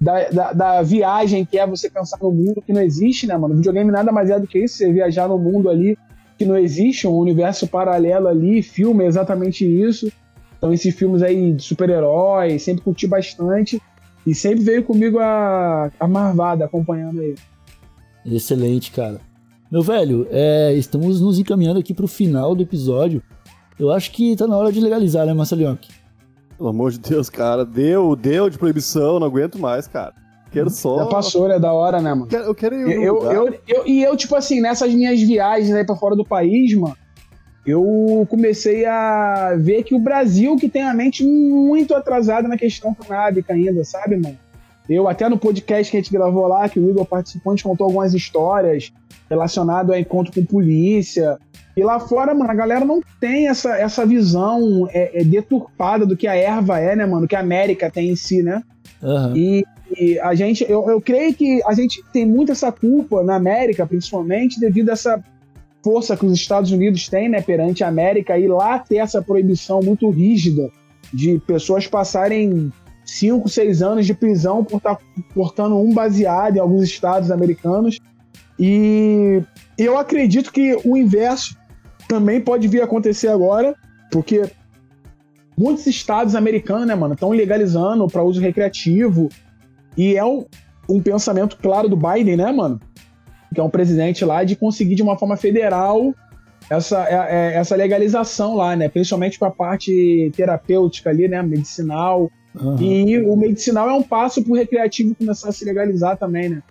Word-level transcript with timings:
da, 0.00 0.28
da, 0.30 0.52
da 0.52 0.82
viagem 0.82 1.44
que 1.44 1.58
é 1.58 1.66
você 1.66 1.90
pensar 1.90 2.18
no 2.22 2.30
mundo 2.30 2.62
que 2.64 2.72
não 2.72 2.80
existe, 2.82 3.26
né, 3.26 3.36
mano? 3.36 3.56
Videogame 3.56 3.90
nada 3.90 4.12
mais 4.12 4.30
é 4.30 4.38
do 4.38 4.46
que 4.46 4.60
isso, 4.60 4.76
você 4.76 4.92
viajar 4.92 5.26
no 5.28 5.36
mundo 5.38 5.68
ali 5.68 5.98
que 6.42 6.48
não 6.48 6.58
existe, 6.58 7.06
um 7.06 7.16
universo 7.16 7.68
paralelo 7.68 8.26
ali, 8.26 8.62
filme 8.62 9.04
é 9.04 9.06
exatamente 9.06 9.64
isso. 9.64 10.10
Então 10.58 10.72
esses 10.72 10.94
filmes 10.94 11.22
aí 11.22 11.52
de 11.52 11.62
super-heróis, 11.62 12.62
sempre 12.62 12.82
curti 12.82 13.06
bastante. 13.06 13.80
E 14.26 14.34
sempre 14.34 14.62
veio 14.64 14.84
comigo 14.84 15.18
a, 15.18 15.90
a 15.98 16.06
Marvada 16.06 16.64
acompanhando 16.64 17.20
aí. 17.20 17.34
Excelente, 18.24 18.90
cara. 18.92 19.20
Meu 19.70 19.82
velho, 19.82 20.26
é, 20.30 20.72
estamos 20.74 21.20
nos 21.20 21.38
encaminhando 21.38 21.80
aqui 21.80 21.94
pro 21.94 22.06
final 22.06 22.54
do 22.54 22.62
episódio. 22.62 23.22
Eu 23.78 23.90
acho 23.90 24.12
que 24.12 24.36
tá 24.36 24.46
na 24.46 24.56
hora 24.56 24.70
de 24.70 24.80
legalizar, 24.80 25.26
né, 25.26 25.32
Marcelionque? 25.32 25.90
Pelo 26.56 26.68
amor 26.68 26.92
de 26.92 27.00
Deus, 27.00 27.28
cara. 27.28 27.64
Deu, 27.64 28.14
deu 28.14 28.48
de 28.48 28.58
proibição, 28.58 29.18
não 29.18 29.26
aguento 29.26 29.58
mais, 29.58 29.88
cara. 29.88 30.14
Quero 30.52 30.70
só. 30.70 30.98
Já 30.98 31.06
passou, 31.06 31.48
né? 31.48 31.58
Da 31.58 31.72
hora, 31.72 32.00
né, 32.00 32.12
mano? 32.12 32.24
Eu 32.24 32.28
quero, 32.28 32.44
eu 32.44 32.54
quero 32.54 32.90
ir 32.90 33.02
Eu, 33.02 33.14
lugar. 33.14 33.34
eu, 33.34 33.58
eu, 33.66 33.86
e 33.86 34.02
eu, 34.02 34.16
tipo 34.16 34.36
assim, 34.36 34.60
nessas 34.60 34.92
minhas 34.92 35.20
viagens 35.20 35.72
aí 35.72 35.84
pra 35.84 35.96
fora 35.96 36.14
do 36.14 36.24
país, 36.24 36.74
mano, 36.74 36.96
eu 37.64 38.26
comecei 38.28 38.84
a 38.84 39.54
ver 39.56 39.84
que 39.84 39.94
o 39.94 39.98
Brasil 39.98 40.56
que 40.56 40.68
tem 40.68 40.82
a 40.82 40.92
mente 40.92 41.24
muito 41.24 41.94
atrasada 41.94 42.48
na 42.48 42.58
questão 42.58 42.94
canábica 42.94 43.54
ainda, 43.54 43.84
sabe, 43.84 44.16
mano? 44.16 44.38
Eu, 44.88 45.08
até 45.08 45.28
no 45.28 45.38
podcast 45.38 45.90
que 45.90 45.96
a 45.96 46.00
gente 46.00 46.12
gravou 46.12 46.46
lá, 46.48 46.68
que 46.68 46.78
o 46.78 46.90
Igor 46.90 47.06
participou, 47.06 47.52
a 47.52 47.56
gente 47.56 47.64
contou 47.64 47.86
algumas 47.86 48.12
histórias 48.14 48.92
relacionadas 49.30 49.94
a 49.94 49.98
encontro 49.98 50.32
com 50.34 50.44
polícia. 50.44 51.38
E 51.76 51.82
lá 51.82 51.98
fora, 52.00 52.34
mano, 52.34 52.50
a 52.50 52.54
galera 52.54 52.84
não 52.84 53.00
tem 53.20 53.48
essa, 53.48 53.76
essa 53.76 54.04
visão 54.04 54.86
é, 54.90 55.20
é, 55.20 55.24
deturpada 55.24 56.04
do 56.04 56.16
que 56.16 56.26
a 56.26 56.34
erva 56.34 56.78
é, 56.78 56.96
né, 56.96 57.06
mano? 57.06 57.26
Que 57.28 57.36
a 57.36 57.40
América 57.40 57.90
tem 57.90 58.10
em 58.10 58.16
si, 58.16 58.42
né? 58.42 58.62
Aham. 59.02 59.34
E, 59.36 59.64
e 59.96 60.18
a 60.20 60.34
gente, 60.34 60.64
eu, 60.68 60.88
eu 60.88 61.00
creio 61.00 61.34
que 61.34 61.60
a 61.66 61.74
gente 61.74 62.02
tem 62.12 62.26
muito 62.26 62.52
essa 62.52 62.70
culpa 62.72 63.22
na 63.22 63.36
América, 63.36 63.86
principalmente, 63.86 64.58
devido 64.58 64.90
a 64.90 64.92
essa 64.92 65.22
força 65.82 66.16
que 66.16 66.24
os 66.24 66.32
Estados 66.32 66.70
Unidos 66.70 67.08
têm, 67.08 67.28
né, 67.28 67.42
perante 67.42 67.82
a 67.82 67.88
América, 67.88 68.38
e 68.38 68.46
lá 68.46 68.78
ter 68.78 68.96
essa 68.96 69.20
proibição 69.20 69.80
muito 69.80 70.08
rígida 70.10 70.70
de 71.12 71.38
pessoas 71.40 71.86
passarem 71.86 72.72
cinco, 73.04 73.48
seis 73.48 73.82
anos 73.82 74.06
de 74.06 74.14
prisão 74.14 74.64
por 74.64 74.78
estar 74.78 74.98
portando 75.34 75.76
um 75.76 75.92
baseado 75.92 76.56
em 76.56 76.60
alguns 76.60 76.84
estados 76.84 77.30
americanos. 77.30 77.98
E 78.58 79.42
eu 79.76 79.98
acredito 79.98 80.52
que 80.52 80.78
o 80.84 80.96
inverso 80.96 81.56
também 82.08 82.40
pode 82.40 82.68
vir 82.68 82.80
a 82.80 82.84
acontecer 82.84 83.28
agora, 83.28 83.74
porque 84.10 84.42
muitos 85.56 85.86
estados 85.86 86.34
americanos, 86.34 86.86
né, 86.86 86.94
mano, 86.94 87.14
estão 87.14 87.30
legalizando 87.30 88.06
para 88.06 88.22
uso 88.22 88.40
recreativo. 88.40 89.28
E 89.96 90.16
é 90.16 90.24
um, 90.24 90.46
um 90.88 91.00
pensamento 91.00 91.56
claro 91.56 91.88
do 91.88 91.96
Biden, 91.96 92.36
né, 92.36 92.50
mano? 92.52 92.80
Que 93.54 93.60
é 93.60 93.62
um 93.62 93.70
presidente 93.70 94.24
lá, 94.24 94.44
de 94.44 94.56
conseguir 94.56 94.94
de 94.94 95.02
uma 95.02 95.18
forma 95.18 95.36
federal 95.36 96.14
essa, 96.70 97.04
é- 97.08 97.14
é- 97.14 97.54
essa 97.54 97.76
legalização 97.76 98.54
lá, 98.54 98.74
né? 98.74 98.88
Principalmente 98.88 99.38
para 99.38 99.48
a 99.48 99.52
parte 99.52 100.30
terapêutica 100.34 101.10
ali, 101.10 101.28
né? 101.28 101.42
Medicinal. 101.42 102.30
aham. 102.56 102.76
E 102.80 103.18
o 103.20 103.36
medicinal 103.36 103.88
é 103.88 103.92
um 103.92 104.02
passo 104.02 104.42
para 104.42 104.52
o 104.52 104.56
recreativo 104.56 105.14
começar 105.14 105.48
a 105.48 105.52
se 105.52 105.64
legalizar 105.64 106.16
também, 106.16 106.48
né? 106.48 106.62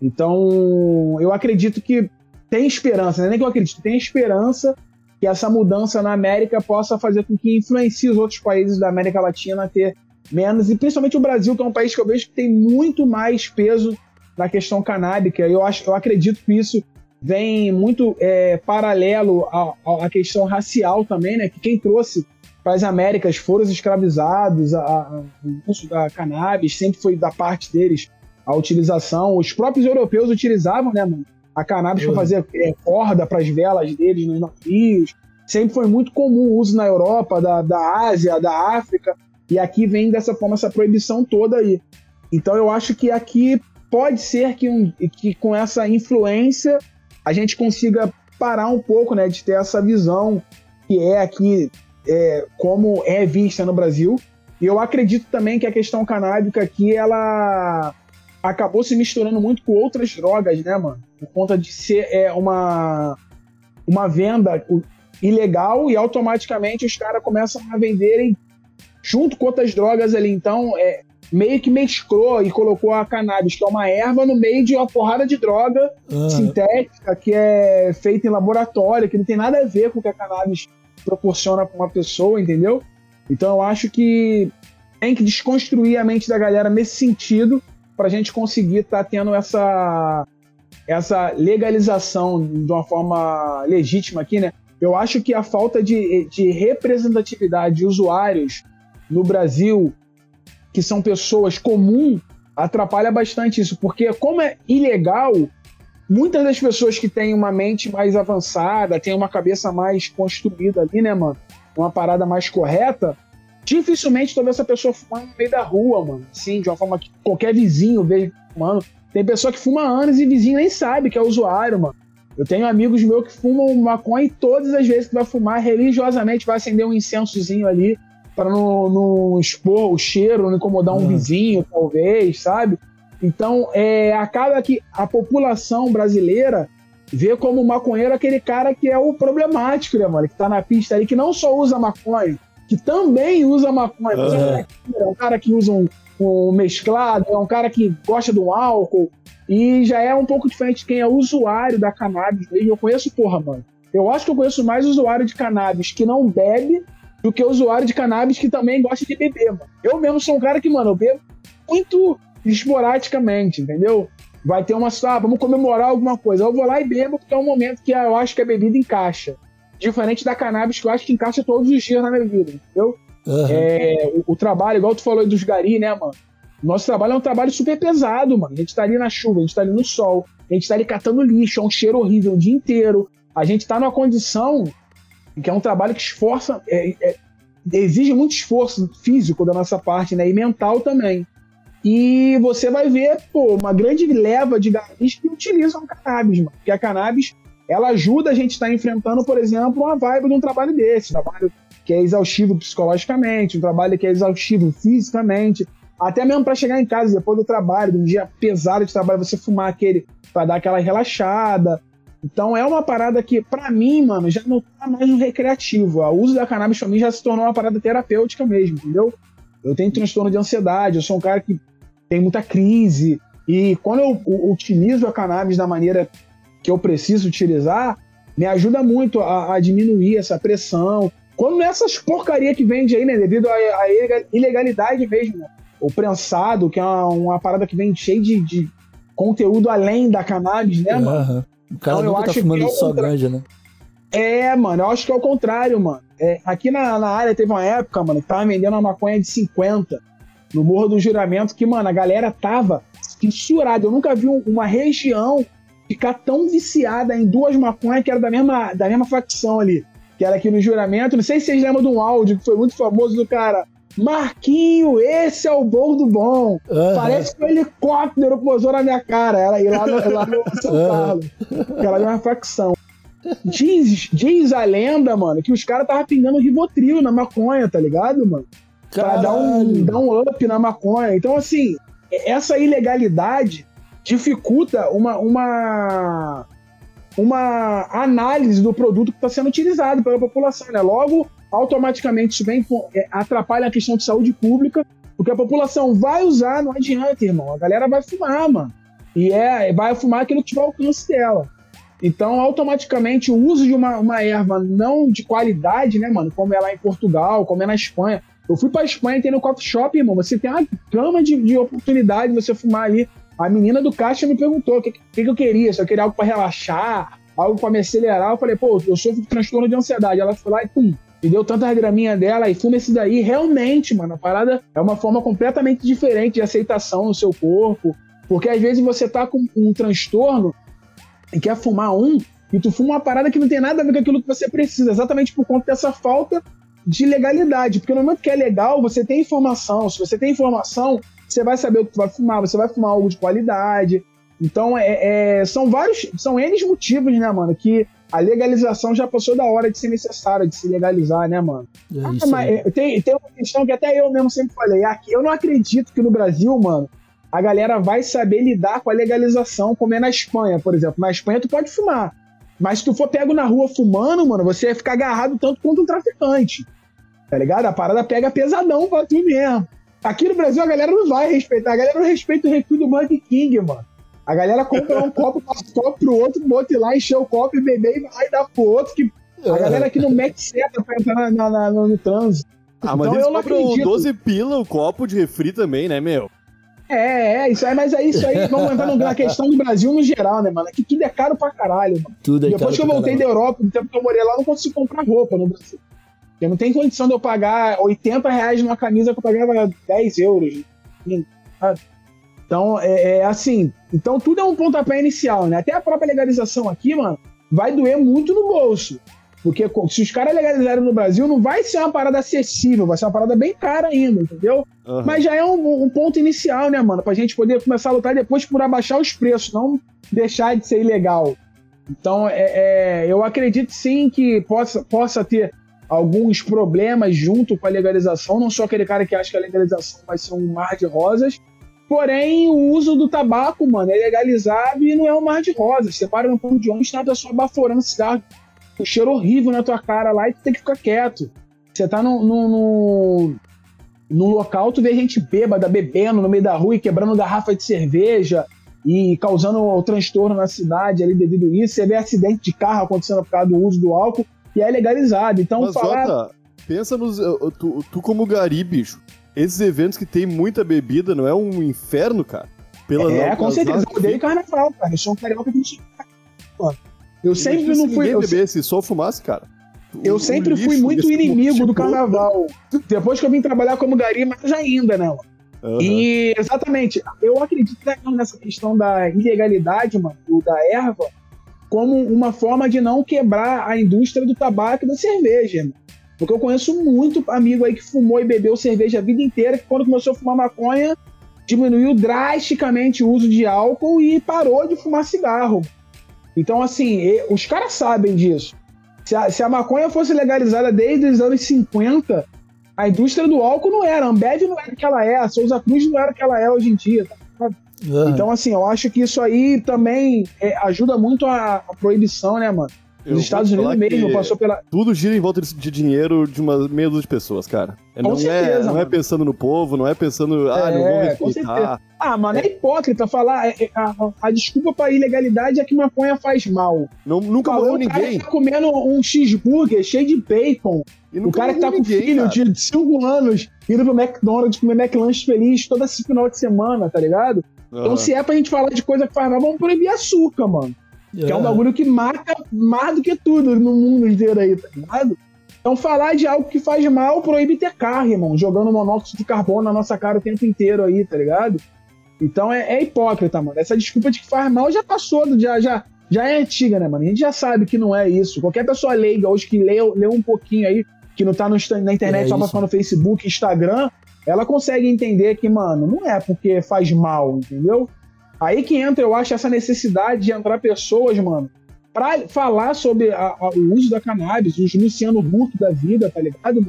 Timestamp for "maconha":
123.76-124.26, 141.80-142.38, 143.72-144.16, 248.82-249.20, 277.10-277.68, 280.58-281.16, 490.36-490.96, 499.48-499.88, 525.74-526.16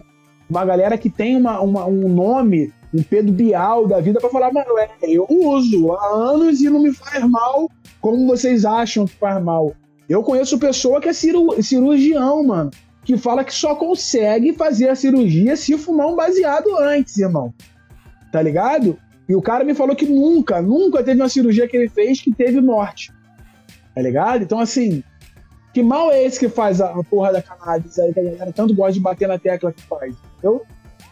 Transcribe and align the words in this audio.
Uma 0.49 0.65
galera 0.65 0.97
que 0.97 1.09
tem 1.09 1.35
uma, 1.37 1.59
uma- 1.61 1.85
um 1.85 2.09
nome, 2.09 2.73
um 2.91 3.03
Pedro 3.03 3.31
Bial 3.31 3.85
da 3.87 3.99
vida, 4.01 4.19
pra 4.19 4.29
falar, 4.31 4.51
mano, 4.51 4.77
é, 4.79 4.89
eu 5.03 5.27
uso 5.29 5.93
há 5.93 6.07
anos 6.31 6.59
e 6.59 6.69
não 6.69 6.81
me 6.81 6.91
faz 6.91 7.23
mal 7.29 7.69
como 8.01 8.25
vocês 8.25 8.65
acham 8.65 9.05
que 9.05 9.13
faz 9.15 9.43
mal. 9.43 9.73
Eu 10.07 10.23
conheço 10.23 10.57
pessoa 10.57 10.99
que 10.99 11.09
é 11.09 11.13
ciru- 11.13 11.61
cirurgião, 11.61 12.43
mano, 12.43 12.71
que 13.03 13.15
fala 13.15 13.43
que 13.43 13.53
só 13.53 13.75
consegue 13.75 14.53
fazer 14.53 14.89
a 14.89 14.95
cirurgia 14.95 15.55
se 15.55 15.77
fumar 15.77 16.07
um 16.07 16.15
baseado 16.15 16.75
antes, 16.79 17.17
irmão. 17.19 17.53
Tá 18.31 18.41
ligado? 18.41 18.97
E 19.29 19.35
o 19.35 19.41
cara 19.43 19.63
me 19.63 19.75
falou 19.75 19.95
que 19.95 20.07
nunca, 20.07 20.59
nunca 20.59 21.03
teve 21.03 21.21
uma 21.21 21.29
cirurgia 21.29 21.67
que 21.67 21.77
ele 21.77 21.87
fez 21.87 22.19
que 22.19 22.33
teve 22.33 22.59
morte. 22.59 23.13
Tá 23.93 24.01
ligado? 24.01 24.41
Então, 24.41 24.59
assim, 24.59 25.03
que 25.71 25.83
mal 25.83 26.11
é 26.11 26.23
esse 26.23 26.39
que 26.39 26.49
faz 26.49 26.81
a, 26.81 26.89
a 26.89 27.03
porra 27.03 27.33
da 27.33 27.41
cannabis 27.41 27.99
aí, 27.99 28.11
que 28.11 28.19
a 28.19 28.23
galera 28.23 28.51
tanto 28.51 28.73
gosta 28.73 28.93
de 28.93 28.99
bater 28.99 29.27
na 29.27 29.37
tecla 29.37 29.71
que 29.71 29.83
faz, 29.83 30.15
entendeu? 30.33 30.63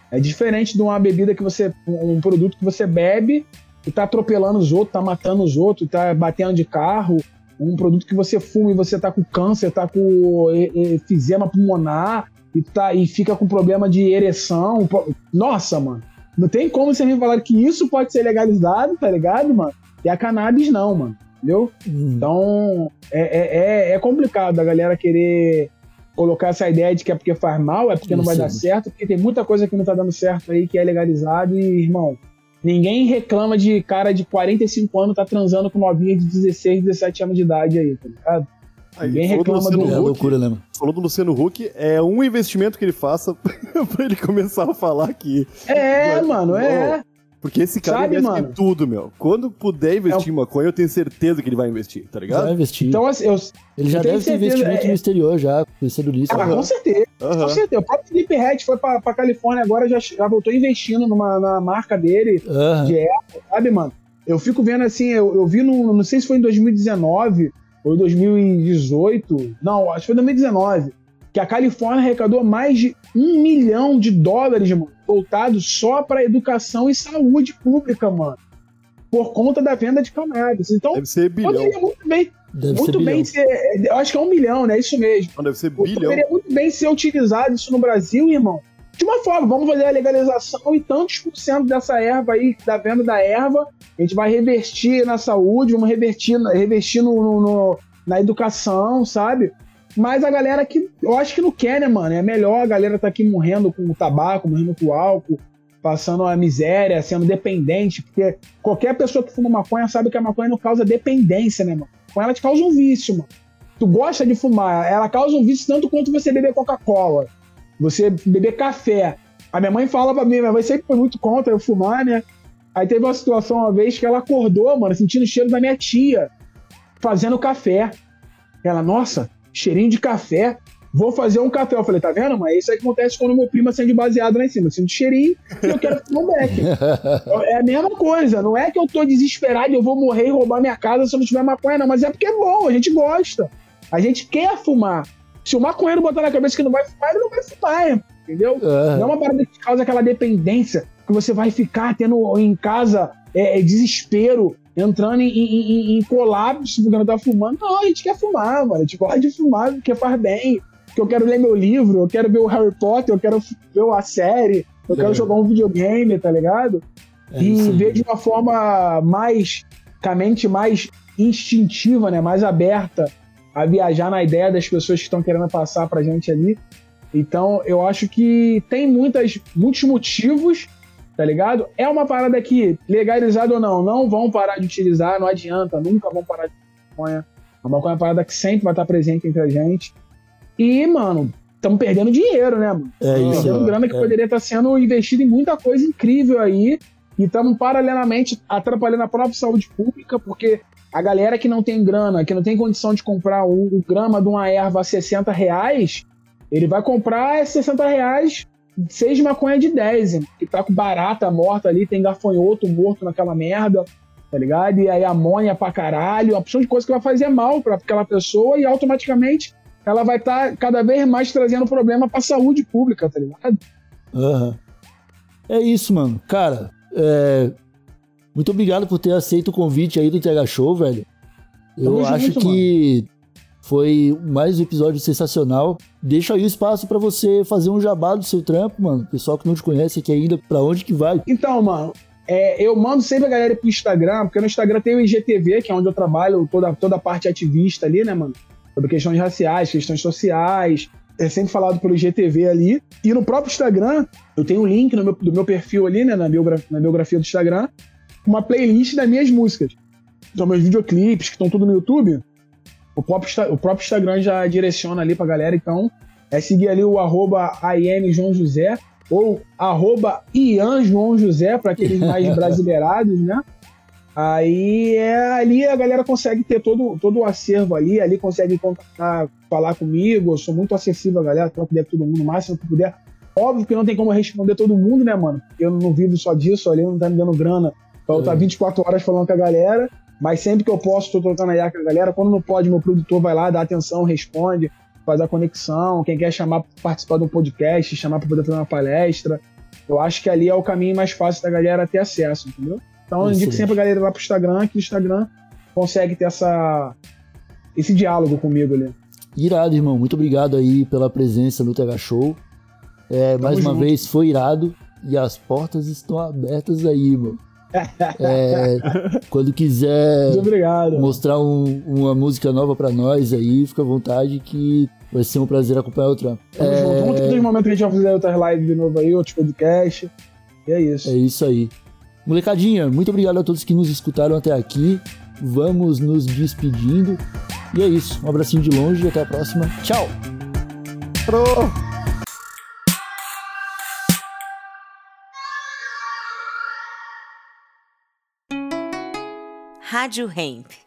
É 0.10 0.20
diferente 0.20 0.76
de 0.76 0.82
uma 0.82 0.98
bebida 0.98 1.36
que 1.36 1.44
você. 1.44 1.72
um 1.88 2.20
produto 2.20 2.58
que 2.58 2.66
você 2.66 2.88
bebe 2.88 3.46
e 3.86 3.92
tá 3.92 4.04
atropelando 4.04 4.58
os 4.58 4.72
outros, 4.72 4.94
tá 4.94 5.02
matando 5.02 5.44
os 5.44 5.56
outros, 5.56 5.88
tá 5.88 6.14
batendo 6.16 6.54
de 6.54 6.66
carro. 6.66 7.18
Um 7.60 7.76
produto 7.76 8.06
que 8.06 8.16
você 8.16 8.40
fuma 8.40 8.72
e 8.72 8.74
você 8.74 9.00
tá 9.00 9.12
com 9.12 9.24
câncer, 9.24 9.72
tá 9.72 9.88
com 9.88 10.50
efizema 10.74 11.48
pulmonar 11.48 12.32
e, 12.56 12.62
tá, 12.62 12.94
e 12.94 13.06
fica 13.06 13.36
com 13.36 13.48
problema 13.48 13.90
de 13.90 14.12
ereção. 14.12 14.88
Nossa, 15.32 15.80
mano. 15.80 16.02
Não 16.38 16.48
tem 16.48 16.70
como 16.70 16.94
você 16.94 17.04
me 17.06 17.18
falar 17.18 17.40
que 17.42 17.66
isso 17.66 17.90
pode 17.90 18.12
ser 18.12 18.24
legalizado, 18.24 18.96
tá 18.98 19.10
ligado, 19.10 19.54
mano? 19.54 19.74
E 20.06 20.10
a 20.10 20.16
cannabis 20.16 20.72
não, 20.72 20.96
mano. 20.96 21.18
Entendeu? 21.38 21.72
Hum. 21.88 22.14
Então, 22.16 22.92
é, 23.12 23.22
é, 23.22 23.58
é- 23.58 23.92
é 23.94 24.00
complicado 24.00 24.60
a 24.60 24.64
galera 24.64 24.96
querer 24.98 25.70
colocar 26.16 26.48
essa 26.50 26.68
ideia 26.68 26.96
de 26.96 27.04
que 27.04 27.12
é 27.12 27.16
porque 27.16 27.36
faz 27.36 27.60
mal, 27.62 27.92
é 27.92 27.96
porque 27.96 28.16
não 28.16 28.24
vai 28.24 28.36
dar 28.36 28.50
certo, 28.50 28.90
porque 28.90 29.06
tem 29.06 29.18
muita 29.18 29.46
coisa 29.46 29.68
que 29.68 29.76
não 29.76 29.86
tá 29.86 29.94
dando 29.94 30.12
certo 30.12 30.52
aí, 30.52 30.68
que 30.68 30.78
é 30.78 30.84
legalizado, 30.84 31.56
e, 31.56 31.84
irmão, 31.84 32.18
ninguém 32.64 33.06
reclama 33.06 33.56
de 33.56 33.84
cara 33.84 34.12
de 34.12 34.26
45 34.26 35.00
anos 35.00 35.16
tá 35.16 35.24
transando 35.24 35.70
com 35.70 35.78
novinha 35.78 36.18
de 36.18 36.26
16, 36.26 36.84
17 36.84 37.24
anos 37.24 37.36
de 37.36 37.44
idade 37.44 37.78
aí, 37.80 37.96
tá 37.98 38.10
ligado? 38.10 38.48
Aí, 39.00 39.08
Ninguém 39.10 39.28
falou 39.30 39.44
reclama 39.44 39.60
Luciano 39.64 39.84
do- 39.86 39.90
É 39.92 39.96
Huck, 40.00 40.06
loucura, 40.06 40.38
né, 40.40 40.48
mano? 40.50 40.62
Falou 40.78 40.94
do 40.94 41.02
Luciano 41.02 41.32
Huck, 41.46 41.72
é 41.76 42.02
um 42.02 42.24
investimento 42.24 42.78
que 42.78 42.86
ele 42.86 42.92
faça 42.92 43.34
pra 43.96 44.06
ele 44.06 44.16
começar 44.16 44.70
a 44.70 44.74
falar 44.74 45.14
que. 45.14 45.48
É, 45.68 46.16
Mas, 46.18 46.28
mano, 46.28 46.56
é. 46.56 47.02
Porque 47.40 47.62
esse 47.62 47.80
cara 47.80 48.00
Sabe, 48.00 48.16
investe 48.18 48.32
mano? 48.32 48.50
em 48.50 48.52
tudo, 48.52 48.88
meu. 48.88 49.12
Quando 49.20 49.52
puder 49.52 49.96
investir 49.96 50.30
É 50.30 50.32
em 50.32 50.36
maconha, 50.36 50.68
eu 50.70 50.74
tenho 50.74 50.90
certeza 50.90 51.42
que 51.42 51.48
ele 51.48 51.56
vai 51.56 51.70
investir, 51.70 52.06
tá 52.12 52.20
ligado? 52.20 52.46
Vai 52.46 52.54
investir. 52.54 52.88
Então, 52.88 53.06
assim, 53.06 53.26
eu, 53.26 53.36
Ele 53.78 53.90
já 53.92 54.00
eu 54.00 54.04
deve 54.04 54.24
ter 54.26 54.34
investimento 54.36 54.84
é- 54.84 54.88
no 54.88 54.94
exterior 54.94 55.38
já, 55.38 55.64
pensando 55.80 56.12
nisso. 56.12 56.34
ah, 56.34 56.48
com 56.48 56.64
certeza. 56.64 57.06
Aham. 57.22 57.42
Com 57.44 57.50
certeza. 57.50 57.80
O 57.80 57.86
próprio 57.86 58.08
Felipe 58.10 58.36
Red 58.36 58.58
foi 58.66 58.76
pra, 58.78 59.00
pra 59.00 59.14
Califórnia 59.14 59.64
agora, 59.64 59.88
já, 59.88 60.00
já 60.00 60.28
voltou 60.28 60.52
investindo 60.52 61.08
numa, 61.08 61.40
na 61.40 61.62
marca 61.62 61.96
dele, 61.96 62.42
Aham. 62.50 62.86
de 62.86 63.00
Apple, 63.08 63.42
sabe, 63.50 63.70
mano? 63.72 63.94
Eu 64.26 64.40
fico 64.40 64.64
vendo 64.64 64.84
assim, 64.84 65.10
eu, 65.10 65.34
eu 65.36 65.46
vi 65.46 65.62
no. 65.62 65.94
Não 65.94 66.04
sei 66.04 66.20
se 66.20 66.28
foi 66.28 66.38
em 66.38 66.42
2019 66.42 67.52
ou 67.88 67.98
2018. 67.98 69.56
Não, 69.62 69.92
acho 69.92 70.02
que 70.02 70.06
foi 70.08 70.16
2019. 70.16 70.94
Que 71.34 71.40
a 71.40 71.46
Califórnia 71.46 72.04
arrecadou 72.04 72.44
mais 72.44 72.78
de 72.80 72.96
um 73.16 73.42
milhão 73.42 74.00
de 74.00 74.12
dólares, 74.12 74.70
mano, 74.72 74.92
voltado 75.06 75.60
só 75.62 76.02
pra 76.02 76.24
educação 76.24 76.90
e 76.90 76.96
saúde 76.96 77.54
pública, 77.54 78.10
mano. 78.10 78.38
Por 79.10 79.34
conta 79.34 79.62
da 79.62 79.76
venda 79.76 80.02
de 80.02 80.12
cannabis. 80.12 80.72
Então, 80.72 80.94
Deve 80.94 81.06
ser 81.06 81.30
bilhão. 81.30 81.54
poderia 81.54 81.80
muito 81.80 82.08
bem, 82.08 82.32
Deve 82.54 82.74
muito 82.74 83.00
ser 83.00 83.06
bem 83.06 83.26
ser. 83.26 83.46
Eu 83.86 83.96
acho 83.96 84.12
que 84.12 84.18
é 84.18 84.22
um 84.22 84.30
milhão, 84.30 84.66
né? 84.66 84.80
Isso 84.80 84.98
mesmo. 84.98 85.32
Não, 85.38 85.44
deve 85.44 85.58
ser 85.58 85.70
bilhão. 85.70 85.94
Poderia 85.94 86.28
muito 86.30 86.54
bem 86.54 86.70
ser 86.72 86.88
utilizado 86.90 87.54
isso 87.54 87.72
no 87.72 87.80
Brasil, 87.80 88.30
irmão. 88.30 88.62
De 88.98 89.04
uma 89.06 89.24
forma, 89.24 89.48
vamos 89.48 89.70
fazer 89.70 89.86
a 89.86 89.92
legalização 89.92 90.74
e 90.74 90.80
tantos 90.80 91.20
por 91.20 91.36
cento 91.38 91.68
dessa 91.68 92.02
erva 92.02 92.34
aí, 92.34 92.56
da 92.66 92.78
venda 92.78 93.04
da 93.04 93.22
erva, 93.22 93.68
a 93.98 94.02
gente 94.02 94.16
vai 94.16 94.32
revertir 94.32 95.06
na 95.06 95.18
saúde, 95.18 95.74
vamos 95.74 95.88
revertir, 95.88 96.38
revertir 96.54 97.02
no, 97.04 97.16
no- 97.22 97.42
no- 97.42 97.80
na 98.08 98.20
educação, 98.20 99.06
sabe? 99.06 99.52
Mas 99.96 100.24
a 100.24 100.30
galera 100.32 100.66
que. 100.66 100.90
Eu 101.02 101.18
acho 101.18 101.34
que 101.36 101.42
não 101.42 101.52
quer, 101.52 101.80
né, 101.82 101.88
mano? 101.88 102.14
É 102.16 102.22
melhor 102.22 102.62
a 102.62 102.66
galera 102.68 102.98
tá 103.00 103.08
aqui 103.08 103.24
morrendo 103.28 103.72
com 103.72 103.84
o 103.84 103.96
tabaco, 103.96 104.48
morrendo 104.48 104.76
com 104.80 104.88
o 104.88 104.94
álcool, 104.94 105.40
passando 105.82 106.24
a 106.24 106.36
miséria, 106.38 107.02
sendo 107.02 107.26
dependente, 107.26 108.02
porque 108.04 108.38
qualquer 108.62 108.96
pessoa 108.98 109.24
que 109.24 109.34
fuma 109.34 109.50
maconha 109.50 109.88
sabe 109.88 110.10
que 110.10 110.18
a 110.18 110.22
maconha 110.22 110.50
não 110.50 110.58
causa 110.58 110.86
dependência, 110.86 111.66
né, 111.66 111.74
mano? 111.74 111.88
Com 112.14 112.22
ela 112.22 112.34
te 112.34 112.42
causa 112.42 112.64
um 112.64 112.72
vício, 112.72 113.16
mano. 113.16 113.28
Tu 113.80 113.86
gosta 113.88 114.26
de 114.26 114.34
fumar, 114.36 114.92
ela 114.92 115.08
causa 115.10 115.36
um 115.36 115.46
vício 115.46 115.68
tanto 115.68 115.88
quanto 115.90 116.12
você 116.12 116.32
beber 116.32 116.54
Coca-Cola, 116.54 117.28
você 117.80 118.10
beber 118.26 118.56
café. 118.56 119.18
A 119.52 119.60
minha 119.60 119.72
mãe 119.72 119.88
fala 119.88 120.14
pra 120.14 120.26
mim, 120.26 120.40
minha 120.40 120.52
mãe 120.52 120.64
sempre 120.64 120.86
foi 120.86 120.96
muito 120.96 121.18
contra 121.20 121.54
eu 121.54 121.60
fumar, 121.60 122.04
né? 122.04 122.24
Aí 122.74 122.86
teve 122.86 123.04
uma 123.04 123.14
situação 123.14 123.58
uma 123.58 123.72
vez 123.72 123.98
que 123.98 124.06
ela 124.06 124.20
acordou, 124.20 124.78
mano, 124.78 124.94
sentindo 124.94 125.24
o 125.24 125.28
cheiro 125.28 125.50
da 125.50 125.60
minha 125.60 125.76
tia 125.76 126.30
fazendo 127.00 127.40
café. 127.40 127.92
Ela, 128.64 128.84
nossa, 128.84 129.30
cheirinho 129.54 129.90
de 129.90 130.00
café. 130.00 130.58
Vou 130.94 131.12
fazer 131.12 131.40
um 131.40 131.50
café. 131.50 131.76
Eu 131.76 131.84
falei, 131.84 132.00
tá 132.02 132.12
vendo, 132.12 132.38
mãe? 132.38 132.58
Isso 132.58 132.72
aí 132.72 132.78
que 132.78 132.84
acontece 132.84 133.18
quando 133.18 133.36
meu 133.36 133.48
primo 133.48 133.70
acende 133.70 133.94
baseado 133.94 134.38
lá 134.38 134.46
em 134.46 134.50
cima. 134.50 134.68
Eu 134.68 134.72
sinto 134.72 134.92
cheirinho 134.92 135.36
e 135.64 135.68
eu 135.68 135.78
quero 135.78 136.02
fumar 136.06 136.24
um 136.24 136.28
beck. 136.28 136.54
É 137.50 137.58
a 137.58 137.64
mesma 137.64 137.90
coisa. 137.92 138.42
Não 138.42 138.58
é 138.58 138.72
que 138.72 138.80
eu 138.80 138.88
tô 138.88 139.04
desesperado 139.06 139.72
e 139.72 139.76
eu 139.76 139.82
vou 139.84 139.96
morrer 139.96 140.28
e 140.28 140.32
roubar 140.32 140.62
minha 140.62 140.76
casa 140.76 141.06
se 141.06 141.16
eu 141.16 141.20
não 141.20 141.26
tiver 141.26 141.44
maconha, 141.44 141.78
não. 141.78 141.88
Mas 141.88 142.04
é 142.04 142.10
porque 142.10 142.28
é 142.28 142.36
bom, 142.36 142.68
a 142.68 142.72
gente 142.72 142.92
gosta. 142.92 143.50
A 143.92 144.00
gente 144.00 144.28
quer 144.28 144.58
fumar. 144.58 145.08
Se 145.48 145.56
o 145.56 145.60
maconheiro 145.62 146.02
botar 146.02 146.22
na 146.22 146.32
cabeça 146.32 146.58
que 146.58 146.64
não 146.64 146.72
vai 146.72 146.84
fumar, 146.86 147.10
ele 147.12 147.20
não 147.20 147.30
vai 147.30 147.42
fumar, 147.44 147.88
irmão, 147.88 148.04
entendeu? 148.24 148.58
Aham. 148.62 148.98
Não 148.98 149.02
é 149.04 149.06
uma 149.06 149.18
parada 149.18 149.46
que 149.46 149.60
causa 149.60 149.84
aquela 149.84 150.02
dependência, 150.04 150.84
que 151.06 151.14
você 151.14 151.32
vai 151.32 151.50
ficar 151.52 151.96
tendo 151.96 152.38
em 152.38 152.54
casa 152.56 153.12
é, 153.34 153.58
é, 153.58 153.62
desespero, 153.62 154.58
entrando 154.76 155.22
em, 155.22 155.30
em- 155.30 155.98
em- 156.00 156.04
colapso 156.04 156.82
porque 156.84 156.98
não 156.98 157.06
tá 157.06 157.18
fumando. 157.18 157.60
Não, 157.62 157.80
a 157.82 157.86
gente 157.86 158.04
quer 158.04 158.18
fumar, 158.18 158.66
mano. 158.66 158.76
A 158.76 158.80
gente 158.80 158.98
gosta 158.98 159.20
de 159.22 159.32
fumar 159.32 159.72
porque 159.72 159.96
faz 159.96 160.20
bem. 160.20 160.62
Porque 160.88 161.00
eu 161.02 161.08
quero 161.08 161.26
ler 161.26 161.40
meu 161.40 161.56
livro, 161.56 162.00
eu 162.02 162.08
quero 162.08 162.30
ver 162.30 162.40
o 162.40 162.46
Harry 162.48 162.74
Potter, 162.78 163.16
eu 163.16 163.20
quero 163.20 163.40
ver 163.40 163.94
a 163.94 164.02
série, 164.02 164.66
eu 164.90 164.96
quero 164.98 165.12
É. 165.12 165.14
jogar 165.14 165.36
um 165.36 165.44
videogame, 165.46 166.20
tá 166.20 166.30
ligado? 166.30 166.84
É 167.32 167.42
e 167.42 167.72
ver 167.72 167.94
de 167.94 168.02
uma 168.02 168.18
forma 168.18 169.00
mais, 169.02 169.64
com 170.04 170.10
a 170.10 170.16
mente 170.16 170.48
mais 170.48 170.90
instintiva, 171.18 172.10
né? 172.12 172.20
Mais 172.20 172.44
aberta 172.44 173.06
a 173.58 173.66
viajar 173.66 174.12
na 174.12 174.24
ideia 174.24 174.52
das 174.52 174.70
pessoas 174.70 175.00
que 175.00 175.06
estão 175.06 175.24
querendo 175.24 175.48
passar 175.48 175.88
pra 175.88 176.04
gente 176.04 176.32
ali. 176.32 176.58
Então, 177.12 177.62
eu 177.66 177.88
acho 177.88 178.08
que 178.08 178.64
tem 178.70 178.88
muitas, 178.88 179.40
muitos 179.56 179.82
motivos, 179.84 180.68
tá 181.16 181.26
ligado? 181.26 181.66
É 181.76 181.88
uma 181.88 182.06
parada 182.06 182.40
que, 182.40 182.78
legalizado 182.88 183.56
ou 183.56 183.60
não, 183.60 183.82
não 183.82 184.08
vão 184.08 184.30
parar 184.30 184.58
de 184.60 184.66
utilizar, 184.66 185.20
não 185.20 185.28
adianta, 185.28 185.80
nunca 185.82 186.08
vão 186.12 186.24
parar 186.24 186.46
de 186.48 186.54
maconha. 186.92 187.26
A 187.64 187.68
maconha 187.70 187.92
é 187.92 187.94
uma 187.96 188.00
parada 188.00 188.24
que 188.24 188.34
sempre 188.34 188.64
vai 188.64 188.74
estar 188.74 188.86
presente 188.86 189.28
entre 189.28 189.42
a 189.42 189.48
gente. 189.48 189.92
E, 190.60 190.86
mano, 190.86 191.34
estamos 191.56 191.80
perdendo 191.80 192.12
dinheiro, 192.12 192.60
né, 192.60 192.68
mano? 192.74 192.92
É 193.02 193.20
isso. 193.20 193.42
Perdendo 193.44 193.64
ó. 193.64 193.66
grana 193.66 193.88
que 193.88 193.96
É. 193.96 194.00
poderia 194.00 194.26
estar 194.26 194.40
sendo 194.40 194.78
investido 194.78 195.24
em 195.24 195.28
muita 195.28 195.58
coisa 195.58 195.84
incrível 195.84 196.40
aí. 196.40 196.78
E 197.18 197.24
estamos 197.24 197.58
paralelamente 197.58 198.40
atrapalhando 198.48 199.02
a 199.02 199.08
própria 199.08 199.34
saúde 199.34 199.68
pública, 199.76 200.20
porque 200.20 200.62
a 200.94 201.02
galera 201.02 201.38
que 201.38 201.48
não 201.48 201.62
tem 201.62 201.84
grana, 201.84 202.24
que 202.24 202.34
não 202.34 202.44
tem 202.44 202.58
condição 202.58 202.94
de 202.94 203.04
comprar 203.04 203.46
o, 203.46 203.68
o 203.68 203.84
grama 203.88 204.22
de 204.22 204.28
uma 204.28 204.50
erva 204.50 204.82
a 204.82 204.84
60 204.84 205.32
reais, 205.32 206.04
ele 206.52 206.68
vai 206.68 206.82
comprar 206.82 207.40
é 207.40 207.46
60 207.46 207.88
reais, 207.88 208.48
seis 208.90 209.20
maconha 209.20 209.60
de 209.60 209.70
10, 209.70 210.14
hein, 210.14 210.28
que 210.40 210.46
tá 210.46 210.64
com 210.64 210.74
barata 210.74 211.30
morta 211.30 211.70
ali, 211.70 211.86
tem 211.86 212.02
gafanhoto 212.02 212.68
morto 212.68 213.04
naquela 213.04 213.36
merda, 213.36 213.84
tá 214.32 214.38
ligado? 214.38 214.80
E 214.80 214.90
aí 214.90 215.04
amônia 215.04 215.56
pra 215.56 215.72
caralho, 215.72 216.34
uma 216.34 216.40
opção 216.40 216.62
de 216.62 216.68
coisa 216.68 216.86
que 216.86 216.94
vai 216.94 217.02
fazer 217.02 217.28
mal 217.28 217.62
pra 217.62 217.76
aquela 217.76 218.06
pessoa 218.06 218.58
e 218.58 218.66
automaticamente 218.66 219.54
ela 219.86 220.04
vai 220.04 220.18
estar 220.18 220.56
cada 220.58 220.84
vez 220.84 221.08
mais 221.08 221.32
trazendo 221.32 221.66
problema 221.66 222.10
pra 222.10 222.20
saúde 222.20 222.64
pública, 222.64 223.10
tá 223.10 223.20
ligado? 223.20 223.58
Aham. 224.14 224.58
É 225.50 225.60
isso, 225.60 225.94
mano. 225.94 226.22
Cara, 226.28 226.72
é, 226.94 227.52
muito 228.38 228.52
obrigado 228.52 228.86
por 228.86 229.00
ter 229.00 229.14
aceito 229.14 229.48
o 229.48 229.52
convite 229.52 230.00
aí 230.00 230.12
do 230.12 230.20
TH 230.20 230.46
Show, 230.46 230.76
velho. 230.76 231.04
Eu 231.76 231.86
Tamo 231.86 232.06
acho 232.06 232.26
junto, 232.28 232.40
que 232.40 233.04
foi 233.64 234.16
mais 234.24 234.60
um 234.60 234.64
episódio 234.64 235.00
sensacional. 235.00 235.76
Deixa 236.04 236.36
aí 236.36 236.44
o 236.44 236.46
espaço 236.46 236.86
pra 236.86 237.00
você 237.00 237.44
fazer 237.44 237.72
um 237.72 237.82
jabá 237.82 238.14
do 238.14 238.24
seu 238.24 238.44
trampo, 238.44 238.80
mano. 238.80 239.08
Pessoal 239.12 239.40
que 239.40 239.48
não 239.48 239.56
te 239.56 239.64
conhece 239.64 240.00
aqui 240.00 240.12
ainda, 240.12 240.38
pra 240.38 240.62
onde 240.62 240.86
que 240.86 240.94
vai? 240.94 241.20
Então, 241.28 241.60
mano, 241.64 241.94
é, 242.28 242.64
eu 242.64 242.76
mando 242.76 243.02
sempre 243.02 243.26
a 243.26 243.30
galera 243.30 243.56
pro 243.56 243.68
Instagram, 243.68 244.26
porque 244.26 244.40
no 244.40 244.46
Instagram 244.46 244.82
tem 244.82 244.96
o 244.96 245.02
IGTV, 245.02 245.64
que 245.64 245.72
é 245.72 245.76
onde 245.76 245.88
eu 245.88 245.94
trabalho 245.94 246.48
toda, 246.52 246.72
toda 246.76 246.96
a 246.96 247.00
parte 247.00 247.28
ativista 247.28 247.88
ali, 247.88 248.04
né, 248.04 248.14
mano? 248.14 248.34
Sobre 248.76 248.88
questões 248.92 249.18
raciais, 249.18 249.72
questões 249.72 250.00
sociais. 250.00 250.90
É 251.20 251.28
sempre 251.28 251.52
falado 251.52 251.80
pelo 251.80 251.96
IGTV 251.96 252.48
ali. 252.48 252.82
E 253.04 253.12
no 253.16 253.24
próprio 253.24 253.50
Instagram, 253.50 254.06
eu 254.38 254.46
tenho 254.46 254.62
um 254.62 254.68
link 254.68 254.96
no 254.96 255.04
meu, 255.04 255.14
do 255.20 255.34
meu 255.34 255.44
perfil 255.44 255.88
ali, 255.88 256.06
né, 256.06 256.16
na, 256.16 256.30
biogra- 256.30 256.62
na 256.70 256.80
biografia 256.80 257.18
do 257.18 257.24
Instagram, 257.24 257.68
uma 258.28 258.42
playlist 258.42 258.96
das 258.96 259.10
minhas 259.10 259.32
músicas. 259.32 259.74
São 260.36 260.46
meus 260.46 260.62
videoclipes, 260.62 261.30
que 261.30 261.36
estão 261.36 261.50
tudo 261.50 261.66
no 261.66 261.72
YouTube. 261.72 262.20
O 262.96 263.02
próprio, 263.02 263.54
o 263.54 263.58
próprio 263.58 263.84
Instagram 263.84 264.22
já 264.22 264.46
direciona 264.46 265.02
ali 265.02 265.16
pra 265.16 265.26
galera, 265.26 265.56
então 265.56 265.90
é 266.30 266.42
seguir 266.42 266.68
ali 266.68 266.84
o 266.84 267.00
arroba 267.00 267.54
José 268.34 268.78
ou 269.10 269.42
arroba 269.58 270.24
Ian 270.34 270.84
João 270.84 271.18
José, 271.18 271.58
para 271.58 271.72
aqueles 271.72 272.00
mais 272.02 272.36
brasileirados, 272.36 273.20
né? 273.22 273.42
Aí 274.16 274.96
é 274.96 275.32
ali 275.34 275.64
a 275.66 275.76
galera 275.76 276.04
consegue 276.04 276.44
ter 276.44 276.60
todo, 276.60 276.98
todo 277.00 277.20
o 277.20 277.26
acervo 277.26 277.76
ali, 277.76 278.02
ali 278.02 278.18
consegue 278.18 278.60
falar 279.48 279.76
comigo, 279.76 280.34
eu 280.34 280.38
sou 280.38 280.56
muito 280.56 280.74
acessível, 280.74 281.22
a 281.22 281.24
galera, 281.24 281.50
troco 281.52 281.72
ideia 281.72 281.86
com 281.86 281.92
todo 281.92 282.06
mundo 282.06 282.24
o 282.24 282.26
máximo 282.26 282.58
que 282.58 282.68
puder. 282.68 282.96
Óbvio 283.36 283.68
que 283.68 283.76
não 283.76 283.86
tem 283.86 283.96
como 283.96 284.10
responder 284.10 284.56
todo 284.56 284.76
mundo, 284.76 285.06
né, 285.06 285.16
mano? 285.16 285.40
Eu 285.60 285.70
não 285.70 285.94
vivo 285.94 286.18
só 286.18 286.34
disso, 286.34 286.72
ali 286.72 286.82
não 286.82 286.98
tá 286.98 287.08
me 287.08 287.16
dando 287.16 287.32
grana 287.34 287.72
eu 288.16 288.20
estar 288.22 288.36
24 288.36 288.84
horas 288.86 289.04
falando 289.04 289.28
com 289.28 289.34
a 289.34 289.38
galera, 289.38 289.90
mas 290.20 290.40
sempre 290.40 290.64
que 290.64 290.72
eu 290.72 290.78
posso, 290.78 291.12
tô 291.12 291.22
trocando 291.22 291.52
a 291.52 291.54
ideia 291.54 291.72
com 291.72 291.78
a 291.78 291.84
galera. 291.84 292.14
Quando 292.14 292.32
não 292.32 292.42
pode, 292.42 292.70
meu 292.70 292.80
produtor 292.80 293.22
vai 293.22 293.34
lá, 293.34 293.50
dá 293.50 293.62
atenção, 293.62 294.04
responde, 294.04 294.72
faz 295.06 295.22
a 295.22 295.28
conexão. 295.28 296.04
Quem 296.04 296.18
quer 296.18 296.32
chamar 296.32 296.62
pra 296.62 296.70
participar 296.84 297.18
de 297.18 297.24
um 297.24 297.28
podcast, 297.28 297.96
chamar 297.96 298.20
pra 298.20 298.28
poder 298.28 298.44
fazer 298.44 298.58
uma 298.58 298.66
palestra. 298.66 299.40
Eu 299.88 300.00
acho 300.00 300.22
que 300.22 300.30
ali 300.30 300.50
é 300.50 300.54
o 300.54 300.64
caminho 300.64 300.96
mais 300.96 301.12
fácil 301.12 301.44
da 301.44 301.50
galera 301.50 301.88
ter 301.88 302.00
acesso, 302.00 302.50
entendeu? 302.50 302.82
Então 303.06 303.26
eu 303.26 303.34
indico 303.34 303.52
sempre 303.54 303.74
a 303.74 303.78
galera 303.78 304.00
lá 304.02 304.12
pro 304.12 304.22
Instagram, 304.22 304.68
que 304.68 304.78
o 304.78 304.80
Instagram 304.80 305.28
consegue 305.74 306.16
ter 306.16 306.26
essa, 306.26 306.94
esse 307.76 307.94
diálogo 307.94 308.38
comigo 308.38 308.74
ali. 308.74 308.94
Irado, 309.36 309.76
irmão. 309.76 309.98
Muito 309.98 310.14
obrigado 310.14 310.58
aí 310.58 310.86
pela 310.86 311.10
presença 311.10 311.64
no 311.64 311.74
TH 311.74 311.98
Show. 311.98 312.36
É, 313.10 313.38
mais 313.38 313.60
uma 313.60 313.72
junto. 313.72 313.80
vez, 313.80 314.08
foi 314.08 314.30
irado. 314.30 314.76
E 315.08 315.16
as 315.16 315.38
portas 315.38 315.88
estão 315.88 316.18
abertas 316.18 316.86
aí, 316.86 317.16
mano. 317.16 317.38
É, 318.20 318.78
quando 319.30 319.52
quiser 319.54 320.32
mostrar 321.00 321.40
um- 321.40 321.82
uma 321.86 322.16
música 322.16 322.52
nova 322.52 322.76
pra 322.76 322.90
nós 322.90 323.34
aí, 323.34 323.66
fica 323.68 323.82
à 323.82 323.86
vontade 323.86 324.40
que 324.40 324.90
vai 325.12 325.24
ser 325.24 325.40
um 325.40 325.46
prazer 325.48 325.78
acompanhar 325.78 326.10
o 326.10 326.16
trampo. 326.16 326.42
Tamo 326.58 326.70
junto. 326.78 327.00
Vamos 327.00 327.16
ter 327.16 327.22
outros 327.24 327.42
momentos 327.42 327.64
que 327.64 327.70
a 327.70 327.76
gente 327.76 327.82
vai 327.84 327.92
fazer 327.92 328.14
outras 328.14 328.36
lives 328.52 328.68
de 328.68 328.76
novo 328.76 329.00
aí, 329.00 329.16
outros 329.16 329.36
podcasts. 329.36 330.10
E 330.68 330.72
é 330.72 330.82
isso. 330.82 331.10
É 331.10 331.14
isso 331.14 331.46
aí. 331.46 331.70
Molecadinha, 332.26 332.90
muito 332.90 333.10
obrigado 333.10 333.40
a 333.40 333.44
todos 333.44 333.64
que 333.64 333.74
nos 333.74 333.90
escutaram 333.90 334.36
até 334.36 334.52
aqui. 334.52 335.00
Vamos 335.42 336.00
nos 336.00 336.26
despedindo. 336.26 337.18
E 337.78 337.82
é 337.82 337.88
isso. 337.88 338.20
Um 338.26 338.30
abracinho 338.30 338.62
de 338.62 338.70
longe 338.78 339.06
e 339.06 339.08
até 339.08 339.22
a 339.22 339.26
próxima. 339.26 339.70
Tchau! 339.84 340.08
Rádio 349.98 350.28
Hemp. 350.28 350.87